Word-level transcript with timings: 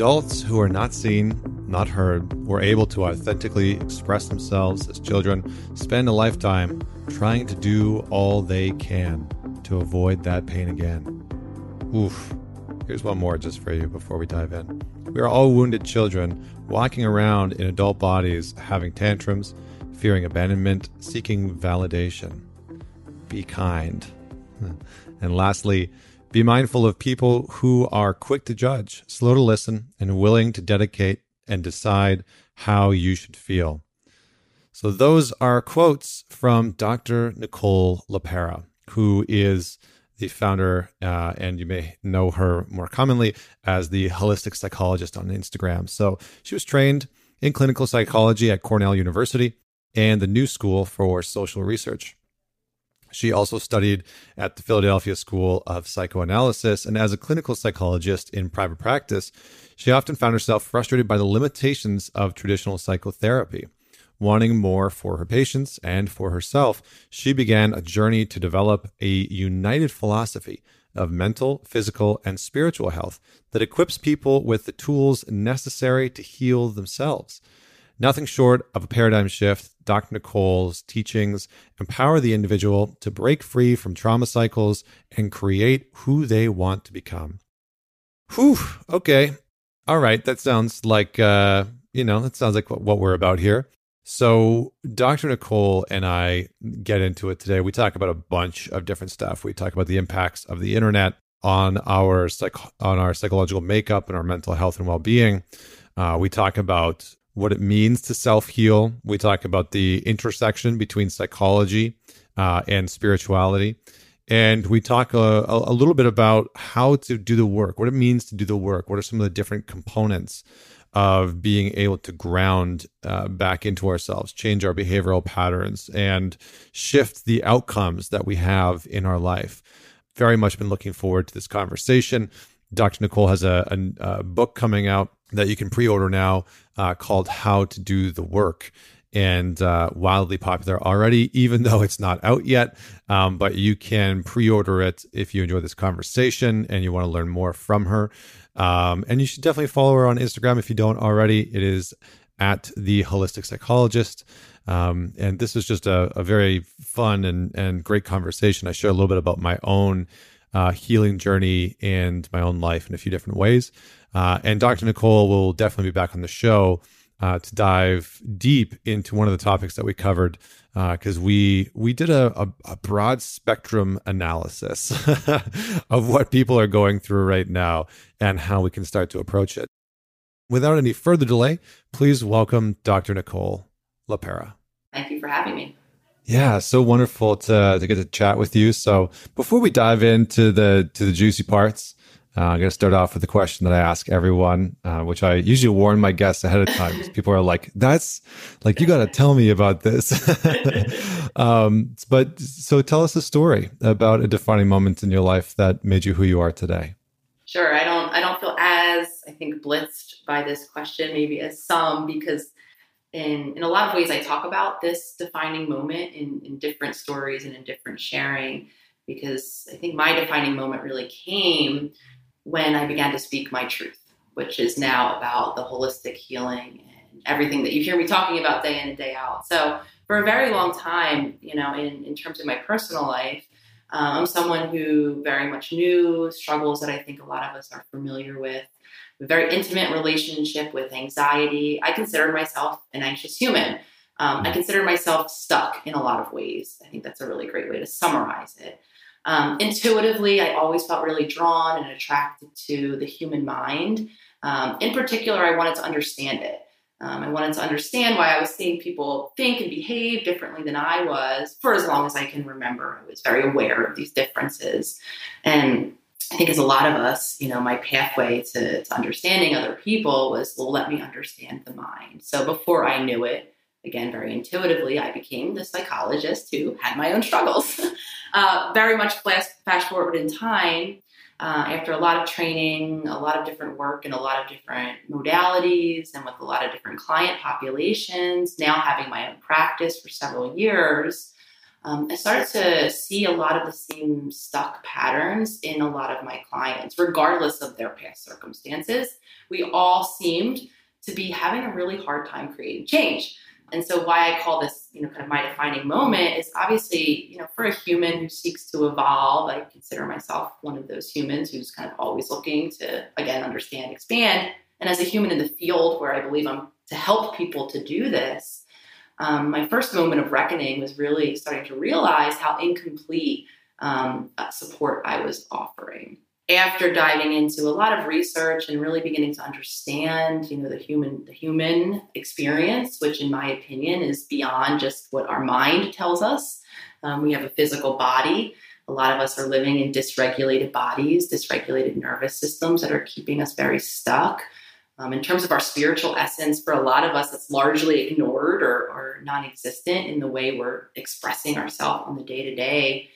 Adults 0.00 0.40
who 0.40 0.58
are 0.58 0.66
not 0.66 0.94
seen, 0.94 1.38
not 1.68 1.86
heard, 1.86 2.32
or 2.48 2.62
able 2.62 2.86
to 2.86 3.04
authentically 3.04 3.72
express 3.72 4.28
themselves 4.28 4.88
as 4.88 4.98
children 4.98 5.44
spend 5.76 6.08
a 6.08 6.12
lifetime 6.12 6.80
trying 7.10 7.46
to 7.46 7.54
do 7.54 7.98
all 8.08 8.40
they 8.40 8.70
can 8.70 9.28
to 9.62 9.76
avoid 9.76 10.24
that 10.24 10.46
pain 10.46 10.70
again. 10.70 11.04
Oof. 11.94 12.34
Here's 12.86 13.04
one 13.04 13.18
more 13.18 13.36
just 13.36 13.58
for 13.58 13.74
you 13.74 13.88
before 13.88 14.16
we 14.16 14.24
dive 14.24 14.54
in. 14.54 14.80
We 15.04 15.20
are 15.20 15.28
all 15.28 15.52
wounded 15.52 15.84
children 15.84 16.48
walking 16.66 17.04
around 17.04 17.52
in 17.52 17.66
adult 17.66 17.98
bodies, 17.98 18.54
having 18.56 18.92
tantrums, 18.92 19.54
fearing 19.98 20.24
abandonment, 20.24 20.88
seeking 21.00 21.54
validation. 21.54 22.40
Be 23.28 23.42
kind. 23.42 24.06
And 25.22 25.36
lastly, 25.36 25.90
be 26.32 26.42
mindful 26.44 26.86
of 26.86 26.98
people 26.98 27.46
who 27.50 27.88
are 27.90 28.14
quick 28.14 28.44
to 28.44 28.54
judge, 28.54 29.02
slow 29.08 29.34
to 29.34 29.40
listen, 29.40 29.88
and 29.98 30.18
willing 30.18 30.52
to 30.52 30.60
dedicate 30.60 31.22
and 31.48 31.62
decide 31.62 32.24
how 32.54 32.92
you 32.92 33.14
should 33.16 33.36
feel. 33.36 33.82
So, 34.72 34.90
those 34.90 35.32
are 35.40 35.60
quotes 35.60 36.24
from 36.30 36.72
Dr. 36.72 37.32
Nicole 37.36 38.04
LePera, 38.08 38.64
who 38.90 39.24
is 39.28 39.78
the 40.18 40.28
founder, 40.28 40.90
uh, 41.02 41.32
and 41.36 41.58
you 41.58 41.66
may 41.66 41.96
know 42.02 42.30
her 42.30 42.64
more 42.68 42.86
commonly 42.86 43.34
as 43.64 43.88
the 43.88 44.10
holistic 44.10 44.54
psychologist 44.54 45.16
on 45.16 45.28
Instagram. 45.28 45.88
So, 45.88 46.18
she 46.42 46.54
was 46.54 46.64
trained 46.64 47.08
in 47.42 47.52
clinical 47.52 47.86
psychology 47.86 48.50
at 48.50 48.62
Cornell 48.62 48.94
University 48.94 49.54
and 49.94 50.22
the 50.22 50.26
New 50.28 50.46
School 50.46 50.84
for 50.84 51.22
Social 51.22 51.64
Research. 51.64 52.16
She 53.12 53.32
also 53.32 53.58
studied 53.58 54.04
at 54.36 54.56
the 54.56 54.62
Philadelphia 54.62 55.16
School 55.16 55.62
of 55.66 55.88
Psychoanalysis, 55.88 56.84
and 56.86 56.96
as 56.96 57.12
a 57.12 57.16
clinical 57.16 57.54
psychologist 57.54 58.30
in 58.30 58.50
private 58.50 58.78
practice, 58.78 59.32
she 59.76 59.90
often 59.90 60.14
found 60.14 60.32
herself 60.32 60.62
frustrated 60.62 61.08
by 61.08 61.16
the 61.16 61.24
limitations 61.24 62.10
of 62.14 62.34
traditional 62.34 62.78
psychotherapy. 62.78 63.66
Wanting 64.18 64.58
more 64.58 64.90
for 64.90 65.16
her 65.16 65.24
patients 65.24 65.78
and 65.82 66.10
for 66.10 66.30
herself, 66.30 66.82
she 67.08 67.32
began 67.32 67.72
a 67.72 67.80
journey 67.80 68.26
to 68.26 68.38
develop 68.38 68.90
a 69.00 69.08
united 69.08 69.90
philosophy 69.90 70.62
of 70.94 71.10
mental, 71.10 71.62
physical, 71.66 72.20
and 72.24 72.38
spiritual 72.38 72.90
health 72.90 73.18
that 73.52 73.62
equips 73.62 73.96
people 73.96 74.44
with 74.44 74.66
the 74.66 74.72
tools 74.72 75.24
necessary 75.28 76.10
to 76.10 76.22
heal 76.22 76.68
themselves. 76.68 77.40
Nothing 78.00 78.24
short 78.24 78.66
of 78.74 78.84
a 78.84 78.86
paradigm 78.86 79.28
shift, 79.28 79.72
Dr. 79.84 80.14
Nicole's 80.14 80.80
teachings 80.82 81.48
empower 81.78 82.18
the 82.18 82.32
individual 82.32 82.96
to 83.00 83.10
break 83.10 83.42
free 83.42 83.76
from 83.76 83.92
trauma 83.92 84.24
cycles 84.24 84.82
and 85.16 85.30
create 85.30 85.88
who 85.92 86.24
they 86.24 86.48
want 86.48 86.86
to 86.86 86.94
become. 86.94 87.40
Whew, 88.34 88.56
okay. 88.88 89.34
All 89.86 89.98
right, 89.98 90.24
that 90.24 90.40
sounds 90.40 90.86
like, 90.86 91.18
uh, 91.18 91.64
you 91.92 92.04
know, 92.04 92.20
that 92.20 92.36
sounds 92.36 92.54
like 92.54 92.70
what, 92.70 92.98
we're 92.98 93.12
about 93.12 93.38
here. 93.38 93.68
So, 94.02 94.72
Dr. 94.94 95.28
Nicole 95.28 95.84
and 95.90 96.06
I 96.06 96.48
get 96.82 97.02
into 97.02 97.28
it 97.28 97.38
today. 97.38 97.60
We 97.60 97.70
talk 97.70 97.96
about 97.96 98.08
a 98.08 98.14
bunch 98.14 98.68
of 98.70 98.86
different 98.86 99.10
stuff. 99.10 99.44
We 99.44 99.52
talk 99.52 99.74
about 99.74 99.88
the 99.88 99.98
impacts 99.98 100.46
of 100.46 100.60
the 100.60 100.74
internet 100.74 101.14
on 101.42 101.78
our 101.86 102.28
psych- 102.28 102.56
on 102.80 102.98
our 102.98 103.12
psychological 103.14 103.60
makeup 103.60 104.08
and 104.08 104.16
our 104.16 104.22
mental 104.22 104.54
health 104.54 104.78
and 104.78 104.88
well-being. 104.88 105.42
Uh, 105.96 106.16
we 106.18 106.28
talk 106.28 106.56
about 106.56 107.14
what 107.34 107.52
it 107.52 107.60
means 107.60 108.00
to 108.02 108.14
self 108.14 108.48
heal. 108.48 108.92
We 109.04 109.18
talk 109.18 109.44
about 109.44 109.72
the 109.72 110.02
intersection 110.06 110.78
between 110.78 111.10
psychology 111.10 111.96
uh, 112.36 112.62
and 112.68 112.90
spirituality. 112.90 113.76
And 114.28 114.66
we 114.66 114.80
talk 114.80 115.12
a, 115.12 115.44
a, 115.48 115.72
little 115.72 115.94
bit 115.94 116.06
about 116.06 116.50
how 116.54 116.96
to 116.96 117.18
do 117.18 117.34
the 117.34 117.46
work, 117.46 117.80
what 117.80 117.88
it 117.88 117.94
means 117.94 118.24
to 118.26 118.36
do 118.36 118.44
the 118.44 118.56
work, 118.56 118.88
what 118.88 118.96
are 118.96 119.02
some 119.02 119.20
of 119.20 119.24
the 119.24 119.30
different 119.30 119.66
components 119.66 120.44
of 120.92 121.42
being 121.42 121.72
able 121.76 121.98
to 121.98 122.12
ground 122.12 122.86
uh, 123.04 123.26
back 123.26 123.66
into 123.66 123.88
ourselves, 123.88 124.32
change 124.32 124.64
our 124.64 124.74
behavioral 124.74 125.24
patterns, 125.24 125.88
and 125.90 126.36
shift 126.70 127.24
the 127.24 127.42
outcomes 127.42 128.10
that 128.10 128.24
we 128.24 128.36
have 128.36 128.86
in 128.88 129.04
our 129.04 129.18
life. 129.18 129.62
Very 130.16 130.36
much 130.36 130.58
been 130.58 130.68
looking 130.68 130.92
forward 130.92 131.26
to 131.28 131.34
this 131.34 131.48
conversation. 131.48 132.30
Dr. 132.72 133.02
Nicole 133.02 133.28
has 133.28 133.42
a, 133.42 133.66
a, 134.00 134.18
a 134.18 134.22
book 134.22 134.54
coming 134.54 134.86
out 134.86 135.12
that 135.32 135.48
you 135.48 135.56
can 135.56 135.70
pre-order 135.70 136.08
now 136.08 136.44
uh, 136.76 136.94
called 136.94 137.28
How 137.28 137.64
to 137.66 137.80
Do 137.80 138.10
the 138.10 138.22
Work 138.22 138.72
and 139.12 139.60
uh, 139.60 139.90
wildly 139.94 140.38
popular 140.38 140.82
already, 140.82 141.30
even 141.38 141.62
though 141.64 141.82
it's 141.82 142.00
not 142.00 142.22
out 142.22 142.46
yet. 142.46 142.76
Um, 143.08 143.38
but 143.38 143.54
you 143.54 143.76
can 143.76 144.22
pre 144.22 144.48
order 144.48 144.80
it 144.82 145.04
if 145.12 145.34
you 145.34 145.42
enjoy 145.42 145.60
this 145.60 145.74
conversation 145.74 146.66
and 146.68 146.84
you 146.84 146.92
want 146.92 147.04
to 147.04 147.10
learn 147.10 147.28
more 147.28 147.52
from 147.52 147.86
her. 147.86 148.10
Um, 148.56 149.04
and 149.08 149.20
you 149.20 149.26
should 149.26 149.42
definitely 149.42 149.68
follow 149.68 149.94
her 149.94 150.06
on 150.06 150.18
Instagram 150.18 150.58
if 150.58 150.68
you 150.68 150.76
don't 150.76 150.98
already. 150.98 151.40
It 151.54 151.62
is 151.62 151.94
at 152.38 152.70
the 152.76 153.04
holistic 153.04 153.46
psychologist. 153.46 154.24
Um, 154.66 155.12
and 155.18 155.38
this 155.38 155.56
is 155.56 155.66
just 155.66 155.86
a, 155.86 156.12
a, 156.16 156.22
very 156.22 156.60
fun 156.80 157.24
and, 157.24 157.50
and 157.54 157.82
great 157.82 158.04
conversation. 158.04 158.68
I 158.68 158.72
share 158.72 158.90
a 158.90 158.92
little 158.92 159.08
bit 159.08 159.18
about 159.18 159.38
my 159.38 159.58
own 159.64 160.06
uh, 160.52 160.72
healing 160.72 161.18
journey 161.18 161.76
and 161.80 162.28
my 162.32 162.40
own 162.40 162.60
life 162.60 162.88
in 162.88 162.94
a 162.94 162.98
few 162.98 163.10
different 163.10 163.38
ways. 163.38 163.72
Uh, 164.14 164.38
and 164.42 164.58
Dr. 164.58 164.86
Nicole 164.86 165.28
will 165.28 165.52
definitely 165.52 165.90
be 165.90 165.94
back 165.94 166.14
on 166.14 166.22
the 166.22 166.28
show 166.28 166.80
uh, 167.20 167.38
to 167.38 167.54
dive 167.54 168.20
deep 168.36 168.74
into 168.84 169.14
one 169.14 169.28
of 169.28 169.32
the 169.32 169.44
topics 169.44 169.76
that 169.76 169.84
we 169.84 169.94
covered 169.94 170.38
because 170.72 171.18
uh, 171.18 171.20
we 171.20 171.70
we 171.74 171.92
did 171.92 172.08
a, 172.08 172.32
a, 172.40 172.48
a 172.64 172.76
broad 172.76 173.20
spectrum 173.20 173.98
analysis 174.06 174.90
of 175.90 176.08
what 176.08 176.30
people 176.30 176.58
are 176.58 176.66
going 176.66 176.98
through 176.98 177.24
right 177.24 177.48
now 177.48 177.86
and 178.20 178.40
how 178.40 178.60
we 178.60 178.70
can 178.70 178.84
start 178.84 179.10
to 179.10 179.18
approach 179.18 179.58
it. 179.58 179.68
Without 180.48 180.78
any 180.78 180.92
further 180.92 181.26
delay, 181.26 181.58
please 181.92 182.24
welcome 182.24 182.76
Dr. 182.82 183.14
Nicole 183.14 183.68
LePera. 184.08 184.54
Thank 184.92 185.10
you 185.10 185.20
for 185.20 185.28
having 185.28 185.54
me. 185.54 185.76
Yeah, 186.30 186.60
so 186.60 186.80
wonderful 186.80 187.34
to 187.36 187.78
to 187.80 187.86
get 187.88 187.96
to 187.96 188.04
chat 188.04 188.38
with 188.38 188.54
you. 188.54 188.72
So 188.72 189.10
before 189.34 189.58
we 189.58 189.68
dive 189.68 190.04
into 190.04 190.52
the 190.52 190.88
to 190.94 191.06
the 191.06 191.12
juicy 191.12 191.42
parts, 191.42 191.96
uh, 192.36 192.42
I'm 192.42 192.60
going 192.60 192.68
to 192.68 192.70
start 192.70 192.92
off 192.92 193.14
with 193.14 193.22
the 193.22 193.26
question 193.26 193.64
that 193.64 193.72
I 193.72 193.80
ask 193.80 194.08
everyone, 194.08 194.76
uh, 194.84 195.00
which 195.00 195.24
I 195.24 195.34
usually 195.34 195.74
warn 195.74 195.98
my 195.98 196.12
guests 196.12 196.44
ahead 196.44 196.60
of 196.60 196.72
time 196.76 196.94
people 197.10 197.32
are 197.32 197.40
like, 197.40 197.72
that's 197.74 198.20
like, 198.62 198.80
you 198.80 198.86
got 198.86 198.98
to 198.98 199.08
tell 199.08 199.34
me 199.34 199.50
about 199.50 199.80
this. 199.80 200.12
um, 201.36 201.96
but 202.08 202.38
so 202.38 202.80
tell 202.80 203.02
us 203.02 203.16
a 203.16 203.22
story 203.22 203.70
about 203.80 204.20
a 204.20 204.28
defining 204.28 204.68
moment 204.68 205.02
in 205.02 205.10
your 205.10 205.22
life 205.22 205.56
that 205.56 205.84
made 205.84 206.04
you 206.04 206.14
who 206.14 206.22
you 206.22 206.40
are 206.40 206.52
today. 206.52 206.94
Sure. 207.46 207.74
I 207.74 207.82
don't, 207.82 208.10
I 208.10 208.20
don't 208.20 208.38
feel 208.38 208.54
as, 208.60 209.08
I 209.26 209.32
think, 209.32 209.60
blitzed 209.64 210.24
by 210.24 210.44
this 210.44 210.68
question, 210.68 211.12
maybe 211.12 211.40
as 211.40 211.64
some, 211.64 212.06
because 212.06 212.52
in, 213.12 213.56
in 213.56 213.62
a 213.62 213.68
lot 213.68 213.88
of 213.88 213.94
ways 213.94 214.10
I 214.10 214.20
talk 214.20 214.44
about 214.44 214.80
this 214.80 215.14
defining 215.18 215.68
moment 215.68 216.14
in, 216.14 216.40
in 216.44 216.58
different 216.58 216.94
stories 216.94 217.44
and 217.44 217.54
in 217.54 217.64
different 217.64 218.00
sharing 218.00 218.68
because 219.06 219.68
I 219.72 219.76
think 219.76 219.94
my 219.94 220.12
defining 220.12 220.54
moment 220.54 220.82
really 220.82 221.08
came 221.08 221.92
when 222.44 222.74
I 222.74 222.86
began 222.86 223.12
to 223.12 223.18
speak 223.18 223.50
my 223.50 223.64
truth, 223.64 223.98
which 224.34 224.60
is 224.60 224.78
now 224.78 225.16
about 225.16 225.56
the 225.56 225.62
holistic 225.62 226.14
healing 226.14 226.82
and 227.12 227.22
everything 227.26 227.62
that 227.64 227.72
you 227.72 227.82
hear 227.82 227.96
me 227.96 228.06
talking 228.06 228.38
about 228.38 228.62
day 228.62 228.80
in 228.80 228.88
and 228.90 228.98
day 228.98 229.14
out. 229.14 229.46
So, 229.46 229.80
for 230.06 230.18
a 230.18 230.24
very 230.24 230.50
long 230.50 230.76
time, 230.76 231.38
you 231.40 231.54
know, 231.54 231.74
in, 231.74 232.04
in 232.04 232.16
terms 232.16 232.40
of 232.40 232.46
my 232.46 232.56
personal 232.56 233.06
life, 233.06 233.46
uh, 233.92 234.18
I'm 234.18 234.26
someone 234.26 234.68
who 234.68 235.22
very 235.22 235.48
much 235.48 235.72
knew 235.72 236.30
struggles 236.32 236.80
that 236.80 236.90
I 236.90 236.98
think 236.98 237.22
a 237.22 237.26
lot 237.26 237.48
of 237.48 237.56
us 237.56 237.70
are 237.72 237.84
familiar 237.90 238.38
with. 238.40 238.64
A 239.20 239.26
very 239.26 239.54
intimate 239.54 239.92
relationship 239.92 240.72
with 240.72 240.92
anxiety. 240.92 241.80
I 241.82 241.92
consider 241.92 242.32
myself 242.32 242.80
an 242.94 243.02
anxious 243.02 243.36
human. 243.36 243.78
Um, 244.18 244.46
I 244.46 244.52
consider 244.52 244.82
myself 244.82 245.30
stuck 245.30 245.86
in 245.86 245.94
a 245.94 246.02
lot 246.02 246.20
of 246.20 246.32
ways. 246.32 246.76
I 246.84 246.88
think 246.88 247.04
that's 247.04 247.20
a 247.20 247.26
really 247.26 247.46
great 247.46 247.70
way 247.70 247.78
to 247.78 247.86
summarize 247.86 248.56
it. 248.58 248.80
Um, 249.24 249.58
intuitively, 249.60 250.40
I 250.40 250.54
always 250.54 250.86
felt 250.86 251.04
really 251.04 251.26
drawn 251.26 251.82
and 251.82 251.90
attracted 251.92 252.48
to 252.68 252.96
the 252.96 253.06
human 253.06 253.44
mind. 253.44 254.08
Um, 254.42 254.78
in 254.80 254.94
particular, 254.94 255.44
I 255.44 255.56
wanted 255.56 255.74
to 255.76 255.84
understand 255.84 256.42
it. 256.42 256.60
Um, 257.02 257.22
I 257.22 257.30
wanted 257.30 257.54
to 257.54 257.62
understand 257.62 258.18
why 258.18 258.34
I 258.34 258.40
was 258.40 258.50
seeing 258.50 258.78
people 258.78 259.32
think 259.36 259.60
and 259.60 259.70
behave 259.70 260.24
differently 260.24 260.62
than 260.62 260.76
I 260.76 261.04
was 261.04 261.56
for 261.60 261.74
as 261.74 261.86
long 261.86 262.04
as 262.04 262.14
I 262.14 262.26
can 262.26 262.44
remember. 262.44 263.00
I 263.02 263.08
was 263.08 263.22
very 263.22 263.48
aware 263.48 263.82
of 263.84 263.96
these 263.96 264.12
differences. 264.12 265.00
And 265.44 265.94
I 266.32 266.36
think, 266.36 266.48
as 266.48 266.58
a 266.58 266.64
lot 266.64 266.86
of 266.86 266.94
us, 266.94 267.40
you 267.40 267.48
know, 267.48 267.60
my 267.60 267.76
pathway 267.76 268.42
to, 268.52 268.84
to 268.84 268.94
understanding 268.94 269.56
other 269.56 269.74
people 269.74 270.30
was, 270.30 270.54
well, 270.56 270.70
let 270.70 270.88
me 270.88 271.00
understand 271.00 271.62
the 271.64 271.74
mind. 271.74 272.22
So 272.22 272.44
before 272.44 272.86
I 272.86 273.02
knew 273.02 273.24
it, 273.24 273.52
again, 273.84 274.12
very 274.12 274.32
intuitively, 274.32 274.98
I 274.98 275.10
became 275.10 275.54
the 275.54 275.64
psychologist 275.64 276.54
who 276.54 276.76
had 276.80 276.96
my 276.96 277.12
own 277.12 277.22
struggles. 277.22 277.80
uh, 278.34 278.70
very 278.74 278.96
much 278.96 279.14
fast, 279.18 279.52
fast 279.64 279.88
forward 279.88 280.14
in 280.14 280.28
time, 280.32 280.98
uh, 281.40 281.64
after 281.68 281.92
a 281.92 281.98
lot 281.98 282.22
of 282.22 282.28
training, 282.28 283.08
a 283.08 283.18
lot 283.18 283.36
of 283.36 283.46
different 283.46 283.78
work, 283.78 284.04
and 284.04 284.12
a 284.12 284.20
lot 284.20 284.40
of 284.40 284.48
different 284.48 284.98
modalities, 285.10 286.10
and 286.14 286.24
with 286.24 286.34
a 286.40 286.44
lot 286.44 286.64
of 286.64 286.70
different 286.70 287.00
client 287.00 287.40
populations, 287.40 288.58
now 288.58 288.74
having 288.74 289.10
my 289.10 289.30
own 289.30 289.40
practice 289.40 290.00
for 290.00 290.10
several 290.10 290.56
years, 290.56 291.32
um, 291.84 292.08
I 292.10 292.14
started 292.14 292.46
to 292.48 292.90
see 292.90 293.24
a 293.24 293.30
lot 293.30 293.56
of 293.56 293.66
the 293.66 293.72
same 293.72 294.30
stuck 294.30 294.84
patterns 294.84 295.60
in 295.62 295.80
a 295.80 295.90
lot 295.90 296.14
of 296.14 296.24
my 296.24 296.42
clients, 296.50 296.98
regardless 296.98 297.62
of 297.62 297.76
their 297.76 297.90
past 297.90 298.24
circumstances. 298.24 299.08
We 299.48 299.62
all 299.62 300.04
seemed 300.04 300.60
to 301.02 301.12
be 301.12 301.30
having 301.30 301.62
a 301.62 301.74
really 301.74 301.96
hard 301.96 302.28
time 302.28 302.54
creating 302.54 302.86
change. 302.86 303.38
And 303.72 303.86
so 303.86 304.04
why 304.04 304.34
I 304.34 304.40
call 304.40 304.60
this, 304.60 304.88
you 304.92 305.00
know, 305.00 305.08
kind 305.08 305.22
of 305.22 305.28
my 305.28 305.42
defining 305.42 305.86
moment 305.86 306.38
is 306.38 306.50
obviously, 306.56 307.26
you 307.26 307.38
know, 307.38 307.46
for 307.54 307.66
a 307.66 307.74
human 307.74 308.18
who 308.18 308.28
seeks 308.28 308.70
to 308.72 308.86
evolve, 308.86 309.48
I 309.48 309.60
consider 309.60 310.06
myself 310.06 310.52
one 310.62 310.76
of 310.76 310.88
those 310.88 311.10
humans 311.10 311.50
who's 311.50 311.70
kind 311.70 311.90
of 311.90 311.98
always 311.98 312.30
looking 312.30 312.70
to 312.72 313.06
again 313.16 313.42
understand, 313.44 313.92
expand. 313.92 314.52
And 314.80 314.90
as 314.90 315.00
a 315.00 315.04
human 315.04 315.30
in 315.30 315.38
the 315.38 315.48
field 315.48 316.00
where 316.00 316.12
I 316.12 316.20
believe 316.20 316.46
I'm 316.46 316.68
to 316.88 316.94
help 316.96 317.36
people 317.36 317.68
to 317.68 317.82
do 317.82 318.10
this, 318.10 318.59
um, 319.20 319.50
my 319.50 319.66
first 319.68 319.94
moment 319.94 320.20
of 320.22 320.32
reckoning 320.32 320.80
was 320.80 320.98
really 320.98 321.36
starting 321.36 321.66
to 321.66 321.74
realize 321.78 322.34
how 322.34 322.58
incomplete 322.58 323.46
um, 323.80 324.30
support 324.50 325.02
I 325.04 325.20
was 325.20 325.46
offering. 325.50 326.16
After 326.48 326.92
diving 326.92 327.34
into 327.34 327.62
a 327.62 327.70
lot 327.70 327.96
of 327.96 328.06
research 328.06 328.68
and 328.68 328.80
really 328.80 329.00
beginning 329.00 329.34
to 329.34 329.42
understand, 329.42 330.50
you 330.50 330.56
know, 330.56 330.68
the 330.68 330.78
human 330.78 331.24
the 331.26 331.32
human 331.32 332.02
experience, 332.14 332.98
which 333.00 333.20
in 333.20 333.30
my 333.30 333.52
opinion 333.52 334.02
is 334.02 334.24
beyond 334.24 334.80
just 334.80 335.08
what 335.10 335.28
our 335.28 335.44
mind 335.44 335.92
tells 335.92 336.22
us. 336.22 336.60
Um, 337.02 337.22
we 337.22 337.32
have 337.32 337.44
a 337.44 337.50
physical 337.50 337.96
body. 337.96 338.54
A 338.88 338.92
lot 338.92 339.14
of 339.14 339.20
us 339.20 339.38
are 339.38 339.46
living 339.46 339.78
in 339.78 339.92
dysregulated 339.92 340.72
bodies, 340.72 341.30
dysregulated 341.30 341.94
nervous 341.94 342.36
systems 342.36 342.82
that 342.82 342.90
are 342.90 343.00
keeping 343.00 343.40
us 343.40 343.54
very 343.54 343.78
stuck. 343.78 344.42
Um, 345.00 345.14
in 345.14 345.22
terms 345.22 345.44
of 345.44 345.50
our 345.50 345.60
spiritual 345.60 346.14
essence, 346.14 346.62
for 346.62 346.74
a 346.74 346.82
lot 346.82 347.04
of 347.04 347.16
us, 347.16 347.32
it's 347.32 347.50
largely 347.50 348.08
ignored 348.08 348.62
or, 348.62 348.90
or 348.90 349.20
non 349.24 349.46
existent 349.46 350.08
in 350.08 350.20
the 350.20 350.26
way 350.26 350.58
we're 350.58 350.90
expressing 350.94 351.56
ourselves 351.56 352.04
on 352.06 352.16
the 352.16 352.22
day 352.22 352.42
to 352.42 352.54
day. 352.54 353.08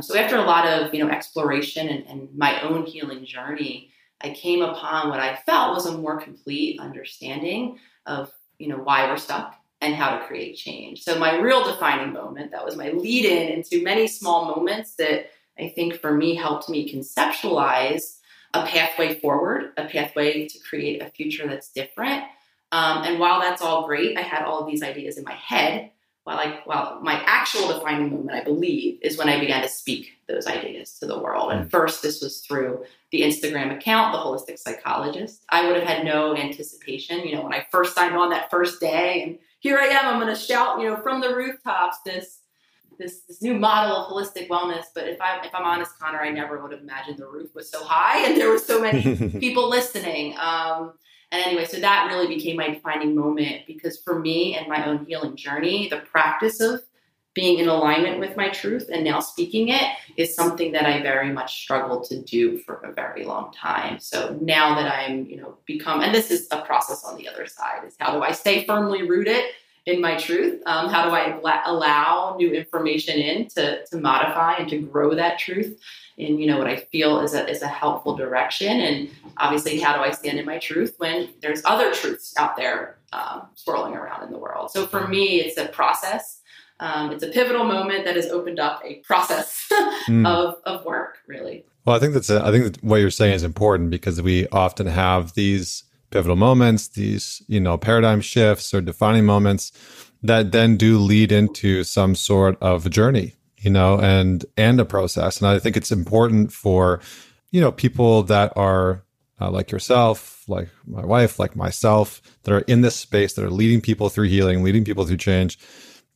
So, 0.00 0.16
after 0.16 0.36
a 0.36 0.42
lot 0.42 0.66
of 0.66 0.94
you 0.94 1.04
know 1.04 1.10
exploration 1.10 1.88
and, 1.88 2.06
and 2.06 2.28
my 2.34 2.62
own 2.62 2.86
healing 2.86 3.26
journey, 3.26 3.92
I 4.22 4.30
came 4.30 4.62
upon 4.62 5.10
what 5.10 5.20
I 5.20 5.36
felt 5.36 5.74
was 5.74 5.84
a 5.84 5.98
more 5.98 6.18
complete 6.18 6.80
understanding 6.80 7.78
of 8.06 8.32
you 8.58 8.68
know 8.68 8.78
why 8.78 9.06
we're 9.06 9.18
stuck 9.18 9.56
and 9.82 9.94
how 9.94 10.16
to 10.16 10.26
create 10.26 10.56
change. 10.56 11.02
So, 11.02 11.18
my 11.18 11.38
real 11.38 11.64
defining 11.64 12.14
moment 12.14 12.50
that 12.52 12.64
was 12.64 12.76
my 12.76 12.92
lead 12.92 13.26
in 13.26 13.48
into 13.48 13.84
many 13.84 14.06
small 14.06 14.46
moments 14.46 14.94
that 14.94 15.26
I 15.58 15.68
think 15.68 15.96
for 15.96 16.14
me 16.14 16.34
helped 16.34 16.70
me 16.70 16.90
conceptualize 16.90 18.19
a 18.54 18.66
pathway 18.66 19.14
forward, 19.20 19.72
a 19.76 19.84
pathway 19.84 20.48
to 20.48 20.58
create 20.60 21.02
a 21.02 21.10
future 21.10 21.46
that's 21.46 21.70
different. 21.70 22.24
Um, 22.72 23.04
and 23.04 23.18
while 23.18 23.40
that's 23.40 23.62
all 23.62 23.86
great, 23.86 24.16
I 24.16 24.22
had 24.22 24.44
all 24.44 24.60
of 24.60 24.66
these 24.66 24.82
ideas 24.82 25.18
in 25.18 25.24
my 25.24 25.34
head. 25.34 25.90
While 26.24 26.38
I, 26.38 26.60
while 26.64 27.00
my 27.00 27.14
actual 27.26 27.68
defining 27.68 28.10
moment, 28.10 28.38
I 28.38 28.44
believe, 28.44 28.98
is 29.02 29.16
when 29.16 29.28
I 29.28 29.40
began 29.40 29.62
to 29.62 29.68
speak 29.68 30.12
those 30.28 30.46
ideas 30.46 30.98
to 30.98 31.06
the 31.06 31.18
world. 31.18 31.50
And 31.50 31.66
mm. 31.66 31.70
first, 31.70 32.02
this 32.02 32.20
was 32.20 32.40
through 32.40 32.84
the 33.10 33.22
Instagram 33.22 33.74
account, 33.74 34.12
the 34.12 34.18
Holistic 34.18 34.58
Psychologist. 34.58 35.42
I 35.48 35.66
would 35.66 35.76
have 35.76 35.88
had 35.88 36.04
no 36.04 36.36
anticipation, 36.36 37.26
you 37.26 37.34
know, 37.34 37.42
when 37.42 37.54
I 37.54 37.66
first 37.70 37.94
signed 37.94 38.16
on 38.16 38.30
that 38.30 38.50
first 38.50 38.80
day, 38.80 39.22
and 39.22 39.38
here 39.60 39.78
I 39.78 39.86
am, 39.86 40.06
I'm 40.06 40.20
going 40.20 40.32
to 40.32 40.40
shout, 40.40 40.80
you 40.80 40.88
know, 40.88 40.96
from 40.96 41.20
the 41.20 41.34
rooftops 41.34 41.98
this 42.04 42.39
this 43.00 43.22
this 43.22 43.42
new 43.42 43.54
model 43.54 43.96
of 43.96 44.12
holistic 44.12 44.48
wellness. 44.48 44.84
But 44.94 45.08
if 45.08 45.20
I'm 45.20 45.44
if 45.44 45.54
I'm 45.54 45.64
honest, 45.64 45.98
Connor, 45.98 46.20
I 46.20 46.30
never 46.30 46.62
would 46.62 46.72
have 46.72 46.82
imagined 46.82 47.18
the 47.18 47.26
roof 47.26 47.54
was 47.54 47.70
so 47.70 47.82
high 47.82 48.26
and 48.26 48.36
there 48.36 48.50
were 48.50 48.58
so 48.58 48.80
many 48.80 49.28
people 49.40 49.68
listening. 49.68 50.36
Um, 50.38 50.92
and 51.32 51.44
anyway, 51.44 51.64
so 51.64 51.78
that 51.78 52.08
really 52.08 52.26
became 52.26 52.56
my 52.56 52.70
defining 52.70 53.14
moment 53.14 53.62
because 53.66 53.98
for 53.98 54.18
me 54.18 54.56
and 54.56 54.68
my 54.68 54.84
own 54.86 55.04
healing 55.06 55.36
journey, 55.36 55.88
the 55.88 55.98
practice 55.98 56.60
of 56.60 56.82
being 57.32 57.60
in 57.60 57.68
alignment 57.68 58.18
with 58.18 58.36
my 58.36 58.48
truth 58.48 58.88
and 58.92 59.04
now 59.04 59.20
speaking 59.20 59.68
it 59.68 59.84
is 60.16 60.34
something 60.34 60.72
that 60.72 60.84
I 60.84 61.00
very 61.00 61.30
much 61.30 61.62
struggled 61.62 62.04
to 62.06 62.20
do 62.22 62.58
for 62.58 62.80
a 62.80 62.92
very 62.92 63.24
long 63.24 63.52
time. 63.52 64.00
So 64.00 64.36
now 64.40 64.74
that 64.74 64.92
I'm, 64.92 65.26
you 65.26 65.36
know, 65.36 65.56
become, 65.64 66.00
and 66.00 66.12
this 66.12 66.32
is 66.32 66.48
a 66.50 66.62
process 66.62 67.04
on 67.04 67.16
the 67.16 67.28
other 67.28 67.46
side 67.46 67.84
is 67.86 67.94
how 68.00 68.12
do 68.12 68.22
I 68.22 68.32
stay 68.32 68.64
firmly 68.66 69.08
rooted 69.08 69.44
in 69.90 70.00
my 70.00 70.16
truth? 70.16 70.62
Um, 70.66 70.88
how 70.88 71.08
do 71.08 71.14
I 71.14 71.62
allow 71.66 72.36
new 72.38 72.52
information 72.52 73.18
in 73.18 73.48
to, 73.48 73.84
to 73.86 73.96
modify 73.98 74.54
and 74.54 74.68
to 74.70 74.78
grow 74.78 75.14
that 75.14 75.38
truth 75.38 75.78
in 76.16 76.38
you 76.38 76.46
know 76.46 76.58
what 76.58 76.66
I 76.66 76.76
feel 76.76 77.20
is 77.20 77.34
a 77.34 77.48
is 77.48 77.62
a 77.62 77.68
helpful 77.68 78.16
direction? 78.16 78.80
And 78.80 79.10
obviously, 79.36 79.80
how 79.80 79.94
do 79.94 80.00
I 80.00 80.10
stand 80.12 80.38
in 80.38 80.46
my 80.46 80.58
truth 80.58 80.94
when 80.98 81.30
there's 81.42 81.62
other 81.64 81.92
truths 81.92 82.34
out 82.36 82.56
there 82.56 82.98
um, 83.12 83.48
swirling 83.54 83.94
around 83.94 84.24
in 84.24 84.32
the 84.32 84.38
world? 84.38 84.70
So 84.70 84.86
for 84.86 85.06
me, 85.08 85.40
it's 85.40 85.58
a 85.58 85.66
process. 85.66 86.40
Um, 86.78 87.12
it's 87.12 87.22
a 87.22 87.28
pivotal 87.28 87.64
moment 87.64 88.06
that 88.06 88.16
has 88.16 88.26
opened 88.26 88.58
up 88.58 88.80
a 88.84 88.96
process 89.00 89.66
mm. 90.08 90.26
of, 90.26 90.56
of 90.64 90.82
work, 90.86 91.18
really. 91.26 91.66
Well, 91.84 91.94
I 91.94 91.98
think 91.98 92.14
that's 92.14 92.30
a, 92.30 92.42
I 92.42 92.50
think 92.50 92.64
that 92.64 92.82
what 92.82 92.96
you're 92.96 93.10
saying 93.10 93.34
is 93.34 93.42
important 93.42 93.90
because 93.90 94.20
we 94.22 94.46
often 94.48 94.86
have 94.86 95.34
these 95.34 95.84
pivotal 96.10 96.36
moments, 96.36 96.88
these, 96.88 97.42
you 97.46 97.60
know, 97.60 97.78
paradigm 97.78 98.20
shifts 98.20 98.74
or 98.74 98.80
defining 98.80 99.24
moments 99.24 99.72
that 100.22 100.52
then 100.52 100.76
do 100.76 100.98
lead 100.98 101.32
into 101.32 101.84
some 101.84 102.14
sort 102.14 102.58
of 102.60 102.90
journey, 102.90 103.34
you 103.58 103.70
know, 103.70 103.98
and 103.98 104.44
and 104.56 104.80
a 104.80 104.84
process. 104.84 105.40
And 105.40 105.48
I 105.48 105.58
think 105.58 105.76
it's 105.76 105.92
important 105.92 106.52
for, 106.52 107.00
you 107.50 107.60
know, 107.60 107.72
people 107.72 108.22
that 108.24 108.52
are 108.56 109.04
uh, 109.40 109.50
like 109.50 109.70
yourself, 109.70 110.44
like 110.48 110.68
my 110.86 111.04
wife, 111.04 111.38
like 111.38 111.56
myself, 111.56 112.20
that 112.42 112.52
are 112.52 112.60
in 112.60 112.82
this 112.82 112.96
space, 112.96 113.32
that 113.34 113.44
are 113.44 113.50
leading 113.50 113.80
people 113.80 114.10
through 114.10 114.28
healing, 114.28 114.62
leading 114.62 114.84
people 114.84 115.06
through 115.06 115.16
change, 115.16 115.58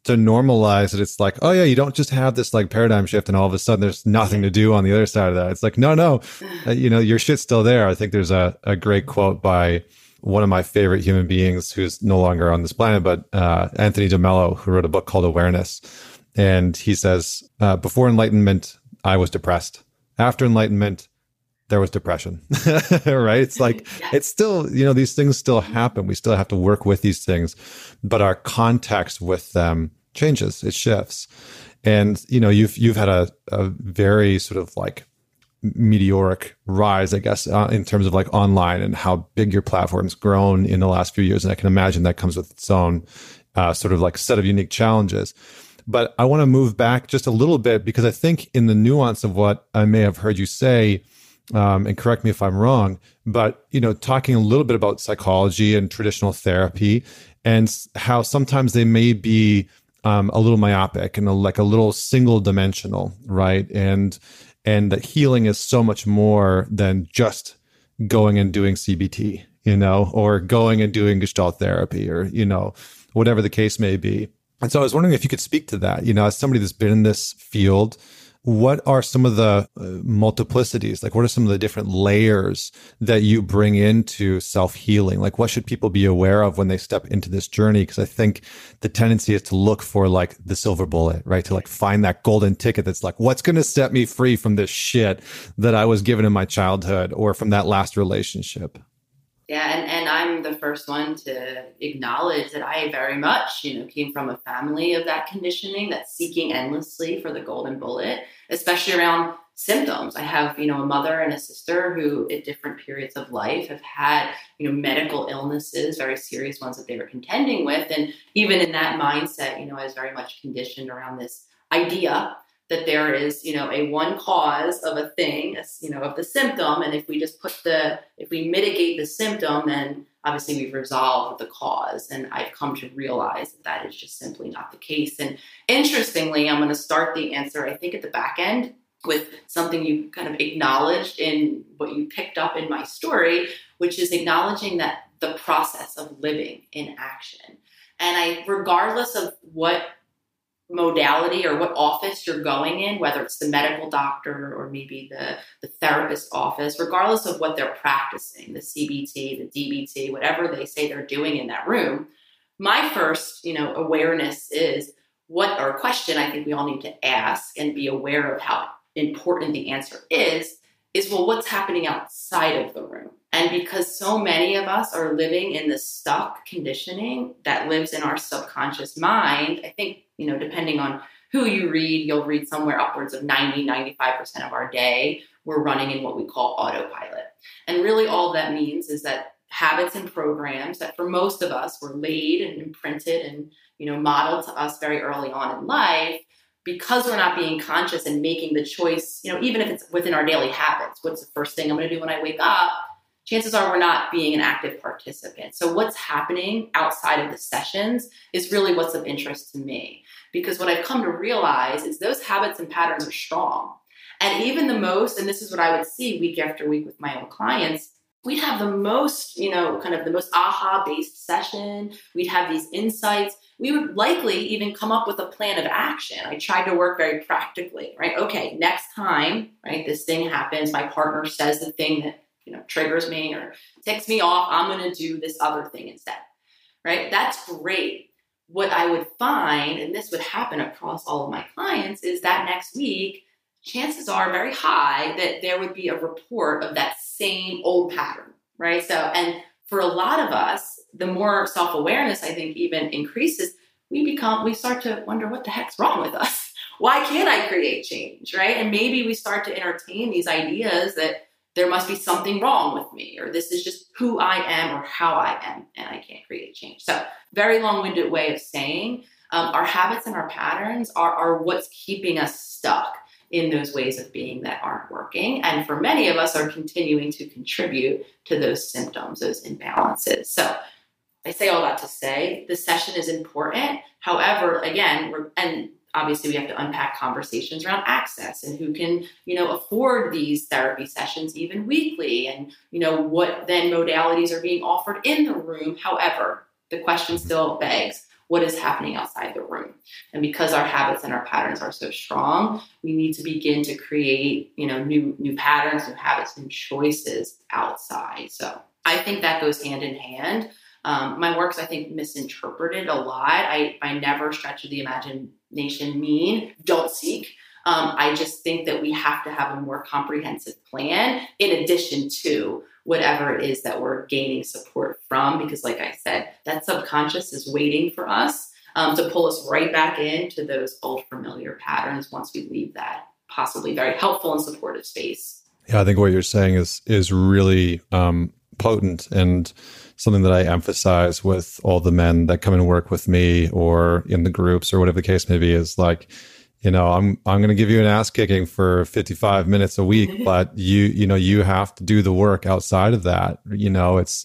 to 0.04 0.12
normalize 0.16 0.94
it. 0.94 1.00
It's 1.00 1.18
like, 1.18 1.38
oh 1.42 1.52
yeah, 1.52 1.64
you 1.64 1.74
don't 1.74 1.94
just 1.94 2.10
have 2.10 2.34
this 2.34 2.54
like 2.54 2.70
paradigm 2.70 3.06
shift 3.06 3.28
and 3.28 3.36
all 3.36 3.46
of 3.46 3.54
a 3.54 3.58
sudden 3.58 3.80
there's 3.80 4.06
nothing 4.06 4.42
to 4.42 4.50
do 4.50 4.74
on 4.74 4.84
the 4.84 4.92
other 4.92 5.06
side 5.06 5.30
of 5.30 5.34
that. 5.34 5.50
It's 5.50 5.62
like, 5.62 5.78
no, 5.78 5.94
no, 5.94 6.20
uh, 6.66 6.72
you 6.72 6.90
know, 6.90 6.98
your 6.98 7.18
shit's 7.18 7.42
still 7.42 7.62
there. 7.62 7.88
I 7.88 7.94
think 7.94 8.12
there's 8.12 8.30
a, 8.30 8.56
a 8.64 8.76
great 8.76 9.06
quote 9.06 9.42
by 9.42 9.84
one 10.20 10.42
of 10.42 10.48
my 10.48 10.62
favorite 10.62 11.04
human 11.04 11.26
beings 11.26 11.72
who's 11.72 12.02
no 12.02 12.18
longer 12.18 12.50
on 12.52 12.62
this 12.62 12.72
planet, 12.72 13.02
but 13.02 13.24
uh, 13.32 13.68
Anthony 13.76 14.08
DeMello, 14.08 14.56
who 14.56 14.70
wrote 14.70 14.84
a 14.84 14.88
book 14.88 15.06
called 15.06 15.24
Awareness. 15.24 15.82
And 16.36 16.76
he 16.76 16.94
says, 16.94 17.48
uh, 17.60 17.76
before 17.76 18.08
enlightenment, 18.08 18.78
I 19.04 19.16
was 19.16 19.30
depressed. 19.30 19.84
After 20.18 20.44
enlightenment, 20.44 21.08
there 21.74 21.80
was 21.80 21.90
depression, 21.90 22.40
right? 23.04 23.40
It's 23.40 23.58
like, 23.58 23.88
it's 24.12 24.28
still, 24.28 24.72
you 24.72 24.84
know, 24.84 24.92
these 24.92 25.12
things 25.12 25.36
still 25.36 25.60
happen. 25.60 26.06
We 26.06 26.14
still 26.14 26.36
have 26.36 26.46
to 26.48 26.56
work 26.56 26.86
with 26.86 27.02
these 27.02 27.24
things, 27.24 27.56
but 28.04 28.22
our 28.22 28.36
context 28.36 29.20
with 29.20 29.52
them 29.54 29.90
changes, 30.14 30.62
it 30.62 30.72
shifts. 30.72 31.26
And, 31.82 32.24
you 32.28 32.38
know, 32.38 32.48
you've, 32.48 32.78
you've 32.78 32.94
had 32.94 33.08
a, 33.08 33.28
a 33.50 33.70
very 33.70 34.38
sort 34.38 34.62
of 34.62 34.76
like 34.76 35.04
meteoric 35.64 36.56
rise, 36.64 37.12
I 37.12 37.18
guess, 37.18 37.48
uh, 37.48 37.68
in 37.72 37.84
terms 37.84 38.06
of 38.06 38.14
like 38.14 38.32
online 38.32 38.80
and 38.80 38.94
how 38.94 39.26
big 39.34 39.52
your 39.52 39.62
platform's 39.62 40.14
grown 40.14 40.64
in 40.64 40.78
the 40.78 40.86
last 40.86 41.12
few 41.12 41.24
years. 41.24 41.44
And 41.44 41.50
I 41.50 41.56
can 41.56 41.66
imagine 41.66 42.04
that 42.04 42.16
comes 42.16 42.36
with 42.36 42.52
its 42.52 42.70
own 42.70 43.04
uh, 43.56 43.72
sort 43.72 43.92
of 43.92 44.00
like 44.00 44.16
set 44.16 44.38
of 44.38 44.46
unique 44.46 44.70
challenges. 44.70 45.34
But 45.88 46.14
I 46.20 46.24
want 46.24 46.40
to 46.40 46.46
move 46.46 46.76
back 46.76 47.08
just 47.08 47.26
a 47.26 47.32
little 47.32 47.58
bit 47.58 47.84
because 47.84 48.04
I 48.04 48.12
think 48.12 48.48
in 48.54 48.66
the 48.66 48.76
nuance 48.76 49.24
of 49.24 49.34
what 49.34 49.66
I 49.74 49.86
may 49.86 50.02
have 50.02 50.18
heard 50.18 50.38
you 50.38 50.46
say, 50.46 51.02
um, 51.52 51.86
and 51.86 51.96
correct 51.96 52.24
me 52.24 52.30
if 52.30 52.40
I'm 52.40 52.56
wrong, 52.56 52.98
but 53.26 53.66
you 53.70 53.80
know, 53.80 53.92
talking 53.92 54.34
a 54.34 54.40
little 54.40 54.64
bit 54.64 54.76
about 54.76 55.00
psychology 55.00 55.74
and 55.74 55.90
traditional 55.90 56.32
therapy, 56.32 57.04
and 57.44 57.70
how 57.96 58.22
sometimes 58.22 58.72
they 58.72 58.84
may 58.84 59.12
be 59.12 59.68
um, 60.04 60.30
a 60.32 60.40
little 60.40 60.56
myopic 60.56 61.18
and 61.18 61.28
a, 61.28 61.32
like 61.32 61.58
a 61.58 61.62
little 61.62 61.92
single 61.92 62.40
dimensional, 62.40 63.12
right? 63.26 63.70
And 63.70 64.18
and 64.64 64.90
that 64.92 65.04
healing 65.04 65.46
is 65.46 65.58
so 65.58 65.82
much 65.82 66.06
more 66.06 66.66
than 66.70 67.06
just 67.12 67.56
going 68.06 68.38
and 68.38 68.52
doing 68.52 68.74
CBT, 68.74 69.44
you 69.64 69.76
know, 69.76 70.10
or 70.14 70.40
going 70.40 70.80
and 70.80 70.92
doing 70.92 71.18
Gestalt 71.18 71.58
therapy, 71.58 72.10
or 72.10 72.24
you 72.24 72.46
know, 72.46 72.74
whatever 73.12 73.42
the 73.42 73.50
case 73.50 73.78
may 73.78 73.96
be. 73.96 74.28
And 74.62 74.72
so 74.72 74.80
I 74.80 74.82
was 74.82 74.94
wondering 74.94 75.14
if 75.14 75.24
you 75.24 75.28
could 75.28 75.40
speak 75.40 75.68
to 75.68 75.78
that, 75.78 76.06
you 76.06 76.14
know, 76.14 76.26
as 76.26 76.38
somebody 76.38 76.60
that's 76.60 76.72
been 76.72 76.92
in 76.92 77.02
this 77.02 77.34
field 77.34 77.98
what 78.44 78.80
are 78.86 79.02
some 79.02 79.24
of 79.24 79.36
the 79.36 79.68
uh, 79.76 79.82
multiplicities? 79.82 81.02
Like 81.02 81.14
what 81.14 81.24
are 81.24 81.28
some 81.28 81.44
of 81.44 81.50
the 81.50 81.58
different 81.58 81.88
layers 81.88 82.72
that 83.00 83.22
you 83.22 83.40
bring 83.42 83.74
into 83.74 84.38
self-healing? 84.38 85.18
Like 85.18 85.38
what 85.38 85.50
should 85.50 85.66
people 85.66 85.90
be 85.90 86.04
aware 86.04 86.42
of 86.42 86.58
when 86.58 86.68
they 86.68 86.76
step 86.76 87.06
into 87.06 87.30
this 87.30 87.48
journey? 87.48 87.82
Because 87.82 87.98
i 87.98 88.04
think 88.04 88.42
the 88.80 88.88
tendency 88.88 89.34
is 89.34 89.42
to 89.42 89.56
look 89.56 89.82
for 89.82 90.08
like 90.08 90.36
the 90.44 90.56
silver 90.56 90.86
bullet 90.86 91.22
right? 91.24 91.44
To 91.46 91.54
like 91.54 91.68
find 91.68 92.04
that 92.04 92.22
golden 92.22 92.54
ticket 92.54 92.84
that's 92.84 93.02
like 93.02 93.18
what's 93.18 93.42
going 93.42 93.56
to 93.56 93.64
set 93.64 93.92
me 93.92 94.06
free 94.06 94.36
from 94.36 94.56
this 94.56 94.70
shit 94.70 95.20
that 95.58 95.74
i 95.74 95.84
was 95.84 96.02
given 96.02 96.24
in 96.24 96.32
my 96.32 96.44
childhood 96.44 97.12
or 97.12 97.34
from 97.34 97.50
that 97.50 97.66
last 97.66 97.96
relationship 97.96 98.78
yeah, 99.48 99.76
and, 99.76 99.90
and 99.90 100.08
I'm 100.08 100.42
the 100.42 100.58
first 100.58 100.88
one 100.88 101.16
to 101.16 101.66
acknowledge 101.80 102.50
that 102.52 102.62
I 102.62 102.90
very 102.90 103.18
much, 103.18 103.62
you 103.62 103.78
know, 103.78 103.86
came 103.86 104.12
from 104.12 104.30
a 104.30 104.38
family 104.38 104.94
of 104.94 105.04
that 105.04 105.26
conditioning 105.26 105.90
that's 105.90 106.14
seeking 106.14 106.52
endlessly 106.54 107.20
for 107.20 107.32
the 107.32 107.40
golden 107.40 107.78
bullet, 107.78 108.20
especially 108.48 108.94
around 108.94 109.36
symptoms. 109.54 110.16
I 110.16 110.22
have, 110.22 110.58
you 110.58 110.66
know, 110.66 110.82
a 110.82 110.86
mother 110.86 111.20
and 111.20 111.32
a 111.32 111.38
sister 111.38 111.94
who 111.94 112.28
at 112.30 112.44
different 112.44 112.80
periods 112.80 113.16
of 113.16 113.30
life 113.30 113.68
have 113.68 113.82
had, 113.82 114.32
you 114.58 114.66
know, 114.66 114.74
medical 114.74 115.26
illnesses, 115.26 115.98
very 115.98 116.16
serious 116.16 116.60
ones 116.60 116.78
that 116.78 116.86
they 116.86 116.98
were 116.98 117.06
contending 117.06 117.66
with. 117.66 117.90
And 117.90 118.14
even 118.34 118.60
in 118.60 118.72
that 118.72 118.98
mindset, 118.98 119.60
you 119.60 119.66
know, 119.66 119.76
I 119.76 119.84
was 119.84 119.94
very 119.94 120.12
much 120.12 120.40
conditioned 120.40 120.88
around 120.88 121.18
this 121.18 121.46
idea 121.70 122.36
that 122.70 122.86
there 122.86 123.12
is, 123.12 123.44
you 123.44 123.54
know, 123.54 123.70
a 123.70 123.90
one 123.90 124.18
cause 124.18 124.82
of 124.82 124.96
a 124.96 125.10
thing, 125.10 125.56
you 125.80 125.90
know, 125.90 126.00
of 126.00 126.16
the 126.16 126.24
symptom. 126.24 126.82
And 126.82 126.94
if 126.94 127.08
we 127.08 127.20
just 127.20 127.40
put 127.40 127.60
the, 127.62 128.00
if 128.16 128.30
we 128.30 128.48
mitigate 128.48 128.98
the 128.98 129.06
symptom, 129.06 129.68
then 129.68 130.06
obviously 130.24 130.56
we've 130.56 130.72
resolved 130.72 131.40
the 131.40 131.46
cause. 131.46 132.10
And 132.10 132.28
I've 132.32 132.52
come 132.52 132.74
to 132.76 132.88
realize 132.94 133.52
that 133.52 133.64
that 133.64 133.86
is 133.86 133.94
just 133.94 134.18
simply 134.18 134.48
not 134.48 134.70
the 134.70 134.78
case. 134.78 135.20
And 135.20 135.36
interestingly, 135.68 136.48
I'm 136.48 136.58
going 136.58 136.70
to 136.70 136.74
start 136.74 137.14
the 137.14 137.34
answer, 137.34 137.66
I 137.66 137.76
think, 137.76 137.94
at 137.94 138.02
the 138.02 138.08
back 138.08 138.36
end 138.38 138.74
with 139.04 139.28
something 139.46 139.84
you 139.84 140.10
kind 140.10 140.28
of 140.28 140.40
acknowledged 140.40 141.20
in 141.20 141.64
what 141.76 141.94
you 141.94 142.06
picked 142.06 142.38
up 142.38 142.56
in 142.56 142.70
my 142.70 142.84
story, 142.84 143.48
which 143.76 143.98
is 143.98 144.12
acknowledging 144.12 144.78
that 144.78 145.10
the 145.20 145.34
process 145.34 145.96
of 145.98 146.18
living 146.20 146.62
in 146.72 146.94
action. 146.98 147.58
And 148.00 148.16
I, 148.16 148.44
regardless 148.46 149.14
of 149.14 149.34
what 149.40 149.82
modality 150.70 151.46
or 151.46 151.58
what 151.58 151.72
office 151.76 152.26
you're 152.26 152.42
going 152.42 152.80
in, 152.80 152.98
whether 152.98 153.22
it's 153.22 153.38
the 153.38 153.48
medical 153.48 153.90
doctor 153.90 154.54
or 154.56 154.70
maybe 154.70 155.08
the, 155.10 155.36
the 155.62 155.68
therapist 155.80 156.28
office, 156.32 156.80
regardless 156.80 157.26
of 157.26 157.38
what 157.40 157.56
they're 157.56 157.74
practicing, 157.74 158.52
the 158.54 158.60
CBT, 158.60 159.12
the 159.12 159.50
DBT, 159.54 160.10
whatever 160.10 160.48
they 160.48 160.64
say 160.64 160.88
they're 160.88 161.06
doing 161.06 161.36
in 161.36 161.48
that 161.48 161.68
room, 161.68 162.08
my 162.58 162.88
first, 162.90 163.44
you 163.44 163.54
know, 163.54 163.74
awareness 163.74 164.50
is 164.50 164.92
what 165.26 165.60
or 165.60 165.78
question 165.78 166.16
I 166.16 166.30
think 166.30 166.46
we 166.46 166.52
all 166.52 166.66
need 166.66 166.82
to 166.82 167.04
ask 167.04 167.58
and 167.58 167.74
be 167.74 167.88
aware 167.88 168.34
of 168.34 168.40
how 168.40 168.68
important 168.94 169.52
the 169.52 169.70
answer 169.70 169.98
is, 170.10 170.58
is 170.92 171.10
well, 171.10 171.26
what's 171.26 171.46
happening 171.46 171.86
outside 171.86 172.64
of 172.64 172.74
the 172.74 172.84
room? 172.84 173.10
And 173.34 173.50
because 173.50 173.98
so 173.98 174.16
many 174.16 174.54
of 174.54 174.66
us 174.66 174.94
are 174.94 175.14
living 175.14 175.54
in 175.56 175.68
the 175.68 175.76
stuck 175.76 176.46
conditioning 176.46 177.34
that 177.44 177.68
lives 177.68 177.92
in 177.92 178.04
our 178.04 178.16
subconscious 178.16 178.96
mind, 178.96 179.60
I 179.64 179.74
think, 179.76 180.04
you 180.18 180.28
know, 180.28 180.38
depending 180.38 180.78
on 180.78 181.00
who 181.32 181.46
you 181.46 181.68
read, 181.68 182.06
you'll 182.06 182.26
read 182.26 182.46
somewhere 182.46 182.80
upwards 182.80 183.12
of 183.12 183.24
90, 183.24 183.66
95% 183.66 184.46
of 184.46 184.52
our 184.52 184.70
day, 184.70 185.22
we're 185.44 185.64
running 185.64 185.90
in 185.90 186.04
what 186.04 186.16
we 186.16 186.26
call 186.26 186.54
autopilot. 186.60 187.24
And 187.66 187.82
really, 187.82 188.06
all 188.06 188.32
that 188.34 188.52
means 188.52 188.88
is 188.88 189.02
that 189.02 189.32
habits 189.48 189.96
and 189.96 190.12
programs 190.14 190.78
that 190.78 190.94
for 190.94 191.08
most 191.08 191.42
of 191.42 191.50
us 191.50 191.82
were 191.82 191.94
laid 191.96 192.40
and 192.40 192.62
imprinted 192.62 193.26
and 193.26 193.50
you 193.78 193.86
know 193.86 193.98
modeled 193.98 194.44
to 194.44 194.52
us 194.52 194.78
very 194.78 195.00
early 195.00 195.30
on 195.30 195.58
in 195.58 195.66
life 195.66 196.20
because 196.64 197.04
we're 197.04 197.16
not 197.16 197.36
being 197.36 197.60
conscious 197.60 198.04
and 198.04 198.20
making 198.20 198.52
the 198.52 198.64
choice 198.64 199.20
you 199.22 199.32
know 199.32 199.40
even 199.40 199.60
if 199.60 199.68
it's 199.68 199.84
within 199.92 200.12
our 200.12 200.26
daily 200.26 200.48
habits 200.48 200.98
what's 201.02 201.24
the 201.24 201.30
first 201.34 201.54
thing 201.54 201.70
i'm 201.70 201.76
going 201.76 201.88
to 201.88 201.94
do 201.94 202.00
when 202.00 202.08
i 202.08 202.20
wake 202.20 202.38
up 202.40 202.72
chances 203.24 203.54
are 203.54 203.70
we're 203.70 203.78
not 203.78 204.12
being 204.12 204.34
an 204.34 204.40
active 204.40 204.80
participant. 204.80 205.54
So, 205.54 205.72
what's 205.72 205.96
happening 205.96 206.70
outside 206.74 207.20
of 207.20 207.30
the 207.30 207.38
sessions 207.38 208.08
is 208.32 208.52
really 208.52 208.74
what's 208.74 208.94
of 208.94 209.06
interest 209.06 209.52
to 209.52 209.58
me. 209.58 210.04
Because 210.32 210.58
what 210.58 210.68
I've 210.68 210.84
come 210.84 211.02
to 211.02 211.10
realize 211.10 211.84
is 211.84 211.98
those 211.98 212.22
habits 212.22 212.58
and 212.58 212.70
patterns 212.70 213.06
are 213.06 213.12
strong. 213.12 213.74
And 214.20 214.44
even 214.44 214.68
the 214.68 214.78
most, 214.78 215.18
and 215.18 215.28
this 215.28 215.42
is 215.42 215.50
what 215.50 215.60
I 215.60 215.76
would 215.76 215.86
see 215.86 216.20
week 216.20 216.38
after 216.38 216.68
week 216.68 216.86
with 216.86 217.00
my 217.00 217.20
own 217.20 217.28
clients, 217.28 217.90
we'd 218.24 218.40
have 218.40 218.58
the 218.58 218.70
most, 218.70 219.36
you 219.36 219.50
know, 219.50 219.78
kind 219.80 219.94
of 219.94 220.04
the 220.04 220.10
most 220.10 220.30
aha 220.34 220.82
based 220.86 221.26
session. 221.26 221.92
We'd 222.14 222.28
have 222.28 222.50
these 222.50 222.68
insights. 222.72 223.36
We 223.58 223.72
would 223.72 223.96
likely 223.96 224.38
even 224.48 224.74
come 224.74 224.90
up 224.90 225.06
with 225.06 225.18
a 225.18 225.26
plan 225.26 225.58
of 225.58 225.66
action. 225.66 226.18
I 226.24 226.36
tried 226.36 226.64
to 226.64 226.74
work 226.74 226.98
very 226.98 227.20
practically, 227.20 227.94
right? 227.98 228.16
Okay, 228.16 228.56
next 228.58 228.94
time, 228.94 229.50
right, 229.64 229.86
this 229.86 230.04
thing 230.04 230.28
happens, 230.28 230.72
my 230.72 230.84
partner 230.84 231.24
says 231.26 231.60
the 231.60 231.72
thing 231.72 232.02
that 232.02 232.23
you 232.44 232.52
know 232.52 232.62
triggers 232.66 233.08
me 233.08 233.34
or 233.34 233.54
ticks 233.84 234.08
me 234.08 234.20
off 234.20 234.48
i'm 234.50 234.70
going 234.70 234.90
to 234.90 234.96
do 234.96 235.18
this 235.18 235.36
other 235.40 235.64
thing 235.66 235.88
instead 235.88 236.16
right? 236.84 237.10
That's 237.10 237.48
great. 237.48 238.10
What 238.48 238.70
i 238.70 238.90
would 238.90 239.06
find 239.18 239.80
and 239.80 239.94
this 239.94 240.10
would 240.10 240.20
happen 240.20 240.60
across 240.60 241.06
all 241.06 241.24
of 241.24 241.30
my 241.30 241.46
clients 241.54 242.04
is 242.04 242.20
that 242.20 242.44
next 242.44 242.76
week 242.76 243.24
chances 243.62 244.06
are 244.06 244.30
very 244.30 244.52
high 244.52 245.16
that 245.16 245.40
there 245.40 245.58
would 245.58 245.72
be 245.72 245.88
a 245.88 245.98
report 245.98 246.62
of 246.62 246.74
that 246.74 246.96
same 247.00 247.62
old 247.64 247.94
pattern 247.94 248.34
right? 248.58 248.84
So 248.84 248.94
and 248.94 249.40
for 249.66 249.80
a 249.80 249.86
lot 249.86 250.20
of 250.20 250.30
us 250.30 250.78
the 250.92 251.06
more 251.06 251.46
self-awareness 251.46 252.22
i 252.22 252.34
think 252.34 252.54
even 252.54 252.90
increases 252.90 253.54
we 253.90 254.04
become 254.04 254.44
we 254.44 254.52
start 254.52 254.82
to 254.82 255.02
wonder 255.06 255.26
what 255.26 255.44
the 255.44 255.50
heck's 255.50 255.78
wrong 255.78 256.02
with 256.02 256.14
us. 256.14 256.52
Why 256.78 257.02
can't 257.04 257.28
i 257.28 257.48
create 257.48 257.84
change 257.84 258.34
right? 258.34 258.58
And 258.58 258.70
maybe 258.70 259.06
we 259.06 259.14
start 259.14 259.46
to 259.46 259.56
entertain 259.56 260.10
these 260.10 260.26
ideas 260.26 260.96
that 260.96 261.28
there 261.54 261.70
must 261.70 261.88
be 261.88 261.94
something 261.94 262.40
wrong 262.40 262.74
with 262.74 262.92
me, 262.92 263.18
or 263.20 263.32
this 263.32 263.52
is 263.52 263.62
just 263.62 263.90
who 263.96 264.18
I 264.18 264.36
am 264.36 264.76
or 264.76 264.82
how 264.84 265.14
I 265.14 265.38
am, 265.42 265.66
and 265.76 265.88
I 265.88 265.98
can't 265.98 266.26
create 266.26 266.54
change. 266.54 266.82
So, 266.82 267.04
very 267.32 267.60
long 267.60 267.82
winded 267.82 268.10
way 268.10 268.34
of 268.34 268.40
saying 268.40 269.04
um, 269.30 269.54
our 269.54 269.64
habits 269.64 270.06
and 270.06 270.16
our 270.16 270.28
patterns 270.28 270.90
are, 270.96 271.14
are 271.14 271.42
what's 271.42 271.68
keeping 271.68 272.18
us 272.18 272.40
stuck 272.40 272.96
in 273.30 273.50
those 273.50 273.74
ways 273.74 273.98
of 273.98 274.12
being 274.12 274.42
that 274.42 274.60
aren't 274.62 274.90
working. 274.90 275.42
And 275.42 275.66
for 275.66 275.80
many 275.80 276.08
of 276.08 276.16
us, 276.16 276.36
are 276.36 276.48
continuing 276.48 277.10
to 277.12 277.26
contribute 277.26 278.04
to 278.26 278.38
those 278.38 278.70
symptoms, 278.70 279.20
those 279.20 279.44
imbalances. 279.44 280.26
So, 280.26 280.56
I 281.26 281.30
say 281.30 281.48
all 281.48 281.62
that 281.62 281.78
to 281.78 281.88
say 281.88 282.44
the 282.48 282.56
session 282.56 282.96
is 282.96 283.08
important. 283.08 283.80
However, 284.00 284.60
again, 284.60 285.10
we're 285.10 285.30
and 285.36 285.70
obviously 285.94 286.30
we 286.30 286.36
have 286.36 286.48
to 286.48 286.62
unpack 286.62 286.98
conversations 286.98 287.64
around 287.64 287.82
access 287.86 288.42
and 288.42 288.58
who 288.58 288.72
can 288.72 289.04
you 289.24 289.34
know 289.34 289.52
afford 289.52 290.12
these 290.12 290.46
therapy 290.46 290.86
sessions 290.86 291.36
even 291.36 291.66
weekly 291.66 292.28
and 292.28 292.52
you 292.70 292.80
know 292.80 293.00
what 293.00 293.46
then 293.46 293.70
modalities 293.70 294.32
are 294.32 294.42
being 294.42 294.62
offered 294.62 295.00
in 295.04 295.24
the 295.24 295.34
room. 295.34 295.76
However 295.76 296.46
the 296.70 296.80
question 296.80 297.18
still 297.18 297.56
begs 297.58 298.06
what 298.28 298.42
is 298.42 298.58
happening 298.58 298.96
outside 298.96 299.34
the 299.34 299.42
room? 299.42 299.74
And 300.14 300.22
because 300.22 300.54
our 300.54 300.64
habits 300.64 301.04
and 301.04 301.12
our 301.12 301.26
patterns 301.26 301.60
are 301.60 301.72
so 301.72 301.90
strong 301.90 302.62
we 302.82 302.94
need 302.94 303.12
to 303.14 303.22
begin 303.22 303.62
to 303.62 303.76
create 303.76 304.52
you 304.56 304.66
know 304.66 304.82
new 304.82 305.14
new 305.18 305.36
patterns 305.36 305.88
new 305.88 305.94
habits 305.94 306.36
and 306.36 306.50
choices 306.50 307.38
outside. 307.52 308.30
So 308.30 308.60
i 308.84 308.98
think 308.98 309.22
that 309.22 309.40
goes 309.40 309.62
hand 309.62 309.82
in 309.82 309.94
hand. 309.94 310.50
Um, 310.84 311.18
my 311.18 311.36
work's, 311.36 311.58
I 311.58 311.64
think, 311.64 311.92
misinterpreted 311.92 312.88
a 312.88 312.94
lot. 312.94 313.30
I, 313.30 313.78
I 313.80 313.98
never 313.98 314.32
stretch 314.32 314.64
the 314.64 314.84
imagination 315.54 316.00
mean 316.00 316.52
don't 316.64 316.90
seek. 316.90 317.34
Um, 317.66 317.94
I 317.96 318.14
just 318.14 318.42
think 318.42 318.66
that 318.66 318.82
we 318.82 318.92
have 318.92 319.24
to 319.24 319.30
have 319.30 319.56
a 319.56 319.60
more 319.60 319.82
comprehensive 319.84 320.62
plan 320.66 321.26
in 321.38 321.62
addition 321.62 322.08
to 322.22 322.62
whatever 322.84 323.34
it 323.34 323.48
is 323.48 323.62
that 323.62 323.80
we're 323.80 324.04
gaining 324.06 324.44
support 324.44 325.00
from. 325.08 325.38
Because, 325.38 325.64
like 325.64 325.80
I 325.80 325.92
said, 325.92 326.28
that 326.44 326.66
subconscious 326.66 327.32
is 327.32 327.50
waiting 327.50 327.90
for 327.90 328.06
us 328.06 328.50
um, 328.76 328.94
to 328.96 329.08
pull 329.08 329.26
us 329.26 329.48
right 329.50 329.72
back 329.72 329.98
into 329.98 330.44
those 330.44 330.78
old 330.82 331.04
familiar 331.08 331.58
patterns 331.60 332.12
once 332.12 332.32
we 332.34 332.48
leave 332.50 332.74
that 332.74 333.06
possibly 333.30 333.74
very 333.74 333.96
helpful 333.98 334.32
and 334.32 334.42
supportive 334.42 334.86
space. 334.86 335.42
Yeah, 335.68 335.80
I 335.80 335.84
think 335.84 335.98
what 335.98 336.12
you're 336.12 336.22
saying 336.22 336.54
is 336.56 336.82
is 336.86 337.10
really 337.10 337.80
um, 337.90 338.32
potent 338.58 339.10
and 339.10 339.52
something 339.96 340.22
that 340.22 340.32
I 340.32 340.42
emphasize 340.42 341.22
with 341.22 341.60
all 341.62 341.80
the 341.80 341.92
men 341.92 342.26
that 342.26 342.38
come 342.38 342.54
and 342.54 342.66
work 342.66 342.90
with 342.90 343.06
me 343.08 343.48
or 343.50 344.04
in 344.08 344.24
the 344.24 344.30
groups 344.30 344.72
or 344.72 344.80
whatever 344.80 344.96
the 344.96 345.06
case 345.06 345.28
may 345.28 345.38
be 345.38 345.52
is 345.52 345.78
like, 345.78 346.08
you 346.60 346.70
know, 346.70 346.88
I'm 346.88 347.18
I'm 347.26 347.40
going 347.40 347.48
to 347.48 347.54
give 347.54 347.70
you 347.70 347.80
an 347.80 347.86
ass 347.86 348.10
kicking 348.10 348.46
for 348.46 348.86
55 348.86 349.46
minutes 349.46 349.76
a 349.78 349.84
week, 349.84 350.24
but 350.24 350.56
you 350.56 350.84
you 350.84 351.06
know 351.06 351.14
you 351.14 351.42
have 351.42 351.74
to 351.76 351.84
do 351.84 352.00
the 352.00 352.12
work 352.12 352.46
outside 352.46 352.94
of 352.94 353.02
that. 353.02 353.38
You 353.50 353.68
know, 353.68 353.98
it's 353.98 354.24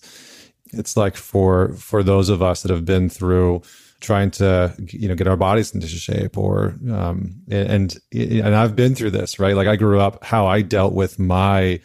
it's 0.72 0.96
like 0.96 1.18
for 1.18 1.74
for 1.74 2.02
those 2.02 2.30
of 2.30 2.42
us 2.42 2.62
that 2.62 2.72
have 2.72 2.86
been 2.86 3.10
through 3.10 3.62
trying 4.00 4.32
to 4.32 4.74
you 4.88 5.10
know 5.10 5.16
get 5.16 5.28
our 5.28 5.36
bodies 5.36 5.76
into 5.76 5.88
shape 5.88 6.38
or 6.38 6.76
um 6.90 7.42
and 7.52 7.98
and 8.14 8.56
I've 8.56 8.76
been 8.76 8.96
through 8.96 9.12
this, 9.12 9.40
right? 9.40 9.56
Like 9.56 9.68
I 9.68 9.76
grew 9.76 10.00
up 10.00 10.24
how 10.24 10.48
I 10.48 10.62
dealt 10.62 10.94
with 10.94 11.20
my 11.20 11.82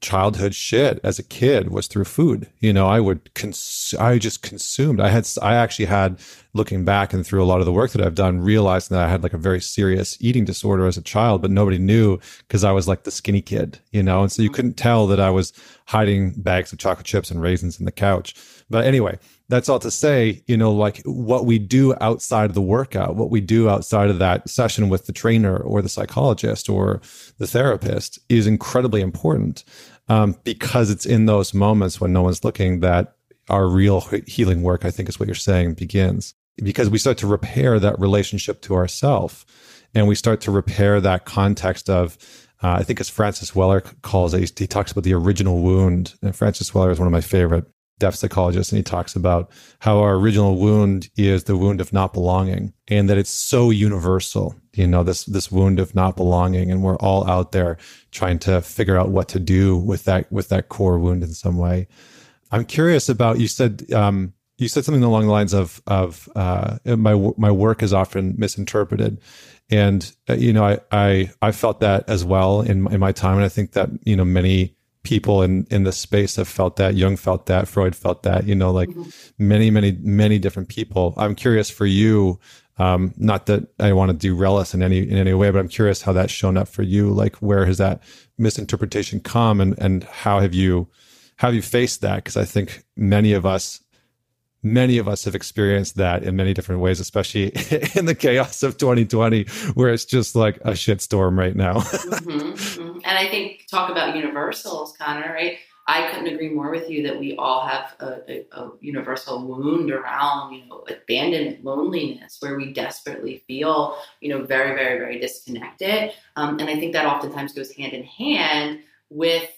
childhood 0.00 0.54
shit 0.54 1.00
as 1.02 1.18
a 1.18 1.22
kid 1.22 1.70
was 1.70 1.86
through 1.86 2.04
food. 2.04 2.48
You 2.60 2.72
know, 2.72 2.86
I 2.86 3.00
would 3.00 3.32
cons- 3.34 3.94
I 3.98 4.18
just 4.18 4.42
consumed. 4.42 5.00
I 5.00 5.08
had 5.08 5.28
I 5.42 5.54
actually 5.54 5.86
had 5.86 6.20
looking 6.52 6.84
back 6.84 7.12
and 7.12 7.26
through 7.26 7.42
a 7.42 7.46
lot 7.46 7.60
of 7.60 7.66
the 7.66 7.72
work 7.72 7.90
that 7.92 8.04
I've 8.04 8.14
done 8.14 8.40
realizing 8.40 8.94
that 8.94 9.06
I 9.06 9.10
had 9.10 9.22
like 9.22 9.32
a 9.32 9.38
very 9.38 9.60
serious 9.60 10.16
eating 10.20 10.44
disorder 10.44 10.86
as 10.86 10.96
a 10.96 11.02
child, 11.02 11.42
but 11.42 11.50
nobody 11.50 11.78
knew 11.78 12.18
because 12.46 12.64
I 12.64 12.72
was 12.72 12.88
like 12.88 13.04
the 13.04 13.10
skinny 13.10 13.42
kid, 13.42 13.78
you 13.90 14.02
know. 14.02 14.22
And 14.22 14.32
so 14.32 14.42
you 14.42 14.48
mm-hmm. 14.48 14.54
couldn't 14.54 14.76
tell 14.76 15.06
that 15.06 15.20
I 15.20 15.30
was 15.30 15.52
hiding 15.86 16.32
bags 16.32 16.72
of 16.72 16.78
chocolate 16.78 17.06
chips 17.06 17.30
and 17.30 17.40
raisins 17.40 17.78
in 17.78 17.84
the 17.84 17.92
couch. 17.92 18.34
But 18.68 18.84
anyway, 18.84 19.18
that's 19.48 19.68
all 19.68 19.78
to 19.78 19.90
say, 19.90 20.42
you 20.46 20.56
know, 20.56 20.72
like 20.72 21.02
what 21.04 21.46
we 21.46 21.58
do 21.58 21.94
outside 22.00 22.50
of 22.50 22.54
the 22.54 22.62
workout, 22.62 23.14
what 23.14 23.30
we 23.30 23.40
do 23.40 23.68
outside 23.68 24.10
of 24.10 24.18
that 24.18 24.48
session 24.48 24.88
with 24.88 25.06
the 25.06 25.12
trainer 25.12 25.56
or 25.56 25.82
the 25.82 25.88
psychologist 25.88 26.68
or 26.68 27.00
the 27.38 27.46
therapist 27.46 28.18
is 28.28 28.46
incredibly 28.46 29.00
important 29.00 29.62
um, 30.08 30.36
because 30.44 30.90
it's 30.90 31.06
in 31.06 31.26
those 31.26 31.54
moments 31.54 32.00
when 32.00 32.12
no 32.12 32.22
one's 32.22 32.44
looking 32.44 32.80
that 32.80 33.14
our 33.48 33.68
real 33.68 34.00
healing 34.26 34.62
work, 34.62 34.84
I 34.84 34.90
think 34.90 35.08
is 35.08 35.20
what 35.20 35.28
you're 35.28 35.34
saying, 35.34 35.74
begins. 35.74 36.34
Because 36.56 36.90
we 36.90 36.98
start 36.98 37.18
to 37.18 37.26
repair 37.26 37.78
that 37.78 37.98
relationship 38.00 38.62
to 38.62 38.74
ourself 38.74 39.44
and 39.94 40.08
we 40.08 40.14
start 40.14 40.40
to 40.42 40.50
repair 40.50 41.00
that 41.00 41.24
context 41.24 41.88
of, 41.88 42.18
uh, 42.62 42.76
I 42.78 42.82
think 42.82 42.98
as 43.00 43.08
Francis 43.08 43.54
Weller 43.54 43.82
calls 44.02 44.34
it, 44.34 44.58
he 44.58 44.66
talks 44.66 44.90
about 44.90 45.04
the 45.04 45.14
original 45.14 45.60
wound. 45.60 46.14
And 46.22 46.34
Francis 46.34 46.74
Weller 46.74 46.90
is 46.90 46.98
one 46.98 47.06
of 47.06 47.12
my 47.12 47.20
favorite 47.20 47.66
depth 47.98 48.16
psychologist 48.16 48.72
and 48.72 48.76
he 48.76 48.82
talks 48.82 49.16
about 49.16 49.50
how 49.80 49.98
our 49.98 50.14
original 50.16 50.56
wound 50.56 51.08
is 51.16 51.44
the 51.44 51.56
wound 51.56 51.80
of 51.80 51.92
not 51.92 52.12
belonging 52.12 52.72
and 52.88 53.08
that 53.08 53.16
it's 53.16 53.30
so 53.30 53.70
universal 53.70 54.54
you 54.76 54.86
know 54.86 55.02
this 55.02 55.24
this 55.24 55.50
wound 55.50 55.80
of 55.80 55.94
not 55.94 56.16
belonging 56.16 56.70
and 56.70 56.82
we're 56.82 56.96
all 56.98 57.28
out 57.28 57.52
there 57.52 57.78
trying 58.10 58.38
to 58.38 58.60
figure 58.60 58.98
out 58.98 59.10
what 59.10 59.28
to 59.28 59.40
do 59.40 59.76
with 59.76 60.04
that 60.04 60.30
with 60.30 60.48
that 60.50 60.68
core 60.68 60.98
wound 60.98 61.22
in 61.22 61.32
some 61.32 61.56
way. 61.56 61.88
I'm 62.50 62.64
curious 62.64 63.08
about 63.08 63.40
you 63.40 63.48
said 63.48 63.90
um, 63.92 64.32
you 64.58 64.68
said 64.68 64.84
something 64.84 65.02
along 65.02 65.26
the 65.26 65.32
lines 65.32 65.54
of 65.54 65.82
of 65.86 66.28
uh, 66.36 66.78
my 66.84 67.32
my 67.36 67.50
work 67.50 67.82
is 67.82 67.92
often 67.92 68.34
misinterpreted. 68.36 69.20
And 69.68 70.10
uh, 70.28 70.34
you 70.34 70.52
know 70.52 70.64
I, 70.64 70.78
I 70.92 71.30
i 71.42 71.50
felt 71.50 71.80
that 71.80 72.08
as 72.08 72.24
well 72.24 72.60
in 72.60 72.86
in 72.92 73.00
my 73.00 73.10
time 73.10 73.34
and 73.34 73.44
i 73.44 73.48
think 73.48 73.72
that 73.72 73.90
you 74.04 74.14
know 74.14 74.24
many 74.24 74.76
people 75.06 75.42
in 75.42 75.66
in 75.70 75.84
the 75.84 75.92
space 75.92 76.34
have 76.36 76.48
felt 76.48 76.76
that 76.76 76.94
jung 76.94 77.16
felt 77.16 77.46
that 77.46 77.68
freud 77.68 77.94
felt 77.94 78.24
that 78.24 78.46
you 78.46 78.54
know 78.54 78.72
like 78.72 78.88
mm-hmm. 78.88 79.08
many 79.38 79.70
many 79.70 79.92
many 80.02 80.38
different 80.38 80.68
people 80.68 81.14
i'm 81.16 81.34
curious 81.34 81.70
for 81.70 81.86
you 81.86 82.38
um, 82.78 83.14
not 83.16 83.46
that 83.46 83.68
I 83.80 83.92
want 83.94 84.10
to 84.10 84.16
derail 84.16 84.56
us 84.56 84.74
in 84.74 84.82
any 84.82 84.98
in 84.98 85.16
any 85.16 85.32
way, 85.32 85.50
but 85.50 85.58
I'm 85.58 85.68
curious 85.68 86.02
how 86.02 86.12
that's 86.12 86.32
shown 86.32 86.58
up 86.58 86.68
for 86.68 86.82
you. 86.82 87.10
Like, 87.10 87.36
where 87.36 87.64
has 87.64 87.78
that 87.78 88.02
misinterpretation 88.36 89.20
come, 89.20 89.62
and 89.62 89.74
and 89.78 90.04
how 90.04 90.40
have 90.40 90.52
you 90.52 90.86
how 91.36 91.48
have 91.48 91.54
you 91.54 91.62
faced 91.62 92.02
that? 92.02 92.16
Because 92.16 92.36
I 92.36 92.44
think 92.44 92.84
many 92.94 93.32
of 93.32 93.46
us 93.46 93.80
many 94.62 94.98
of 94.98 95.08
us 95.08 95.24
have 95.24 95.34
experienced 95.34 95.96
that 95.96 96.22
in 96.22 96.36
many 96.36 96.52
different 96.52 96.80
ways, 96.80 97.00
especially 97.00 97.44
in 97.94 98.04
the 98.04 98.16
chaos 98.18 98.62
of 98.62 98.76
2020, 98.76 99.44
where 99.74 99.90
it's 99.90 100.04
just 100.04 100.34
like 100.34 100.56
a 100.58 100.72
shitstorm 100.72 101.38
right 101.38 101.56
now. 101.56 101.74
mm-hmm, 101.74 102.40
mm-hmm. 102.40 102.85
And 103.06 103.16
I 103.16 103.28
think 103.28 103.66
talk 103.70 103.90
about 103.90 104.16
universals, 104.16 104.94
Connor, 104.98 105.32
right? 105.32 105.58
I 105.88 106.10
couldn't 106.10 106.34
agree 106.34 106.48
more 106.48 106.70
with 106.72 106.90
you 106.90 107.04
that 107.04 107.18
we 107.18 107.36
all 107.36 107.64
have 107.64 107.94
a, 108.00 108.20
a, 108.28 108.46
a, 108.60 108.72
universal 108.80 109.46
wound 109.46 109.92
around, 109.92 110.52
you 110.52 110.66
know, 110.66 110.84
abandonment, 110.88 111.64
loneliness, 111.64 112.38
where 112.40 112.56
we 112.56 112.72
desperately 112.72 113.44
feel, 113.46 113.96
you 114.20 114.28
know, 114.30 114.44
very, 114.44 114.74
very, 114.74 114.98
very 114.98 115.20
disconnected. 115.20 116.12
Um, 116.34 116.58
and 116.58 116.68
I 116.68 116.74
think 116.74 116.92
that 116.94 117.06
oftentimes 117.06 117.52
goes 117.52 117.70
hand 117.70 117.92
in 117.92 118.02
hand 118.02 118.80
with 119.10 119.48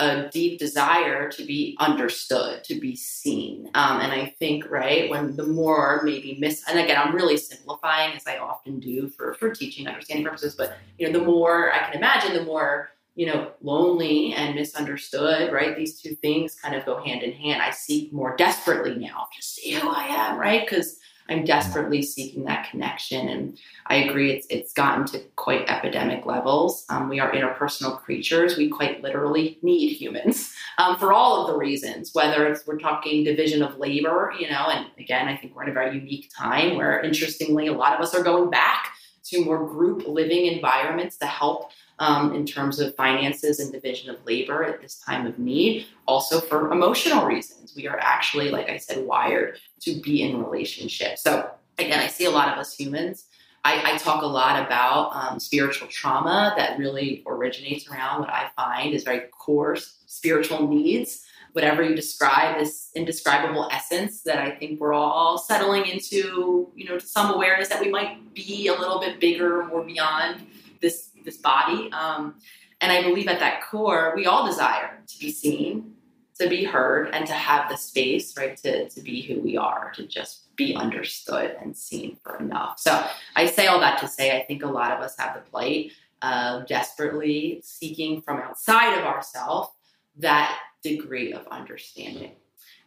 a 0.00 0.28
deep 0.28 0.58
desire 0.58 1.30
to 1.30 1.44
be 1.44 1.74
understood, 1.80 2.62
to 2.64 2.78
be 2.78 2.94
seen. 2.94 3.70
Um, 3.74 4.00
and 4.00 4.12
I 4.12 4.34
think, 4.38 4.70
right, 4.70 5.08
when 5.10 5.36
the 5.36 5.46
more 5.46 6.02
maybe 6.04 6.36
miss, 6.38 6.62
and 6.68 6.78
again, 6.78 7.00
I'm 7.02 7.14
really 7.14 7.38
simplifying 7.38 8.14
as 8.14 8.26
I 8.26 8.36
often 8.36 8.78
do 8.78 9.08
for, 9.08 9.34
for 9.34 9.52
teaching 9.54 9.88
understanding 9.88 10.24
purposes, 10.24 10.54
but, 10.54 10.76
you 10.98 11.10
know, 11.10 11.18
the 11.18 11.24
more 11.24 11.72
I 11.72 11.78
can 11.78 11.96
imagine, 11.96 12.34
the 12.34 12.44
more 12.44 12.90
you 13.18 13.26
know, 13.26 13.50
lonely 13.62 14.32
and 14.32 14.54
misunderstood, 14.54 15.52
right? 15.52 15.76
These 15.76 16.00
two 16.00 16.14
things 16.14 16.54
kind 16.54 16.76
of 16.76 16.86
go 16.86 17.02
hand 17.02 17.24
in 17.24 17.32
hand. 17.32 17.60
I 17.60 17.72
seek 17.72 18.12
more 18.12 18.36
desperately 18.36 18.94
now 18.94 19.26
to 19.36 19.42
see 19.42 19.72
who 19.72 19.88
I 19.90 20.04
am, 20.04 20.38
right? 20.38 20.64
Because 20.64 21.00
I'm 21.28 21.44
desperately 21.44 22.00
seeking 22.00 22.44
that 22.44 22.70
connection. 22.70 23.28
And 23.28 23.58
I 23.88 23.96
agree, 23.96 24.30
it's 24.30 24.46
it's 24.50 24.72
gotten 24.72 25.04
to 25.06 25.18
quite 25.34 25.68
epidemic 25.68 26.26
levels. 26.26 26.84
Um, 26.90 27.08
we 27.08 27.18
are 27.18 27.32
interpersonal 27.32 27.98
creatures. 27.98 28.56
We 28.56 28.68
quite 28.68 29.02
literally 29.02 29.58
need 29.62 29.94
humans 29.94 30.54
um, 30.78 30.96
for 30.96 31.12
all 31.12 31.40
of 31.40 31.48
the 31.48 31.58
reasons, 31.58 32.10
whether 32.12 32.46
it's 32.46 32.68
we're 32.68 32.78
talking 32.78 33.24
division 33.24 33.64
of 33.64 33.78
labor, 33.78 34.32
you 34.38 34.48
know, 34.48 34.68
and 34.70 34.86
again, 34.96 35.26
I 35.26 35.36
think 35.36 35.56
we're 35.56 35.64
in 35.64 35.70
a 35.70 35.74
very 35.74 35.96
unique 35.96 36.30
time 36.38 36.76
where 36.76 37.00
interestingly, 37.00 37.66
a 37.66 37.72
lot 37.72 37.94
of 37.94 38.00
us 38.00 38.14
are 38.14 38.22
going 38.22 38.48
back 38.48 38.92
to 39.24 39.44
more 39.44 39.66
group 39.66 40.06
living 40.06 40.46
environments 40.46 41.18
to 41.18 41.26
help 41.26 41.72
um, 41.98 42.34
in 42.34 42.46
terms 42.46 42.78
of 42.80 42.94
finances 42.94 43.60
and 43.60 43.72
division 43.72 44.10
of 44.10 44.24
labor 44.24 44.64
at 44.64 44.80
this 44.80 44.96
time 45.00 45.26
of 45.26 45.38
need. 45.38 45.86
Also, 46.06 46.40
for 46.40 46.70
emotional 46.72 47.26
reasons, 47.26 47.74
we 47.76 47.86
are 47.86 47.98
actually, 47.98 48.50
like 48.50 48.68
I 48.68 48.76
said, 48.76 49.04
wired 49.04 49.58
to 49.80 50.00
be 50.00 50.22
in 50.22 50.42
relationships. 50.42 51.22
So, 51.22 51.50
again, 51.78 52.00
I 52.00 52.06
see 52.06 52.24
a 52.24 52.30
lot 52.30 52.52
of 52.52 52.58
us 52.58 52.74
humans. 52.74 53.24
I, 53.64 53.94
I 53.94 53.98
talk 53.98 54.22
a 54.22 54.26
lot 54.26 54.64
about 54.64 55.14
um, 55.14 55.40
spiritual 55.40 55.88
trauma 55.88 56.54
that 56.56 56.78
really 56.78 57.24
originates 57.26 57.88
around 57.88 58.20
what 58.20 58.30
I 58.30 58.50
find 58.56 58.94
is 58.94 59.02
very 59.04 59.22
core 59.30 59.76
spiritual 60.06 60.68
needs 60.68 61.24
whatever 61.52 61.82
you 61.82 61.94
describe 61.94 62.56
this 62.58 62.90
indescribable 62.94 63.68
essence 63.72 64.22
that 64.22 64.38
I 64.38 64.50
think 64.50 64.80
we're 64.80 64.92
all 64.92 65.38
settling 65.38 65.86
into, 65.86 66.70
you 66.74 66.84
know, 66.84 66.98
to 66.98 67.06
some 67.06 67.34
awareness 67.34 67.68
that 67.68 67.80
we 67.80 67.90
might 67.90 68.34
be 68.34 68.68
a 68.68 68.74
little 68.74 69.00
bit 69.00 69.18
bigger, 69.18 69.64
more 69.64 69.82
beyond 69.82 70.46
this 70.80 71.10
this 71.24 71.36
body. 71.36 71.90
Um, 71.92 72.36
and 72.80 72.92
I 72.92 73.02
believe 73.02 73.28
at 73.28 73.40
that 73.40 73.62
core, 73.62 74.12
we 74.14 74.26
all 74.26 74.46
desire 74.46 75.00
to 75.06 75.18
be 75.18 75.32
seen, 75.32 75.94
to 76.38 76.48
be 76.48 76.64
heard, 76.64 77.10
and 77.12 77.26
to 77.26 77.32
have 77.32 77.68
the 77.68 77.76
space, 77.76 78.36
right, 78.36 78.56
to, 78.58 78.88
to 78.88 79.00
be 79.00 79.22
who 79.22 79.40
we 79.40 79.56
are, 79.56 79.92
to 79.96 80.06
just 80.06 80.54
be 80.54 80.74
understood 80.74 81.56
and 81.60 81.76
seen 81.76 82.16
for 82.22 82.38
enough. 82.38 82.78
So 82.78 83.04
I 83.34 83.46
say 83.46 83.66
all 83.66 83.80
that 83.80 83.98
to 84.00 84.08
say 84.08 84.36
I 84.36 84.44
think 84.44 84.62
a 84.62 84.68
lot 84.68 84.92
of 84.92 85.00
us 85.00 85.16
have 85.18 85.34
the 85.34 85.40
plight 85.50 85.92
of 86.22 86.66
desperately 86.66 87.60
seeking 87.64 88.22
from 88.22 88.38
outside 88.38 88.98
of 88.98 89.04
ourselves 89.04 89.70
that 90.16 90.58
degree 90.82 91.32
of 91.32 91.46
understanding 91.48 92.32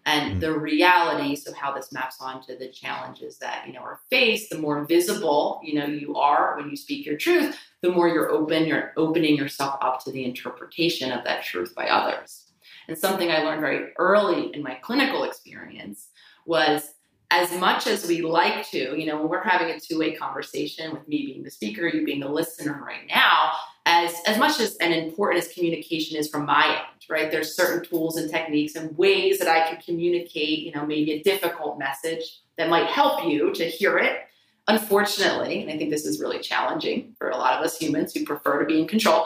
and 0.06 0.32
mm-hmm. 0.32 0.40
the 0.40 0.58
reality 0.58 1.36
so 1.36 1.54
how 1.54 1.74
this 1.74 1.92
maps 1.92 2.18
onto 2.20 2.58
the 2.58 2.70
challenges 2.70 3.38
that 3.38 3.66
you 3.68 3.74
know 3.74 3.82
are 3.82 4.00
faced 4.10 4.50
the 4.50 4.58
more 4.58 4.86
visible 4.86 5.60
you 5.64 5.74
know 5.74 5.86
you 5.86 6.16
are 6.16 6.58
when 6.58 6.70
you 6.70 6.76
speak 6.76 7.06
your 7.06 7.18
truth 7.18 7.58
the 7.82 7.92
more 7.92 8.08
you're 8.08 8.32
open 8.32 8.66
you're 8.66 8.94
opening 8.98 9.36
yourself 9.36 9.78
up 9.82 10.04
to 10.04 10.12
the 10.12 10.26
interpretation 10.26 11.12
of 11.12 11.24
that 11.24 11.44
truth 11.44 11.74
by 11.76 11.88
others 11.88 12.48
and 12.88 12.98
something 12.98 13.32
i 13.32 13.44
learned 13.44 13.62
very 13.62 13.92
early 13.98 14.54
in 14.54 14.64
my 14.64 14.76
clinical 14.76 15.24
experience 15.24 16.08
was 16.46 16.94
as 17.32 17.58
much 17.60 17.88
as 17.88 18.06
we 18.08 18.22
like 18.22 18.70
to, 18.70 19.00
you 19.00 19.06
know, 19.06 19.18
when 19.18 19.30
we're 19.30 19.42
having 19.42 19.70
a 19.70 19.80
two-way 19.80 20.14
conversation 20.14 20.92
with 20.92 21.08
me 21.08 21.26
being 21.26 21.44
the 21.44 21.50
speaker, 21.50 21.88
you 21.88 22.06
being 22.06 22.20
the 22.20 22.28
listener 22.28 22.84
right 22.86 23.08
now, 23.08 23.54
as 23.92 24.16
as 24.26 24.38
much 24.38 24.60
as 24.62 24.78
and 24.78 24.94
important 24.94 25.44
as 25.44 25.54
communication 25.54 26.18
is 26.18 26.30
from 26.30 26.46
my 26.46 26.66
end, 26.66 27.06
right? 27.10 27.30
There's 27.30 27.54
certain 27.54 27.84
tools 27.84 28.16
and 28.16 28.30
techniques 28.30 28.76
and 28.76 28.98
ways 28.98 29.38
that 29.40 29.50
I 29.50 29.68
can 29.68 29.82
communicate, 29.82 30.60
you 30.60 30.72
know, 30.72 30.86
maybe 30.86 31.12
a 31.12 31.22
difficult 31.22 31.78
message 31.78 32.40
that 32.58 32.70
might 32.70 32.88
help 32.88 33.26
you 33.26 33.54
to 33.54 33.66
hear 33.66 33.98
it. 33.98 34.22
Unfortunately, 34.70 35.62
and 35.62 35.70
I 35.70 35.78
think 35.78 35.90
this 35.90 36.06
is 36.06 36.22
really 36.22 36.40
challenging 36.40 37.16
for 37.18 37.32
a 37.32 37.38
lot 37.38 37.56
of 37.56 37.66
us 37.66 37.78
humans 37.78 38.14
who 38.14 38.24
prefer 38.24 38.60
to 38.60 38.66
be 38.66 38.80
in 38.80 38.88
control. 38.88 39.26